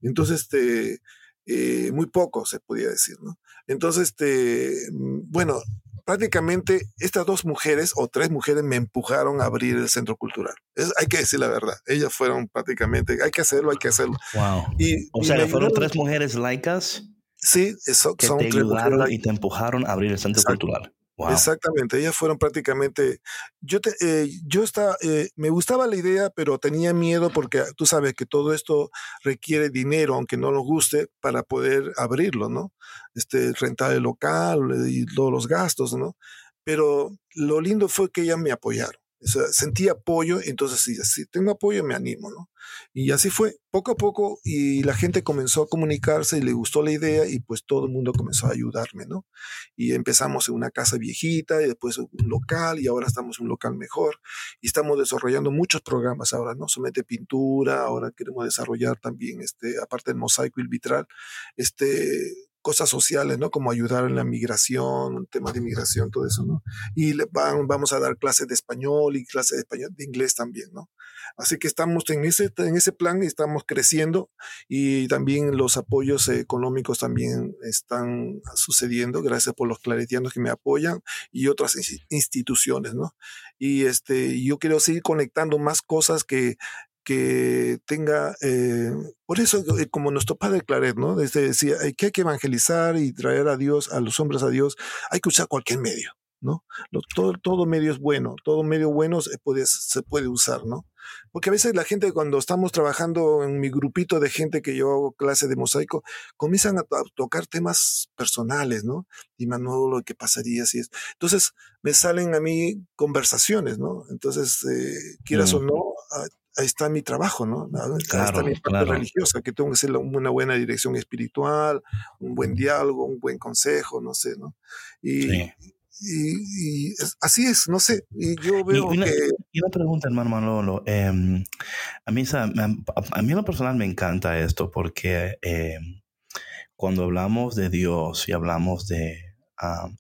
Entonces, 0.01 0.41
este, 0.41 1.01
eh, 1.47 1.93
muy 1.93 2.07
poco 2.07 2.45
se 2.45 2.59
podía 2.59 2.89
decir, 2.89 3.17
¿no? 3.23 3.39
Entonces, 3.69 4.09
este, 4.09 4.91
mm, 4.93 5.31
bueno, 5.31 5.61
prácticamente 6.07 6.89
estas 6.99 7.27
dos 7.27 7.45
mujeres 7.45 7.93
o 7.97 8.09
tres 8.09 8.31
mujeres 8.31 8.63
me 8.63 8.77
empujaron 8.77 9.43
a 9.43 9.45
abrir 9.45 9.77
el 9.77 9.89
centro 9.91 10.17
cultural. 10.17 10.55
hay 10.99 11.07
que 11.09 11.19
decir 11.19 11.41
la 11.41 11.49
verdad. 11.49 11.75
Ellas 11.85 12.15
fueron 12.15 12.49
prácticamente, 12.49 13.19
hay 13.23 13.31
que 13.31 13.43
hacerlo, 13.43 13.73
hay 13.73 13.77
que 13.77 13.89
hacerlo. 13.89 14.17
Wow. 14.33 14.65
Y, 14.79 15.09
o 15.13 15.23
sea, 15.25 15.47
fueron 15.49 15.73
tres 15.75 15.95
mujeres 15.97 16.37
laicas. 16.37 17.03
Sí, 17.37 17.75
eso, 17.87 18.17
que 18.17 18.27
son 18.27 18.39
te 18.39 18.47
ayudaron 18.47 19.13
y 19.13 19.19
te 19.19 19.29
empujaron 19.29 19.87
a 19.87 19.93
abrir 19.93 20.13
el 20.13 20.19
centro 20.19 20.43
cultural. 20.45 20.95
Exactamente, 21.25 21.99
ellas 21.99 22.15
fueron 22.15 22.39
prácticamente, 22.39 23.21
yo, 23.61 23.81
te, 23.81 23.91
eh, 24.01 24.29
yo 24.47 24.63
estaba, 24.63 24.97
eh, 25.03 25.29
me 25.35 25.51
gustaba 25.51 25.87
la 25.89 25.97
idea, 25.97 26.31
pero 26.31 26.59
tenía 26.59 26.93
miedo 26.95 27.31
porque 27.31 27.65
tú 27.77 27.85
sabes 27.85 28.15
que 28.15 28.27
todo 28.27 28.53
esto 28.55 28.91
requiere 29.25 29.71
dinero, 29.71 30.15
aunque 30.15 30.37
no 30.37 30.53
nos 30.53 30.63
guste, 30.65 31.09
para 31.21 31.43
poder 31.43 31.93
abrirlo, 31.97 32.49
¿no? 32.49 32.73
Este, 33.15 33.53
rentar 33.55 33.93
el 33.93 34.05
local 34.05 34.61
y 34.89 35.05
todos 35.07 35.33
los 35.33 35.49
gastos, 35.49 35.95
¿no? 35.95 36.17
Pero 36.65 37.11
lo 37.35 37.61
lindo 37.61 37.89
fue 37.89 38.11
que 38.11 38.23
ellas 38.23 38.39
me 38.39 38.53
apoyaron 38.53 39.01
sentí 39.27 39.89
apoyo, 39.89 40.41
entonces 40.43 40.81
si, 40.81 40.95
si 40.97 41.27
tengo 41.27 41.53
apoyo 41.53 41.85
me 41.85 41.95
animo, 41.95 42.31
¿no? 42.31 42.51
Y 42.93 43.11
así 43.11 43.31
fue, 43.31 43.57
poco 43.71 43.93
a 43.93 43.97
poco, 43.97 44.41
y 44.45 44.83
la 44.83 44.95
gente 44.95 45.23
comenzó 45.23 45.63
a 45.63 45.69
comunicarse 45.69 46.39
y 46.39 46.41
le 46.41 46.53
gustó 46.53 46.83
la 46.83 46.93
idea 46.93 47.27
y 47.27 47.41
pues 47.41 47.65
todo 47.65 47.87
el 47.87 47.93
mundo 47.93 48.13
comenzó 48.13 48.47
a 48.47 48.53
ayudarme, 48.53 49.07
¿no? 49.07 49.27
Y 49.77 49.93
empezamos 49.93 50.49
en 50.49 50.55
una 50.55 50.71
casa 50.71 50.97
viejita 50.97 51.63
y 51.63 51.67
después 51.67 51.99
un 51.99 52.09
local 52.29 52.81
y 52.81 52.87
ahora 52.87 53.07
estamos 53.07 53.39
en 53.39 53.45
un 53.45 53.51
local 53.51 53.77
mejor 53.77 54.21
y 54.61 54.67
estamos 54.67 54.99
desarrollando 54.99 55.51
muchos 55.51 55.83
programas 55.83 56.33
ahora, 56.33 56.55
¿no? 56.55 56.69
Somete 56.69 57.05
pintura, 57.05 57.83
ahora 57.83 58.13
queremos 58.17 58.45
desarrollar 58.45 58.99
también, 58.99 59.41
este, 59.43 59.75
aparte 59.83 60.11
del 60.11 60.19
mosaico 60.19 60.61
y 60.61 60.63
el 60.63 60.69
vitral, 60.69 61.07
este, 61.57 62.09
cosas 62.67 62.89
sociales, 62.89 63.39
¿no? 63.39 63.53
Como 63.53 63.71
ayudar 63.71 64.07
en 64.07 64.17
la 64.17 64.25
migración, 64.25 65.29
temas 65.31 65.55
de 65.55 65.61
migración, 65.61 66.11
todo 66.11 66.27
eso, 66.27 66.45
¿no? 66.45 66.65
Y 66.97 67.13
van, 67.31 67.69
vamos 67.69 67.93
a 67.93 68.01
dar 68.01 68.19
clases 68.19 68.49
de 68.49 68.55
español 68.55 69.15
y 69.17 69.25
clases 69.25 69.59
de 69.59 69.61
español, 69.61 69.91
de 69.95 70.03
inglés 70.03 70.35
también, 70.35 70.71
¿no? 70.73 70.91
Así 71.37 71.59
que 71.59 71.69
estamos 71.69 72.03
en 72.11 72.25
ese, 72.25 72.53
en 72.57 72.77
ese 72.77 72.91
plan 72.91 73.23
y 73.23 73.27
estamos 73.27 73.63
creciendo 73.65 74.31
y 74.69 75.07
también 75.07 75.57
los 75.57 75.77
apoyos 75.77 76.29
económicos 76.29 76.99
también 76.99 77.55
están 77.63 78.41
sucediendo, 78.57 79.23
gracias 79.23 79.55
por 79.55 79.69
los 79.69 79.79
claretianos 79.79 80.33
que 80.33 80.41
me 80.41 80.51
apoyan 80.51 81.03
y 81.31 81.47
otras 81.47 81.77
instituciones, 82.09 82.95
¿no? 82.95 83.15
Y 83.61 83.85
este, 83.85 84.43
yo 84.43 84.59
quiero 84.59 84.81
seguir 84.81 85.03
conectando 85.03 85.59
más 85.61 85.83
cosas 85.83 86.25
que 86.25 86.57
que 87.07 87.79
tenga, 87.87 88.35
eh, 88.43 88.91
por 89.27 89.39
eso 89.39 89.65
eh, 89.79 89.87
como 89.89 90.11
nuestro 90.11 90.35
padre 90.35 90.63
Claret, 90.63 90.97
¿no? 90.97 91.15
Desde 91.15 91.41
decía 91.41 91.77
que 91.97 92.07
hay 92.07 92.13
que 92.13 92.23
evangelizar 92.23 92.97
y 92.97 93.13
traer 93.13 93.47
a 93.47 93.57
Dios, 93.57 93.93
a 93.93 94.01
los 94.01 94.19
hombres 94.19 94.43
a 94.43 94.51
Dios, 94.51 94.77
hay 95.13 95.21
que 95.21 95.29
usar 95.29 95.47
cualquier 95.47 95.79
medio, 95.79 96.11
¿no? 96.41 96.65
todo, 97.15 97.35
todo 97.41 97.65
medio 97.65 97.93
es 97.93 98.01
bueno, 98.01 98.35
todo 98.43 98.65
medio 98.65 98.91
bueno 98.91 99.21
se 99.21 99.39
puede, 99.39 99.67
se 99.67 100.03
puede 100.03 100.27
usar, 100.27 100.67
¿no? 100.67 100.85
Porque 101.31 101.51
a 101.51 101.53
veces 101.53 101.77
la 101.77 101.85
gente 101.85 102.11
cuando 102.11 102.39
estamos 102.39 102.73
trabajando 102.73 103.45
en 103.45 103.61
mi 103.61 103.71
grupito 103.71 104.19
de 104.19 104.29
gente 104.29 104.61
que 104.61 104.75
yo 104.75 104.91
hago 104.91 105.13
clase 105.13 105.47
de 105.47 105.55
mosaico, 105.55 106.03
comienzan 106.37 106.79
a, 106.79 106.83
tocar 107.15 107.47
temas 107.47 108.09
personales, 108.17 108.83
¿no? 108.83 109.07
Y 109.37 109.47
Manolo, 109.47 110.03
¿qué 110.05 110.17
pasaría 110.17 110.67
si 110.67 110.81
es? 110.81 110.91
Entonces 111.13 111.53
me 111.83 111.95
salen 111.95 112.35
a 112.35 112.41
mí 112.41 112.85
conversaciones, 112.97 113.79
¿no? 113.79 114.03
Entonces, 114.11 114.65
eh, 114.65 115.19
quieras 115.25 115.55
o 115.55 115.61
mm. 115.61 115.67
no, 115.67 115.95
ahí 116.57 116.67
está 116.67 116.89
mi 116.89 117.03
trabajo, 117.03 117.47
¿no? 117.47 117.71
Ahí 117.75 117.91
está 117.99 118.43
mi 118.43 118.55
parte 118.55 118.85
religiosa, 118.85 119.43
que 119.43 119.53
tengo 119.53 119.71
que 119.71 119.77
ser 119.77 119.93
una 119.93 120.31
buena 120.31 120.55
dirección 120.55 120.97
espiritual, 120.97 121.83
un 122.19 122.35
buen 122.35 122.55
diálogo, 122.55 123.05
un 123.05 123.21
buen 123.21 123.39
consejo, 123.39 124.01
no 124.01 124.15
sé, 124.15 124.37
¿no? 124.39 124.55
Y, 125.03 125.53
y, 126.01 126.95
así 127.21 127.47
es, 127.47 127.69
no 127.69 127.79
sé. 127.79 128.07
Y 128.11 128.41
yo 128.41 128.65
veo 128.65 128.93
y 128.93 128.97
una, 128.97 129.05
que. 129.05 129.13
Y 129.53 129.61
una 129.61 129.71
pregunta, 129.71 130.09
hermano 130.09 130.31
Manolo. 130.31 130.83
Em, 130.87 131.45
a, 132.05 132.11
mí, 132.11 132.25
a, 132.33 132.47
mí 133.23 133.31
en 133.31 133.37
lo 133.37 133.45
personal 133.45 133.77
me 133.77 133.85
encanta 133.85 134.39
esto 134.39 134.71
porque 134.71 135.39
em, 135.43 136.03
cuando 136.75 137.05
hablamos 137.05 137.55
de 137.55 137.71
Dios 137.71 138.29
y 138.29 138.33
hablamos 138.33 138.87
de 138.89 139.35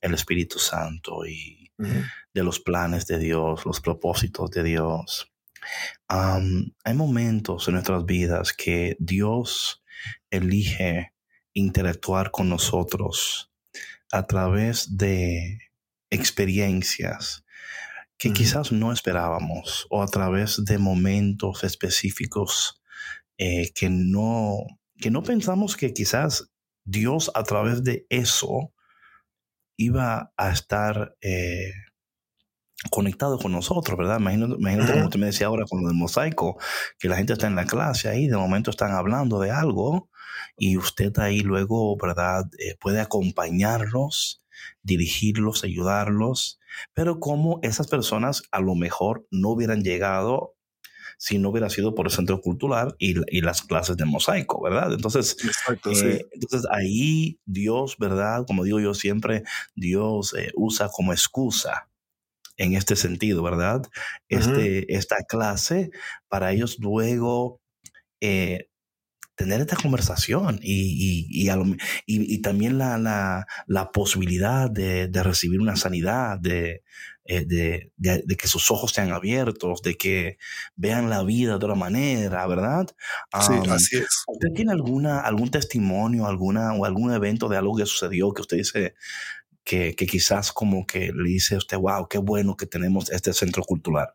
el 0.03 0.15
Espíritu 0.15 0.59
Santo 0.59 1.27
y 1.27 1.73
de 1.79 2.43
los 2.43 2.61
planes 2.61 3.07
de 3.07 3.19
Dios, 3.19 3.65
los 3.65 3.81
propósitos 3.81 4.51
de 4.51 4.63
Dios, 4.63 5.33
hay 6.09 6.95
momentos 6.95 7.69
en 7.69 7.75
nuestras 7.75 8.05
vidas 8.05 8.53
que 8.53 8.97
Dios 8.99 9.83
elige 10.31 11.12
interactuar 11.53 12.31
con 12.31 12.49
nosotros 12.49 13.51
a 14.12 14.27
través 14.27 14.97
de 14.97 15.59
experiencias 16.11 17.45
que 18.19 18.33
quizás 18.33 18.73
no 18.73 18.93
esperábamos 18.93 19.87
o 19.91 20.03
a 20.03 20.07
través 20.07 20.64
de 20.64 20.79
momentos 20.79 21.64
específicos 21.64 22.81
eh, 23.39 23.73
que, 23.75 23.91
no, 23.91 24.59
que 24.99 25.11
no 25.11 25.23
pensamos 25.23 25.77
que 25.77 25.93
quizás 25.93 26.51
Dios 26.85 27.31
a 27.35 27.43
través 27.43 27.83
de 27.85 28.07
eso 28.09 28.73
iba 29.77 30.33
a 30.37 30.51
estar 30.51 31.17
eh, 31.21 31.73
conectado 32.91 33.39
con 33.39 33.53
nosotros, 33.53 33.97
¿verdad? 33.97 34.20
Imagínate, 34.20 34.55
imagínate 34.55 34.93
como 34.93 35.05
usted 35.07 35.20
me 35.20 35.27
decía 35.27 35.47
ahora 35.47 35.64
con 35.68 35.83
lo 35.83 35.89
del 35.89 35.97
mosaico, 35.97 36.59
que 36.99 37.09
la 37.09 37.16
gente 37.16 37.33
está 37.33 37.47
en 37.47 37.57
la 37.57 37.64
clase 37.64 38.09
ahí, 38.09 38.29
de 38.29 38.37
momento 38.37 38.70
están 38.70 38.93
hablando 38.93 39.41
de 39.41 39.51
algo 39.51 40.11
y 40.57 40.77
usted 40.77 41.18
ahí 41.18 41.41
luego, 41.41 41.97
¿verdad? 41.97 42.45
Eh, 42.59 42.77
puede 42.79 43.01
acompañarlos, 43.01 44.43
dirigirlos, 44.83 45.64
ayudarlos, 45.64 46.61
pero 46.93 47.18
como 47.18 47.61
esas 47.62 47.89
personas 47.89 48.43
a 48.53 48.61
lo 48.61 48.74
mejor 48.74 49.27
no 49.31 49.51
hubieran 49.51 49.83
llegado 49.83 50.55
si 51.18 51.39
no 51.39 51.49
hubiera 51.49 51.70
sido 51.70 51.95
por 51.95 52.07
el 52.07 52.12
centro 52.12 52.43
cultural 52.43 52.95
y, 52.99 53.14
y 53.35 53.41
las 53.41 53.62
clases 53.62 53.97
de 53.97 54.05
mosaico, 54.05 54.62
¿verdad? 54.62 54.93
Entonces, 54.93 55.35
eh, 55.87 56.27
entonces 56.31 56.68
ahí 56.70 57.41
Dios, 57.47 57.97
¿verdad? 57.99 58.45
Como 58.47 58.64
digo 58.64 58.81
yo 58.81 58.93
siempre, 58.93 59.43
Dios 59.74 60.35
eh, 60.35 60.53
usa 60.55 60.91
como 60.91 61.14
excusa 61.14 61.89
en 62.57 62.75
este 62.75 62.97
sentido, 62.97 63.43
¿verdad? 63.43 63.83
Este, 64.29 64.95
Esta 64.95 65.17
clase 65.29 65.91
para 66.29 66.53
ellos 66.53 66.79
luego 66.81 67.61
eh, 68.21 68.69
tener 69.37 69.61
esta 69.61 69.77
conversación 69.77 70.59
y, 70.63 71.37
y, 71.37 71.51
y, 72.07 72.41
también 72.41 72.79
la, 72.79 72.97
la, 72.97 73.47
la 73.67 73.93
posibilidad 73.93 74.71
de, 74.71 75.09
de, 75.09 75.23
recibir 75.23 75.61
una 75.61 75.77
sanidad, 75.77 76.39
de, 76.39 76.83
eh, 77.27 77.45
de, 77.45 77.93
de, 77.97 78.37
que 78.37 78.49
sus 78.49 78.71
ojos 78.71 78.93
sean 78.93 79.13
abiertos, 79.13 79.83
de 79.83 79.97
que 79.97 80.39
vean 80.75 81.11
la 81.11 81.23
vida 81.23 81.51
de 81.51 81.57
otra 81.57 81.75
manera, 81.75 82.47
¿verdad? 82.47 82.87
Sí, 83.41 83.53
así 83.71 83.97
es. 83.99 84.25
¿Usted 84.27 84.49
tiene 84.55 84.73
alguna, 84.73 85.21
algún 85.21 85.51
testimonio, 85.51 86.27
alguna, 86.27 86.73
o 86.73 86.87
algún 86.87 87.13
evento 87.13 87.49
de 87.49 87.59
algo 87.59 87.77
que 87.77 87.85
sucedió 87.85 88.33
que 88.33 88.41
usted 88.41 88.57
dice, 88.57 88.95
que, 89.67 89.95
quizás 89.97 90.53
como 90.53 90.87
que 90.87 91.12
le 91.12 91.29
dice 91.31 91.57
a 91.57 91.59
usted, 91.59 91.77
wow, 91.79 92.09
qué 92.09 92.19
bueno 92.19 92.57
que 92.57 92.67
tenemos 92.67 93.11
este 93.11 93.33
centro 93.35 93.62
cultural? 93.64 94.09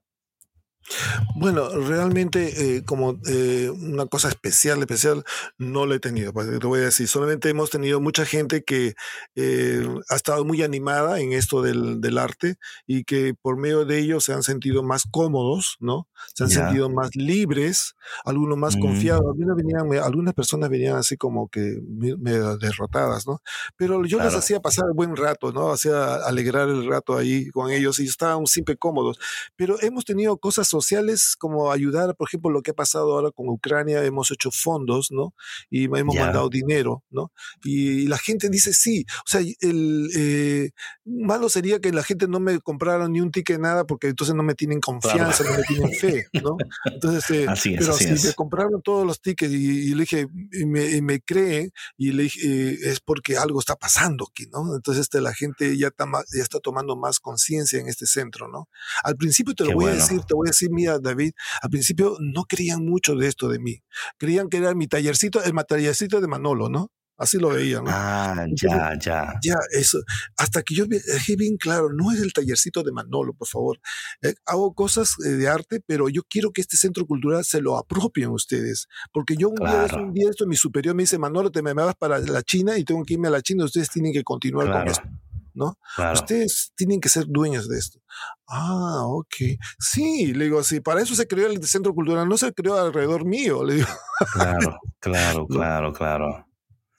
Bueno, 1.35 1.69
realmente 1.69 2.77
eh, 2.77 2.83
como 2.83 3.19
eh, 3.27 3.69
una 3.69 4.05
cosa 4.05 4.29
especial, 4.29 4.79
especial, 4.79 5.23
no 5.57 5.85
lo 5.85 5.95
he 5.95 5.99
tenido, 5.99 6.33
pues, 6.33 6.47
te 6.47 6.67
voy 6.67 6.79
a 6.79 6.85
decir, 6.85 7.07
solamente 7.07 7.49
hemos 7.49 7.69
tenido 7.69 8.01
mucha 8.01 8.25
gente 8.25 8.63
que 8.63 8.95
eh, 9.35 9.87
ha 10.09 10.15
estado 10.15 10.43
muy 10.43 10.61
animada 10.63 11.19
en 11.19 11.33
esto 11.33 11.61
del, 11.61 12.01
del, 12.01 12.17
arte 12.17 12.55
y 12.85 13.03
que 13.03 13.33
por 13.41 13.57
medio 13.57 13.85
de 13.85 13.99
ello 13.99 14.19
se 14.19 14.33
han 14.33 14.43
sentido 14.43 14.83
más 14.83 15.03
cómodos, 15.09 15.77
¿no? 15.79 16.07
Se 16.35 16.43
han 16.43 16.49
sentido 16.49 16.89
más 16.89 17.15
libres, 17.15 17.95
algunos 18.25 18.57
más 18.57 18.75
mm. 18.75 18.79
confiados. 18.79 19.23
Algunas, 19.25 19.55
venían, 19.55 20.03
algunas 20.03 20.33
personas 20.33 20.69
venían 20.69 20.95
así 20.97 21.17
como 21.17 21.49
que 21.49 21.79
medio 21.87 22.57
derrotadas, 22.57 23.27
¿no? 23.27 23.41
Pero 23.77 24.03
yo 24.05 24.19
les 24.19 24.35
hacía 24.35 24.59
pasar 24.59 24.85
buen 24.93 25.15
rato, 25.15 25.51
¿no? 25.51 25.71
Hacía 25.71 26.15
alegrar 26.15 26.69
el 26.69 26.87
rato 26.87 27.17
ahí 27.17 27.49
con 27.49 27.71
ellos 27.71 27.99
y 27.99 28.05
estaban 28.05 28.45
siempre 28.45 28.77
cómodos. 28.77 29.19
Pero 29.55 29.81
hemos 29.81 30.05
tenido 30.05 30.37
cosas 30.37 30.70
sociales 30.71 31.35
como 31.37 31.71
ayudar, 31.71 32.15
por 32.15 32.27
ejemplo, 32.27 32.49
lo 32.49 32.61
que 32.61 32.71
ha 32.71 32.73
pasado 32.73 33.13
ahora 33.13 33.29
con 33.31 33.47
Ucrania, 33.49 34.03
hemos 34.03 34.31
hecho 34.31 34.49
fondos, 34.51 35.09
¿no? 35.11 35.33
Y 35.69 35.85
hemos 35.85 36.15
mandado 36.15 36.49
dinero, 36.49 37.03
¿no? 37.11 37.31
Y, 37.63 38.07
la 38.07 38.17
gente 38.17 38.49
dice 38.49 38.73
sí, 38.73 39.05
o 39.25 39.29
sea, 39.29 39.41
el 39.41 40.09
eh, 40.15 40.71
malo 41.05 41.49
sería 41.49 41.79
que 41.79 41.91
la 41.91 42.03
gente 42.03 42.27
no 42.27 42.39
me 42.39 42.59
comprara 42.59 43.07
ni 43.07 43.21
un 43.21 43.31
ticket 43.31 43.59
nada 43.59 43.85
porque 43.85 44.07
entonces 44.07 44.35
no 44.35 44.43
me 44.43 44.55
tienen 44.55 44.79
confianza, 44.79 45.43
no 45.43 45.51
me 45.51 45.63
tienen 45.63 45.93
fe, 45.93 46.25
¿no? 46.41 46.57
Entonces, 46.85 47.29
eh, 47.29 47.45
pero 47.77 47.93
si 47.93 48.27
me 48.27 48.33
compraron 48.33 48.81
todos 48.81 49.05
los 49.05 49.21
tickets 49.21 49.53
y, 49.53 49.93
le 49.93 50.01
dije, 50.01 50.27
y 50.51 50.65
me, 50.65 51.01
me 51.01 51.21
creen, 51.21 51.71
y 51.97 52.11
le 52.11 52.23
dije, 52.23 52.39
eh, 52.43 52.77
es 52.83 52.99
porque 52.99 53.37
algo 53.37 53.59
está 53.59 53.75
pasando 53.75 54.27
aquí, 54.29 54.47
¿no? 54.51 54.75
Entonces 54.75 55.03
este, 55.03 55.21
la 55.21 55.33
gente 55.33 55.77
ya 55.77 55.87
está, 55.87 56.05
ya 56.33 56.43
está 56.43 56.59
tomando 56.59 56.95
más 56.95 57.19
conciencia 57.19 57.79
en 57.79 57.87
este 57.87 58.05
centro, 58.05 58.47
¿no? 58.47 58.69
Al 59.03 59.15
principio 59.15 59.53
te 59.53 59.65
lo 59.65 59.73
voy 59.73 59.85
a 59.85 59.95
decir, 59.95 60.21
te 60.21 60.33
voy 60.33 60.47
a 60.47 60.51
decir 60.51 60.60
mía, 60.69 60.97
David, 61.01 61.31
al 61.61 61.69
principio 61.69 62.17
no 62.19 62.43
creían 62.43 62.85
mucho 62.85 63.15
de 63.15 63.27
esto 63.27 63.47
de 63.49 63.59
mí. 63.59 63.81
Creían 64.17 64.49
que 64.49 64.57
era 64.57 64.73
mi 64.73 64.87
tallercito, 64.87 65.43
el 65.43 65.53
tallercito 65.67 66.21
de 66.21 66.27
Manolo, 66.27 66.69
¿no? 66.69 66.91
Así 67.21 67.37
lo 67.37 67.49
veía, 67.49 67.81
¿no? 67.81 67.85
Ah, 67.87 68.47
ya, 68.51 68.97
ya. 68.99 69.35
Ya, 69.43 69.55
eso. 69.73 69.99
Hasta 70.37 70.63
que 70.63 70.73
yo 70.73 70.85
dejé 70.87 71.35
bien 71.35 71.55
claro, 71.57 71.89
no 71.93 72.11
es 72.11 72.19
el 72.19 72.33
tallercito 72.33 72.81
de 72.81 72.91
Manolo, 72.91 73.33
por 73.33 73.47
favor. 73.47 73.79
Eh, 74.23 74.33
hago 74.47 74.73
cosas 74.73 75.13
eh, 75.23 75.29
de 75.29 75.47
arte, 75.47 75.83
pero 75.85 76.09
yo 76.09 76.23
quiero 76.27 76.51
que 76.51 76.61
este 76.61 76.77
centro 76.77 77.05
cultural 77.05 77.45
se 77.45 77.61
lo 77.61 77.77
apropien 77.77 78.29
ustedes. 78.31 78.87
Porque 79.13 79.35
yo 79.37 79.49
un 79.49 79.55
día, 79.57 79.87
un 79.99 80.13
día 80.13 80.31
esto, 80.31 80.47
mi 80.47 80.55
superior 80.55 80.95
me 80.95 81.03
dice, 81.03 81.19
Manolo, 81.19 81.51
te 81.51 81.61
me 81.61 81.73
vas 81.73 81.93
para 81.93 82.17
la 82.17 82.41
China 82.41 82.75
y 82.79 82.83
tengo 82.83 83.03
que 83.03 83.13
irme 83.13 83.27
a 83.27 83.31
la 83.31 83.43
China, 83.43 83.65
ustedes 83.65 83.91
tienen 83.91 84.13
que 84.13 84.23
continuar 84.23 84.71
con 84.71 84.87
esto. 84.87 85.07
¿No? 85.53 85.77
Ustedes 86.13 86.71
tienen 86.75 86.99
que 86.99 87.09
ser 87.09 87.25
dueños 87.27 87.67
de 87.67 87.77
esto. 87.77 87.99
Ah, 88.47 89.03
ok. 89.05 89.35
Sí, 89.79 90.33
le 90.33 90.45
digo, 90.45 90.63
sí, 90.63 90.79
para 90.79 91.01
eso 91.01 91.15
se 91.15 91.27
creó 91.27 91.47
el 91.47 91.63
centro 91.65 91.93
cultural, 91.93 92.27
no 92.27 92.37
se 92.37 92.53
creó 92.53 92.77
alrededor 92.77 93.25
mío, 93.25 93.63
le 93.63 93.75
digo. 93.75 93.87
Claro, 94.33 94.79
claro, 94.99 95.47
claro, 95.47 95.93
claro. 95.93 96.47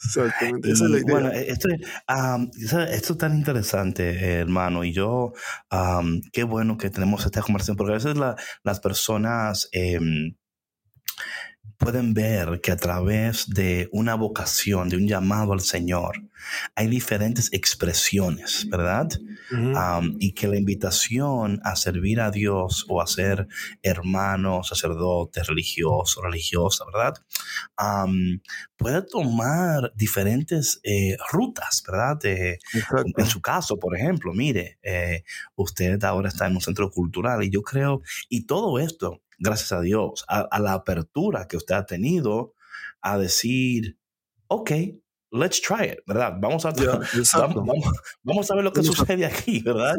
Exactamente, 0.04 0.70
esa 0.70 0.84
es 0.84 0.90
la 0.90 0.98
idea. 0.98 1.12
Bueno, 1.12 1.30
e, 1.30 1.50
esto, 1.50 1.68
esto 1.70 3.12
es 3.12 3.18
tan 3.18 3.36
interesante, 3.36 4.34
hermano, 4.40 4.82
y 4.84 4.92
yo, 4.92 5.32
qué 6.32 6.42
bueno 6.42 6.76
que 6.76 6.90
tenemos 6.90 7.24
esta 7.24 7.42
conversación, 7.42 7.76
porque 7.76 7.92
a 7.92 7.96
veces 7.96 8.16
las 8.16 8.80
personas 8.80 9.68
em, 9.72 10.34
pueden 11.82 12.14
ver 12.14 12.60
que 12.60 12.70
a 12.70 12.76
través 12.76 13.48
de 13.48 13.88
una 13.90 14.14
vocación, 14.14 14.88
de 14.88 14.96
un 14.96 15.08
llamado 15.08 15.52
al 15.52 15.60
Señor, 15.60 16.22
hay 16.76 16.86
diferentes 16.86 17.52
expresiones, 17.52 18.68
¿verdad? 18.70 19.08
y 20.18 20.32
que 20.32 20.48
la 20.48 20.56
invitación 20.56 21.60
a 21.62 21.76
servir 21.76 22.20
a 22.20 22.30
Dios 22.30 22.86
o 22.88 23.02
a 23.02 23.06
ser 23.06 23.48
hermano, 23.82 24.62
sacerdote, 24.62 25.42
religioso, 25.42 26.22
religiosa, 26.22 26.84
¿verdad? 26.86 27.14
puede 28.76 29.02
tomar 29.02 29.92
diferentes 29.94 30.80
eh, 30.84 31.16
rutas, 31.32 31.82
¿verdad? 31.86 32.18
en 32.24 33.26
su 33.26 33.40
caso, 33.40 33.76
por 33.76 33.96
ejemplo, 33.96 34.32
mire, 34.32 34.78
eh, 34.82 35.24
usted 35.56 36.02
ahora 36.04 36.28
está 36.28 36.46
en 36.46 36.54
un 36.54 36.60
centro 36.60 36.90
cultural 36.90 37.42
y 37.42 37.50
yo 37.50 37.62
creo, 37.62 38.02
y 38.28 38.46
todo 38.46 38.78
esto 38.78 39.20
gracias 39.42 39.72
a 39.72 39.80
Dios, 39.80 40.24
a, 40.28 40.58
la 40.60 40.72
apertura 40.72 41.48
que 41.48 41.56
usted 41.56 41.74
ha 41.74 41.84
tenido 41.84 42.54
a 43.00 43.18
decir, 43.18 43.98
ok, 44.46 44.70
let's 45.32 45.60
try 45.60 45.86
it, 45.86 45.98
¿verdad? 46.06 46.34
Vamos 46.40 46.64
a, 46.64 46.70
vamos, 48.22 48.50
a 48.50 48.54
ver 48.54 48.64
lo 48.64 48.72
que 48.72 48.84
sucede 48.84 49.26
aquí, 49.26 49.60
¿verdad? 49.60 49.96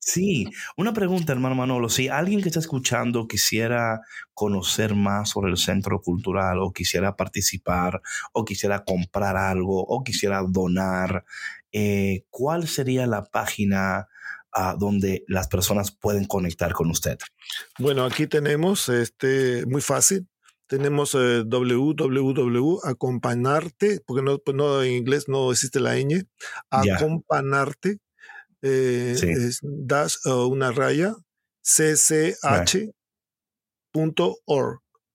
Sí, 0.00 0.46
um, 0.46 0.52
una 0.78 0.94
pregunta, 0.94 1.32
hermano 1.32 1.54
Manolo. 1.54 1.90
Si 1.90 2.08
alguien 2.08 2.40
que 2.40 2.48
está 2.48 2.60
escuchando 2.60 3.28
quisiera 3.28 4.00
conocer 4.32 4.94
más 4.94 5.30
sobre 5.30 5.50
el 5.50 5.58
centro 5.58 6.00
cultural 6.00 6.58
o 6.60 6.72
quisiera 6.72 7.14
participar 7.14 8.00
o 8.32 8.44
quisiera 8.44 8.84
comprar 8.84 9.36
algo 9.36 9.82
o 9.82 10.02
quisiera 10.02 10.42
donar, 10.48 11.24
eh, 11.72 12.24
¿cuál 12.30 12.68
sería 12.68 13.06
la 13.06 13.24
página 13.24 14.08
donde 14.78 15.24
las 15.28 15.48
personas 15.48 15.90
pueden 15.90 16.24
conectar 16.24 16.72
con 16.72 16.90
usted? 16.90 17.18
Bueno, 17.78 18.04
aquí 18.04 18.26
tenemos, 18.26 18.88
este, 18.88 19.66
muy 19.66 19.82
fácil, 19.82 20.26
tenemos 20.66 21.14
eh, 21.14 21.44
www.acompañarte, 21.46 24.00
porque 24.06 24.22
no, 24.22 24.38
pues 24.38 24.56
no, 24.56 24.82
en 24.82 24.94
inglés 24.94 25.28
no 25.28 25.52
existe 25.52 25.78
la 25.80 25.96
ñ, 25.96 26.26
acompañarte, 26.70 27.98
eh, 28.62 29.14
es 29.20 29.60
dash 29.62 30.14
una 30.24 30.72
raya, 30.72 31.14
cch.org, 31.62 32.94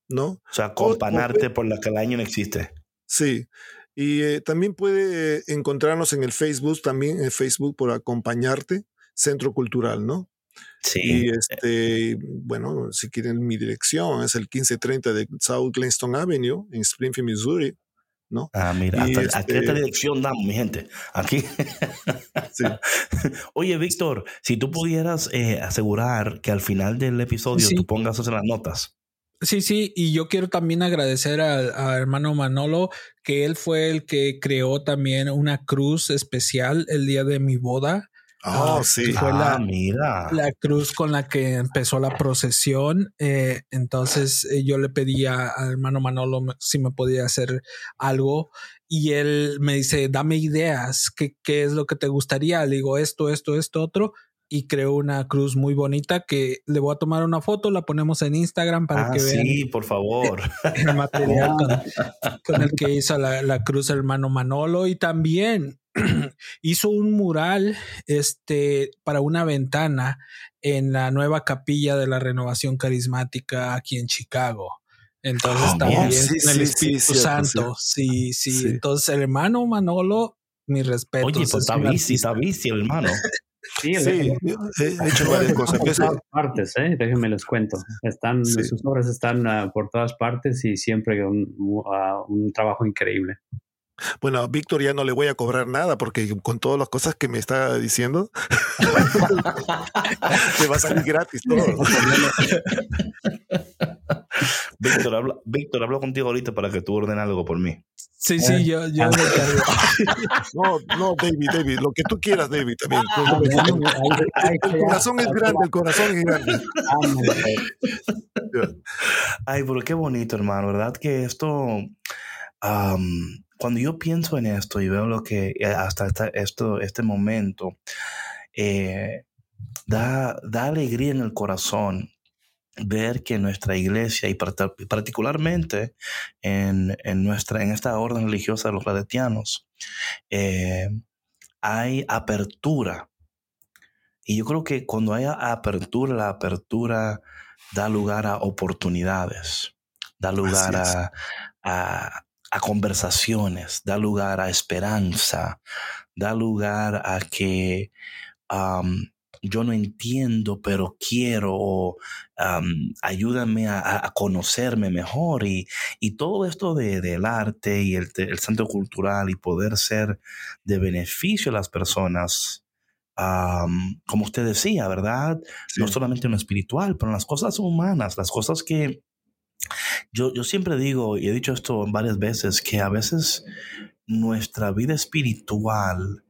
¿no? 0.10 0.26
O 0.26 0.42
sea, 0.52 0.66
acompañarte 0.66 1.50
por 1.50 1.66
la 1.66 1.80
que 1.80 1.90
el 1.90 1.98
año 1.98 2.18
no 2.18 2.24
existe. 2.24 2.72
Sí, 3.06 3.48
y 3.94 4.22
eh, 4.22 4.42
también 4.42 4.74
puede 4.74 5.44
encontrarnos 5.48 6.14
en 6.14 6.24
el 6.24 6.32
Facebook, 6.32 6.82
también 6.82 7.22
en 7.22 7.32
Facebook 7.32 7.76
por 7.76 7.92
acompañarte 7.92 8.86
centro 9.22 9.54
cultural, 9.54 10.06
¿no? 10.06 10.30
Sí. 10.84 11.00
Y 11.04 11.30
este, 11.30 12.18
bueno, 12.22 12.92
si 12.92 13.10
quieren 13.10 13.46
mi 13.46 13.58
dirección, 13.58 14.24
es 14.24 14.36
el 14.36 14.42
1530 14.42 15.14
de 15.14 15.28
South 15.40 15.72
Glenston 15.74 16.16
Avenue 16.16 16.66
en 16.72 16.82
Springfield, 16.82 17.30
Missouri. 17.30 17.78
¿No? 18.30 18.50
Ah, 18.54 18.74
mira, 18.74 19.04
hasta, 19.04 19.20
aquí 19.40 19.52
esta 19.52 19.60
este 19.60 19.74
dirección 19.74 20.22
damos, 20.22 20.46
mi 20.46 20.54
gente. 20.54 20.88
Aquí. 21.14 21.44
Sí. 22.54 22.64
Oye, 23.54 23.78
Víctor, 23.78 24.24
si 24.42 24.56
tú 24.56 24.72
pudieras 24.72 25.30
eh, 25.34 25.60
asegurar 25.60 26.40
que 26.40 26.52
al 26.52 26.62
final 26.62 26.98
del 26.98 27.20
episodio 27.20 27.68
tú 27.76 27.86
pongas 27.86 28.20
eso 28.20 28.30
en 28.30 28.36
las 28.36 28.46
notas. 28.46 28.96
Sí, 29.44 29.62
sí, 29.62 29.92
y 29.96 30.14
yo 30.14 30.28
quiero 30.28 30.50
también 30.50 30.84
agradecer 30.84 31.42
al, 31.42 31.72
hermano 32.00 32.36
Manolo, 32.36 32.90
que 33.24 33.44
él 33.44 33.56
fue 33.56 33.90
el 33.90 34.06
que 34.06 34.38
creó 34.40 34.84
también 34.84 35.30
una 35.30 35.66
cruz 35.66 36.12
especial 36.12 36.86
el 36.90 37.08
día 37.08 37.24
de 37.24 37.40
mi 37.40 37.58
boda. 37.58 38.11
Oh, 38.44 38.84
sí. 38.84 39.14
Fue 39.14 39.32
la, 39.32 39.54
ah, 39.54 39.60
mira. 39.60 40.28
la 40.32 40.52
cruz 40.52 40.94
con 40.94 41.12
la 41.12 41.28
que 41.28 41.56
empezó 41.56 42.00
la 42.00 42.18
procesión. 42.18 43.14
Eh, 43.20 43.62
entonces 43.70 44.46
eh, 44.46 44.64
yo 44.64 44.78
le 44.78 44.90
pedí 44.90 45.26
al 45.26 45.70
hermano 45.70 46.00
Manolo 46.00 46.42
si 46.60 46.80
me 46.80 46.92
podía 46.92 47.26
hacer 47.26 47.62
algo 47.98 48.50
y 48.88 49.14
él 49.14 49.58
me 49.62 49.76
dice, 49.76 50.10
dame 50.10 50.38
ideas, 50.38 51.12
¿qué, 51.16 51.36
qué 51.44 51.64
es 51.64 51.72
lo 51.74 51.86
que 51.86 51.96
te 51.96 52.08
gustaría? 52.08 52.66
Le 52.66 52.78
digo, 52.78 52.98
esto, 52.98 53.30
esto, 53.30 53.58
esto, 53.58 53.82
otro. 53.82 54.14
Y 54.50 54.68
creó 54.68 54.96
una 54.96 55.30
cruz 55.30 55.56
muy 55.56 55.74
bonita 55.74 56.26
que 56.28 56.58
le 56.66 56.82
voy 56.82 56.94
a 56.94 56.98
tomar 56.98 57.24
una 57.24 57.40
foto, 57.40 57.72
la 57.72 57.84
ponemos 57.84 58.22
en 58.22 58.36
Instagram 58.36 58.88
para 58.88 59.08
ah, 59.08 59.12
que 59.14 59.24
vean. 59.24 59.46
Sí, 59.46 59.64
por 59.66 59.86
favor. 59.86 60.42
El 60.76 60.94
material 60.94 61.52
con, 62.46 62.62
el 62.62 62.72
que 62.72 62.92
hizo 62.92 63.18
la, 63.18 63.42
la 63.44 63.64
cruz 63.64 63.90
el 63.92 64.00
hermano 64.00 64.30
Manolo. 64.30 64.88
Y 64.88 64.98
también 64.98 65.80
hizo 66.62 66.90
un 66.90 67.14
mural 67.14 67.76
este, 68.08 68.92
para 69.04 69.22
una 69.22 69.44
ventana 69.44 70.20
en 70.62 70.92
la 70.92 71.12
nueva 71.12 71.44
capilla 71.44 71.96
de 71.96 72.08
la 72.08 72.20
renovación 72.20 72.78
carismática 72.78 73.76
aquí 73.76 73.98
en 73.98 74.08
Chicago. 74.08 74.82
Entonces 75.24 75.72
ah, 75.74 75.78
también 75.78 76.04
el 76.04 76.62
Espíritu 76.62 77.14
Santo. 77.14 77.76
Sí, 77.78 78.34
sí, 78.34 78.68
Entonces 78.68 79.10
el 79.10 79.22
hermano 79.22 79.66
Manolo, 79.68 80.38
mi 80.68 80.82
respeto. 80.82 81.28
Oye, 81.28 81.46
pues 81.50 81.56
está 81.56 81.78
bici, 81.78 82.16
está 82.16 82.34
bici 82.34 82.70
el 82.70 82.82
hermano. 82.82 83.10
Sí, 83.80 83.94
he 83.94 84.34
hecho 85.08 85.30
varias 85.30 85.54
cosas. 85.54 85.80
Por 85.80 85.94
todas 85.94 86.20
partes, 86.32 86.74
¿eh? 86.78 86.96
déjenme 86.98 87.30
les 87.30 87.46
cuento. 87.46 87.78
Están, 88.02 88.44
Sus 88.44 88.84
obras 88.84 89.08
están 89.08 89.46
uh, 89.46 89.72
por 89.72 89.90
todas 89.90 90.14
partes 90.16 90.66
y 90.66 90.76
siempre 90.78 91.26
un, 91.26 91.56
uh, 91.58 92.26
un 92.28 92.52
trabajo 92.52 92.86
increíble. 92.86 93.38
Bueno, 94.22 94.40
a 94.40 94.48
Víctor 94.48 94.82
ya 94.82 94.94
no 94.94 95.04
le 95.04 95.12
voy 95.12 95.28
a 95.28 95.36
cobrar 95.36 95.68
nada 95.68 95.98
porque 95.98 96.36
con 96.42 96.60
todas 96.60 96.80
las 96.80 96.90
cosas 96.90 97.16
que 97.16 97.28
me 97.28 97.40
está 97.40 97.78
diciendo, 97.78 98.32
te 100.60 100.68
va 100.68 100.76
a 100.76 100.80
salir 100.80 101.04
gratis 101.04 101.42
todo. 101.48 101.66
Víctor, 104.80 105.16
hablo, 105.16 105.42
Víctor, 105.46 105.84
hablo 105.84 106.00
contigo 106.00 106.28
ahorita 106.28 106.54
para 106.54 106.70
que 106.70 106.82
tú 106.82 106.96
ordenes 106.96 107.24
algo 107.24 107.46
por 107.46 107.60
mí. 107.60 107.84
Sí, 108.24 108.40
sí, 108.40 108.54
eh, 108.54 108.64
yo, 108.66 108.88
yo 108.88 109.10
No, 110.54 110.80
no, 110.98 111.16
David, 111.16 111.50
David, 111.52 111.80
lo 111.80 111.92
que 111.92 112.04
tú 112.08 112.20
quieras, 112.20 112.52
David, 112.52 112.76
también. 112.80 113.02
El 114.62 114.80
corazón 114.80 115.20
es 115.20 115.28
grande, 115.28 115.60
el 115.64 115.70
corazón 115.72 116.16
es 116.16 116.24
grande. 116.24 116.62
Ay, 119.48 119.64
pero 119.64 119.82
qué 119.82 119.96
bonito, 119.96 120.36
hermano, 120.36 120.68
¿verdad? 120.68 120.94
Que 120.94 121.24
esto 121.24 121.80
cuando 123.62 123.80
yo 123.80 124.00
pienso 124.00 124.40
en 124.40 124.48
esto 124.48 124.82
y 124.82 124.90
veo 124.90 125.06
lo 125.06 125.22
que 125.22 125.54
eh, 125.60 125.66
hasta 125.68 126.08
esto, 126.34 126.82
este 126.82 127.04
momento, 127.04 127.78
eh, 128.58 129.26
da, 129.86 130.40
da 130.42 130.66
alegría 130.66 131.12
en 131.12 131.22
el 131.22 131.36
corazón 131.36 132.10
ver 132.76 133.22
que 133.22 133.38
nuestra 133.38 133.78
iglesia 133.78 134.30
y 134.30 134.34
particularmente 134.34 135.94
en, 136.42 136.98
nuestra, 137.18 137.62
en 137.62 137.72
esta 137.72 138.00
orden 138.00 138.26
religiosa 138.26 138.70
de 138.70 138.74
los 138.74 138.84
claretianos, 138.84 139.68
eh, 140.32 140.90
hay 141.62 142.04
apertura. 142.08 143.12
Y 144.26 144.38
yo 144.38 144.46
creo 144.46 144.64
que 144.64 144.88
cuando 144.88 145.14
hay 145.14 145.26
apertura, 145.26 146.16
la 146.16 146.30
apertura 146.30 147.22
da 147.74 147.90
lugar 147.90 148.26
a 148.26 148.38
oportunidades, 148.38 149.76
da 150.18 150.32
lugar 150.32 150.76
a, 150.76 151.12
a 151.62 152.26
conversaciones, 152.60 153.82
da 153.86 153.98
lugar 153.98 154.42
a 154.42 154.50
esperanza, 154.50 155.62
da 156.16 156.34
lugar 156.34 157.02
a 157.06 157.20
que 157.20 157.92
yo 159.42 159.64
no 159.64 159.74
entiendo, 159.74 160.62
pero 160.62 160.98
quiero, 161.00 161.56
o 161.56 161.98
ayúdame 163.02 163.68
a, 163.68 164.12
conocerme 164.14 164.90
mejor. 164.90 165.46
Y, 165.46 165.68
todo 166.18 166.46
esto 166.46 166.76
de, 166.76 167.02
del 167.02 167.26
arte 167.26 167.82
y 167.82 167.96
el, 167.96 168.12
centro 168.40 168.68
cultural 168.68 169.30
y 169.30 169.36
poder 169.36 169.78
ser 169.78 170.20
de 170.64 170.80
beneficio 170.80 171.52
a 171.52 171.56
las 171.56 171.70
personas, 171.70 172.66
como 173.16 174.24
usted 174.24 174.46
decía, 174.46 174.88
¿verdad? 174.88 175.40
No 175.78 175.88
solamente 175.88 176.28
en 176.28 176.32
lo 176.32 176.38
espiritual, 176.38 176.98
pero 176.98 177.10
en 177.10 177.14
las 177.14 177.26
cosas 177.26 177.58
humanas, 177.60 178.18
las 178.18 178.30
cosas 178.30 178.64
que 178.64 179.02
yo, 180.12 180.44
siempre 180.44 180.78
digo, 180.78 181.18
y 181.18 181.28
he 181.28 181.32
dicho 181.32 181.54
esto 181.54 181.86
varias 181.90 182.20
veces, 182.20 182.62
que 182.62 182.82
a 182.82 182.90
veces 182.90 183.46
nuestra 184.06 184.72
vida 184.72 184.94
espiritual 184.94 186.26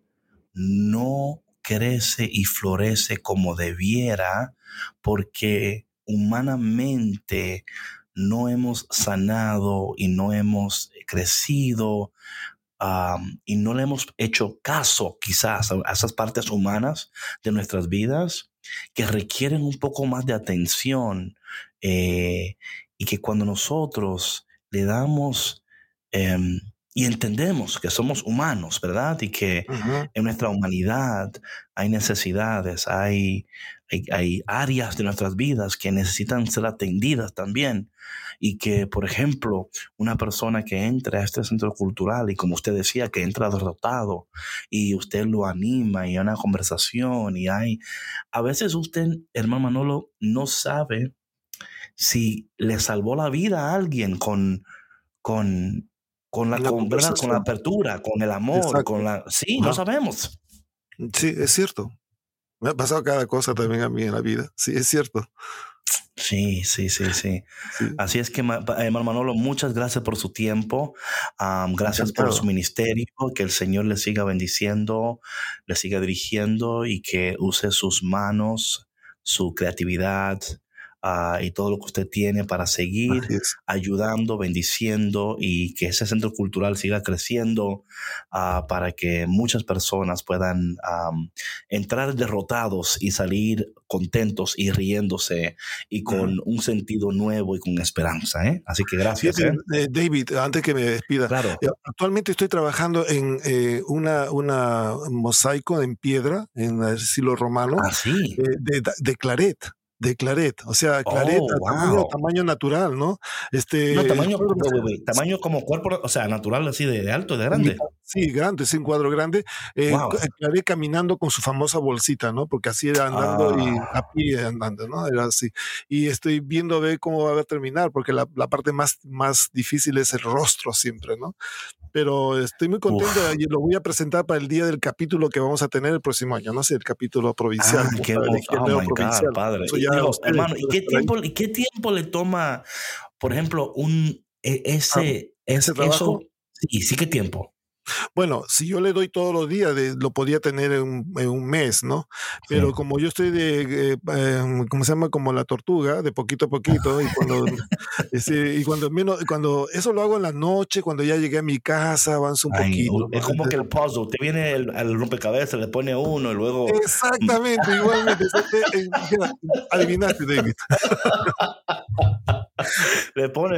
no 0.54 1.44
crece 1.62 2.30
y 2.32 2.44
florece 2.46 3.18
como 3.18 3.56
debiera 3.56 4.56
porque 5.02 5.88
humanamente 6.06 7.66
no 8.14 8.50
hemos 8.50 8.88
sanado 8.90 9.94
y 9.98 10.10
no 10.10 10.34
hemos 10.34 10.92
crecido 11.08 12.12
y 13.46 13.56
no 13.58 13.74
le 13.76 13.84
hemos 13.84 14.08
hecho 14.18 14.60
caso 14.64 15.18
quizás 15.22 15.72
a, 15.72 15.92
esas 15.92 16.14
partes 16.14 16.50
humanas 16.50 17.12
de 17.44 17.52
nuestras 17.52 17.90
vidas 17.90 18.52
que 18.94 19.06
requieren 19.06 19.62
un 19.62 19.78
poco 19.78 20.06
más 20.06 20.26
de 20.26 20.34
atención 20.34 21.36
eh, 21.82 22.58
y 23.02 23.06
que 23.06 23.20
cuando 23.20 23.45
nosotros 23.45 24.45
le 24.70 24.86
damos 24.86 25.66
em, 26.12 26.60
y 26.93 27.06
entendemos 27.06 27.80
que 27.80 27.89
somos 27.89 28.22
humanos, 28.22 28.80
¿verdad? 28.80 29.20
Y 29.22 29.30
que 29.30 29.66
en 30.14 30.24
nuestra 30.24 30.49
humanidad 30.49 31.32
hay 31.74 31.89
necesidades, 31.89 32.88
hay, 32.88 33.47
hay, 34.12 34.43
áreas 34.45 34.97
de 34.97 35.04
nuestras 35.04 35.36
vidas 35.36 35.78
que 35.78 35.91
necesitan 35.91 36.45
ser 36.45 36.68
atendidas 36.68 37.34
también. 37.34 37.89
Y 38.39 38.60
que, 38.60 38.86
por 38.86 39.04
ejemplo, 39.04 39.70
una 39.97 40.16
persona 40.16 40.64
que 40.64 40.86
entra 40.86 41.22
a 41.22 41.24
este 41.24 41.43
centro 41.43 41.74
cultural 41.74 42.30
y 42.30 42.36
como 42.36 42.54
usted 42.54 42.76
decía, 42.76 43.10
que 43.10 43.24
entra 43.24 43.49
derrotado 43.49 44.28
y 44.70 44.93
usted 44.93 45.26
lo 45.26 45.47
anima 45.47 46.08
y 46.08 46.12
hay 46.12 46.20
una 46.20 46.36
conversación 46.36 47.36
y 47.36 47.47
hay... 47.47 47.80
A 48.32 48.43
veces 48.43 48.76
usted, 48.76 49.08
hermano 49.34 49.62
Manolo, 49.62 50.12
no 50.20 50.45
sabe 50.45 51.16
si 52.02 52.49
le 52.58 52.80
salvó 52.80 53.16
la 53.16 53.30
vida 53.30 53.70
a 53.70 53.76
alguien 53.76 54.18
con, 54.18 54.64
con 55.22 55.91
con 56.32 56.49
la, 56.49 56.58
con, 56.60 56.89
con 56.89 57.30
la 57.30 57.38
apertura, 57.38 58.02
con 58.02 58.22
el 58.22 58.32
amor, 58.32 58.86
con 58.86 59.04
la... 59.04 59.24
Sí, 59.28 59.60
no 59.60 59.74
sabemos. 59.74 60.39
Sí, 61.14 61.36
es 61.38 61.52
cierto. 61.52 61.91
Me 62.62 62.70
ha 62.70 62.74
pasado 62.74 63.04
cada 63.04 63.28
cosa 63.28 63.54
también 63.54 63.82
a 63.82 63.89
mí 63.89 64.04
en 64.04 64.14
la 64.14 64.22
vida. 64.22 64.49
Sí, 64.56 64.72
es 64.74 64.88
cierto. 64.88 65.28
Sí, 66.16 66.64
sí, 66.64 66.88
sí, 66.89 67.14
sí, 67.14 67.43
Así 67.97 68.20
es 68.20 68.30
que, 68.30 68.41
hermano 68.41 69.04
Manolo, 69.04 69.34
muchas 69.34 69.74
gracias 69.74 70.04
por 70.06 70.16
su 70.16 70.32
tiempo. 70.32 70.95
gracias 71.76 72.14
por 72.14 72.32
su 72.32 72.45
ministerio. 72.45 73.06
Que 73.36 73.43
el 73.43 73.52
Señor 73.52 73.86
le 73.86 73.97
siga 73.97 74.24
bendiciendo, 74.24 75.20
le 75.66 75.76
siga 75.76 75.99
dirigiendo 75.99 76.86
y 76.86 77.02
que 77.02 77.36
use 77.39 77.72
sus 77.72 78.04
manos, 78.04 78.88
su 79.22 79.54
creatividad, 79.54 80.39
Ah, 81.04 81.39
y 81.41 81.49
todo 81.49 81.72
lo 81.72 81.80
que 81.80 81.86
usted 81.86 82.08
tiene 82.08 82.43
para 82.43 82.68
seguir 82.68 83.24
ayudando, 83.66 84.38
bendiciendo 84.38 85.36
y 85.39 85.74
que 85.74 85.88
ese 85.88 86.06
centro 86.06 86.32
cultural 86.32 86.78
siga 86.78 87.02
creciendo 87.02 87.86
uh, 88.32 88.68
para 88.68 88.91
que 88.91 89.26
muchas 89.26 89.64
personas 89.64 90.22
puedan 90.22 90.78
um, 90.88 91.32
entrar 91.70 92.14
derrotados 92.14 92.97
y 93.02 93.10
salir 93.12 93.74
contentos 93.88 94.54
y 94.56 94.70
riéndose 94.70 95.56
y 95.89 96.04
con 96.04 96.39
un 96.45 96.62
sentido 96.62 97.12
nuevo 97.12 97.56
y 97.56 97.60
con 97.60 97.80
esperanza. 97.80 98.45
¿eh? 98.45 98.62
Así 98.68 98.84
que 98.84 98.95
gracias. 98.95 99.39
¿eh? 99.39 99.54
Eh, 99.74 99.88
David, 99.89 100.34
antes 100.34 100.62
que 100.62 100.76
me 100.76 100.84
despida, 100.84 101.28
claro. 101.28 101.58
actualmente 101.84 102.34
estoy 102.34 102.47
trabajando 102.47 103.08
en 103.08 103.39
una, 103.88 104.30
una 104.30 104.93
mosaico 105.10 105.82
en 105.82 105.95
piedra 105.95 106.45
en 106.54 106.84
el 106.84 106.97
estilo 106.97 107.36
romano 107.36 107.78
ah, 107.84 107.91
¿sí? 107.91 108.36
de, 108.38 108.84
de 108.99 109.16
Claret 109.16 109.58
de 110.02 110.16
claret, 110.16 110.60
o 110.66 110.74
sea, 110.74 111.04
claret 111.04 111.39
oh, 111.39 112.08
tamaño, 112.10 112.43
natural, 112.43 112.97
¿no? 112.97 113.20
Este, 113.52 113.93
no, 113.93 114.04
tamaño, 114.04 114.39
tamaño 115.06 115.38
como 115.39 115.62
cuerpo, 115.62 115.99
o 116.02 116.10
sea, 116.10 116.28
natural 116.28 116.68
así 116.68 116.86
de, 116.86 117.12
alto, 117.12 117.38
de 117.38 117.45
grande. 117.45 117.78
Sí, 118.02 118.32
grande, 118.32 118.64
es 118.64 118.74
un 118.74 118.84
cuadro 118.84 119.12
grande. 119.12 119.45
Eh, 119.76 119.95
Claret 120.39 120.66
caminando 120.66 121.18
con 121.18 121.30
su 121.30 121.43
famosa 121.43 121.78
bolsita, 121.78 122.34
¿no? 122.34 122.47
Porque 122.47 122.70
así 122.70 122.89
era 122.89 123.08
andando 123.08 123.60
y 123.60 123.78
a 123.78 123.89
ah. 123.93 124.12
pie 124.12 124.43
andando, 124.43 124.88
¿no? 124.88 125.06
Era 125.06 125.26
así. 125.26 125.52
Y 125.88 126.08
estoy 126.08 126.39
viendo 126.39 126.78
a 126.78 126.80
ver 126.80 126.99
cómo 126.99 127.24
va 127.24 127.39
a 127.39 127.43
terminar, 127.43 127.91
porque 127.91 128.12
la, 128.12 128.28
la 128.36 128.47
parte 128.47 128.72
más, 128.72 128.97
más 129.04 129.49
difícil 129.54 129.99
es 129.99 130.14
el 130.14 130.22
rostro 130.22 130.74
siempre, 130.74 131.16
¿no? 131.16 131.36
pero 131.91 132.39
estoy 132.39 132.70
muy 132.70 132.80
contento 132.80 133.20
y 133.38 133.45
lo 133.45 133.60
voy 133.60 133.76
a 133.76 133.82
presentar 133.82 134.26
para 134.26 134.39
el 134.39 134.47
día 134.47 134.66
del 134.66 134.80
capítulo 134.80 135.30
que 135.30 135.39
vamos 135.39 135.62
a 135.62 135.68
tener 135.68 135.93
el 135.93 136.02
próximo 136.02 136.36
año, 136.36 136.54
no 136.54 136.64
sé, 136.64 136.76
el 136.76 136.84
capítulo 136.84 137.34
provincial. 137.34 137.86
Ah, 137.91 137.97
qué, 138.04 138.16
oh 138.18 139.34
padre. 139.34 139.66
Hermano, 140.24 140.56
¿y 140.58 140.68
qué, 140.70 140.82
tiempo, 140.82 141.18
¿y 141.24 141.34
qué 141.34 141.48
tiempo 141.48 141.92
le 141.92 142.04
toma, 142.04 142.64
por 143.18 143.34
ejemplo, 143.34 143.74
un 143.74 144.26
ese, 144.42 145.34
ah, 145.36 145.42
ese 145.46 145.74
trabajo? 145.74 146.22
sí, 146.54 146.82
sí, 146.82 146.96
qué 146.96 147.08
tiempo. 147.08 147.54
Bueno, 148.16 148.44
si 148.48 148.68
yo 148.68 148.82
le 148.82 148.94
doy 148.94 149.10
todos 149.10 149.34
los 149.34 149.48
días, 149.48 149.74
lo 150.00 150.12
podía 150.12 150.39
tener 150.39 150.72
en, 150.72 151.06
un 151.16 151.46
mes, 151.46 151.84
¿no? 151.84 152.08
Pero 152.48 152.72
como 152.72 153.00
yo 153.00 153.08
estoy 153.08 153.32
de, 153.32 153.94
eh, 153.94 153.98
em, 154.08 154.68
¿cómo 154.68 154.84
se 154.84 154.92
llama? 154.92 155.10
Como 155.10 155.34
la 155.34 155.46
tortuga, 155.46 156.02
de 156.02 156.12
poquito 156.12 156.46
a 156.46 156.50
poquito, 156.50 157.02
y 157.02 157.06
cuando, 157.16 157.46
y 158.12 158.64
cuando 158.64 158.89
menos, 158.89 159.20
cuando 159.28 159.68
eso 159.74 159.94
lo 159.94 160.02
hago 160.02 160.18
en 160.18 160.24
la 160.24 160.32
noche, 160.32 160.82
cuando 160.82 161.04
ya 161.04 161.16
llegué 161.16 161.39
a 161.39 161.44
mi 161.44 161.60
casa, 161.60 162.16
avanzo 162.16 162.50
un 162.50 162.58
poquito. 162.58 163.10
Es 163.12 163.26
como 163.26 163.46
que 163.46 163.56
el 163.56 163.66
puzzle, 163.68 164.08
te 164.10 164.18
viene 164.22 164.54
el, 164.54 165.00
rompecabezas, 165.00 165.60
le 165.60 165.68
pone 165.68 165.96
uno 165.96 166.32
y 166.32 166.36
luego... 166.36 166.68
Exactamente, 166.68 167.76
igualmente. 167.76 168.26
adivinaste, 169.72 170.26
David. 170.26 170.54
le 173.16 173.30
pone, 173.30 173.58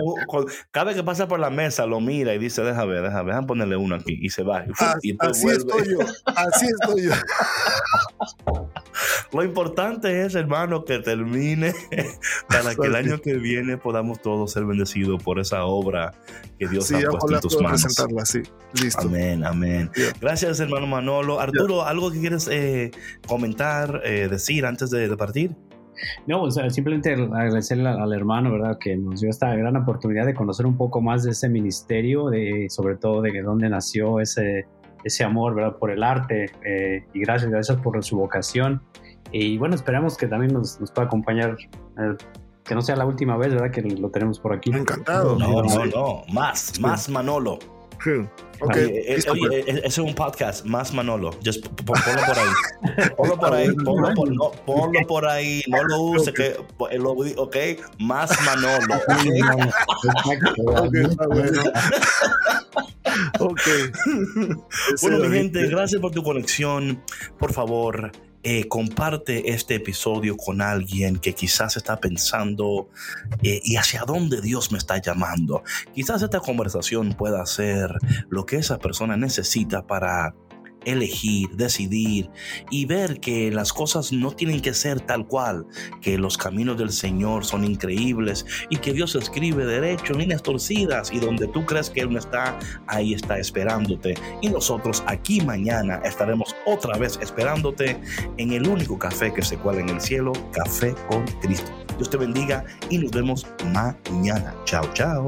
cada 0.72 0.86
vez 0.86 0.96
que 0.96 1.04
pasa 1.04 1.28
por 1.28 1.40
la 1.40 1.50
mesa, 1.50 1.86
lo 1.86 2.00
mira 2.00 2.34
y 2.34 2.40
dice, 2.40 2.62
déjame 2.62 2.94
ver, 2.94 3.04
déjame, 3.04 3.30
déjame 3.30 3.48
ponerle 3.48 3.76
uno 3.76 3.96
aquí 3.96 4.18
y 4.24 4.30
se 4.30 4.42
va. 4.42 4.64
Y, 5.02 5.16
así 5.20 5.48
estoy 5.50 5.90
yo, 5.92 6.00
así 6.26 6.66
estoy 6.68 7.04
yo. 7.04 7.12
Lo 9.34 9.44
importante 9.44 10.26
es, 10.26 10.36
hermano, 10.36 10.86
que 10.86 11.00
termine 11.00 11.74
para 12.48 12.74
que 12.74 12.88
el 12.88 12.96
año 12.96 13.20
que 13.20 13.34
viene 13.34 13.78
podamos 13.78 14.22
todos 14.22 14.54
ser 14.54 14.64
bendecidos 14.64 15.22
por 15.22 15.40
esa 15.40 15.66
obra 15.66 16.14
que 16.58 16.70
Dios 16.70 16.90
ha 16.94 17.02
puesto 17.10 17.34
en 17.34 17.42
tus 17.42 17.62
manos. 17.62 17.86
Sí. 18.24 18.44
Listo. 18.82 19.02
Amén, 19.02 19.44
amén. 19.44 19.92
Gracias, 20.22 20.62
hermano 20.62 20.88
Manolo. 20.88 21.42
Arturo, 21.42 21.84
¿algo 21.86 22.10
que 22.10 22.22
quieres 22.22 22.48
eh, 22.50 22.92
comentar, 23.28 24.02
eh, 24.06 24.30
decir 24.32 24.66
antes 24.66 24.90
de 24.90 25.18
partir? 25.18 25.54
No, 26.28 26.50
simplemente 26.52 27.14
agradecerle 27.14 27.90
al, 27.90 28.14
hermano, 28.14 28.52
¿verdad? 28.52 28.78
Que 28.80 28.96
nos 28.96 29.22
dio 29.22 29.30
esta 29.30 29.56
gran 29.56 29.76
oportunidad 29.76 30.26
de 30.26 30.34
conocer 30.34 30.66
un 30.66 30.78
poco 30.78 31.02
más 31.02 31.24
de 31.24 31.32
ese 31.32 31.50
ministerio, 31.50 32.30
de, 32.30 32.68
sobre 32.70 32.96
todo 32.96 33.22
de 33.22 33.42
dónde 33.42 33.70
nació 33.70 34.20
ese, 34.20 34.68
ese 35.04 35.24
amor, 35.24 35.56
¿verdad? 35.56 35.78
Por 35.78 35.92
el 35.92 36.04
arte. 36.04 36.52
Eh, 36.66 37.06
y 37.14 37.20
gracias, 37.22 37.52
gracias 37.52 37.78
por 37.80 38.04
su 38.04 38.18
vocación. 38.18 38.82
Y 39.32 39.58
bueno, 39.58 39.76
esperamos 39.76 40.18
que 40.18 40.28
también 40.28 40.54
nos, 40.54 40.80
nos 40.80 40.92
pueda 40.92 41.08
acompañar, 41.08 41.58
eh, 41.98 42.16
que 42.64 42.76
no 42.76 42.82
sea 42.82 42.96
la 42.96 43.06
última 43.06 43.38
vez, 43.38 43.54
¿verdad? 43.54 43.72
Que 43.72 43.82
lo 43.82 44.10
tenemos 44.10 44.40
por 44.40 44.54
aquí. 44.54 44.72
Encantado. 44.72 45.38
No, 45.38 45.64
no, 45.64 45.86
no. 45.86 46.24
Más, 46.32 46.80
más 46.80 47.10
Manolo. 47.10 47.60
Okay, 48.60 48.86
eh, 48.86 49.18
eh, 49.18 49.24
oye, 49.30 49.60
eh, 49.60 49.82
es 49.84 49.98
un 49.98 50.14
podcast 50.14 50.64
más 50.66 50.94
Manolo. 50.94 51.32
Just 51.44 51.68
ponlo 51.68 52.22
por 52.26 52.38
ahí. 52.38 52.50
Ponlo 53.16 53.38
por 53.38 53.54
ahí. 53.54 53.74
Ponlo 53.84 54.14
por, 54.14 54.32
no, 54.32 54.52
ponlo 54.66 55.08
por 55.08 55.26
ahí. 55.26 55.62
No 55.68 55.84
lo 55.84 56.02
use. 56.02 56.32
Que, 56.34 56.56
lo, 56.98 57.12
ok. 57.12 57.56
Más 58.00 58.32
Manolo. 58.46 58.96
ok. 63.40 63.62
bueno, 65.02 65.20
mi 65.20 65.30
gente, 65.38 65.68
gracias 65.68 66.02
por 66.02 66.12
tu 66.12 66.24
conexión. 66.24 67.02
Por 67.38 67.54
favor, 67.54 68.12
eh, 68.44 68.68
comparte 68.68 69.52
este 69.54 69.76
episodio 69.76 70.36
con 70.36 70.62
alguien 70.62 71.18
que 71.18 71.34
quizás 71.34 71.78
está 71.78 72.00
pensando 72.00 72.90
eh, 73.42 73.62
y 73.64 73.78
hacia 73.78 74.04
dónde 74.04 74.42
Dios 74.42 74.72
me 74.72 74.78
está 74.78 75.02
llamando. 75.02 75.64
Quizás 75.94 76.22
esta 76.22 76.42
conversación 76.42 77.14
pueda 77.14 77.46
ser 77.46 77.96
lo 78.30 78.46
que 78.46 78.58
esa 78.58 78.80
persona 78.80 79.16
necesita 79.16 79.88
para 79.88 80.36
elegir, 80.86 81.50
decidir 81.52 82.30
y 82.70 82.86
ver 82.86 83.20
que 83.20 83.52
las 83.52 83.74
cosas 83.74 84.12
no 84.12 84.32
tienen 84.32 84.62
que 84.62 84.74
ser 84.74 85.02
tal 85.02 85.28
cual, 85.28 85.66
que 86.02 86.18
los 86.18 86.38
caminos 86.38 86.78
del 86.78 86.92
Señor 86.92 87.46
son 87.46 87.64
increíbles 87.64 88.46
y 88.70 88.78
que 88.78 88.94
Dios 88.94 89.16
escribe 89.16 89.66
derecho 89.66 90.14
líneas 90.14 90.44
torcidas 90.44 91.12
y 91.12 91.20
donde 91.20 91.48
tú 91.48 91.66
crees 91.66 91.90
que 91.90 92.02
Él 92.02 92.12
no 92.12 92.20
está, 92.20 92.58
ahí 92.88 93.14
está 93.14 93.38
esperándote. 93.38 94.16
Y 94.42 94.50
nosotros 94.50 95.04
aquí 95.08 95.42
mañana 95.42 96.02
estaremos 96.04 96.56
otra 96.66 96.98
vez 96.98 97.20
esperándote 97.22 98.00
en 98.38 98.54
el 98.54 98.68
único 98.68 98.98
café 98.98 99.34
que 99.34 99.42
se 99.42 99.58
cuela 99.58 99.82
en 99.82 99.90
el 99.90 100.02
cielo, 100.02 100.34
Café 100.52 100.94
con 101.10 101.26
Cristo. 101.42 101.72
Dios 101.98 102.10
te 102.10 102.18
bendiga 102.18 102.66
y 102.90 102.98
nos 102.98 103.12
vemos 103.12 103.46
mañana. 103.74 104.56
Chao, 104.66 104.84
chao. 104.94 105.28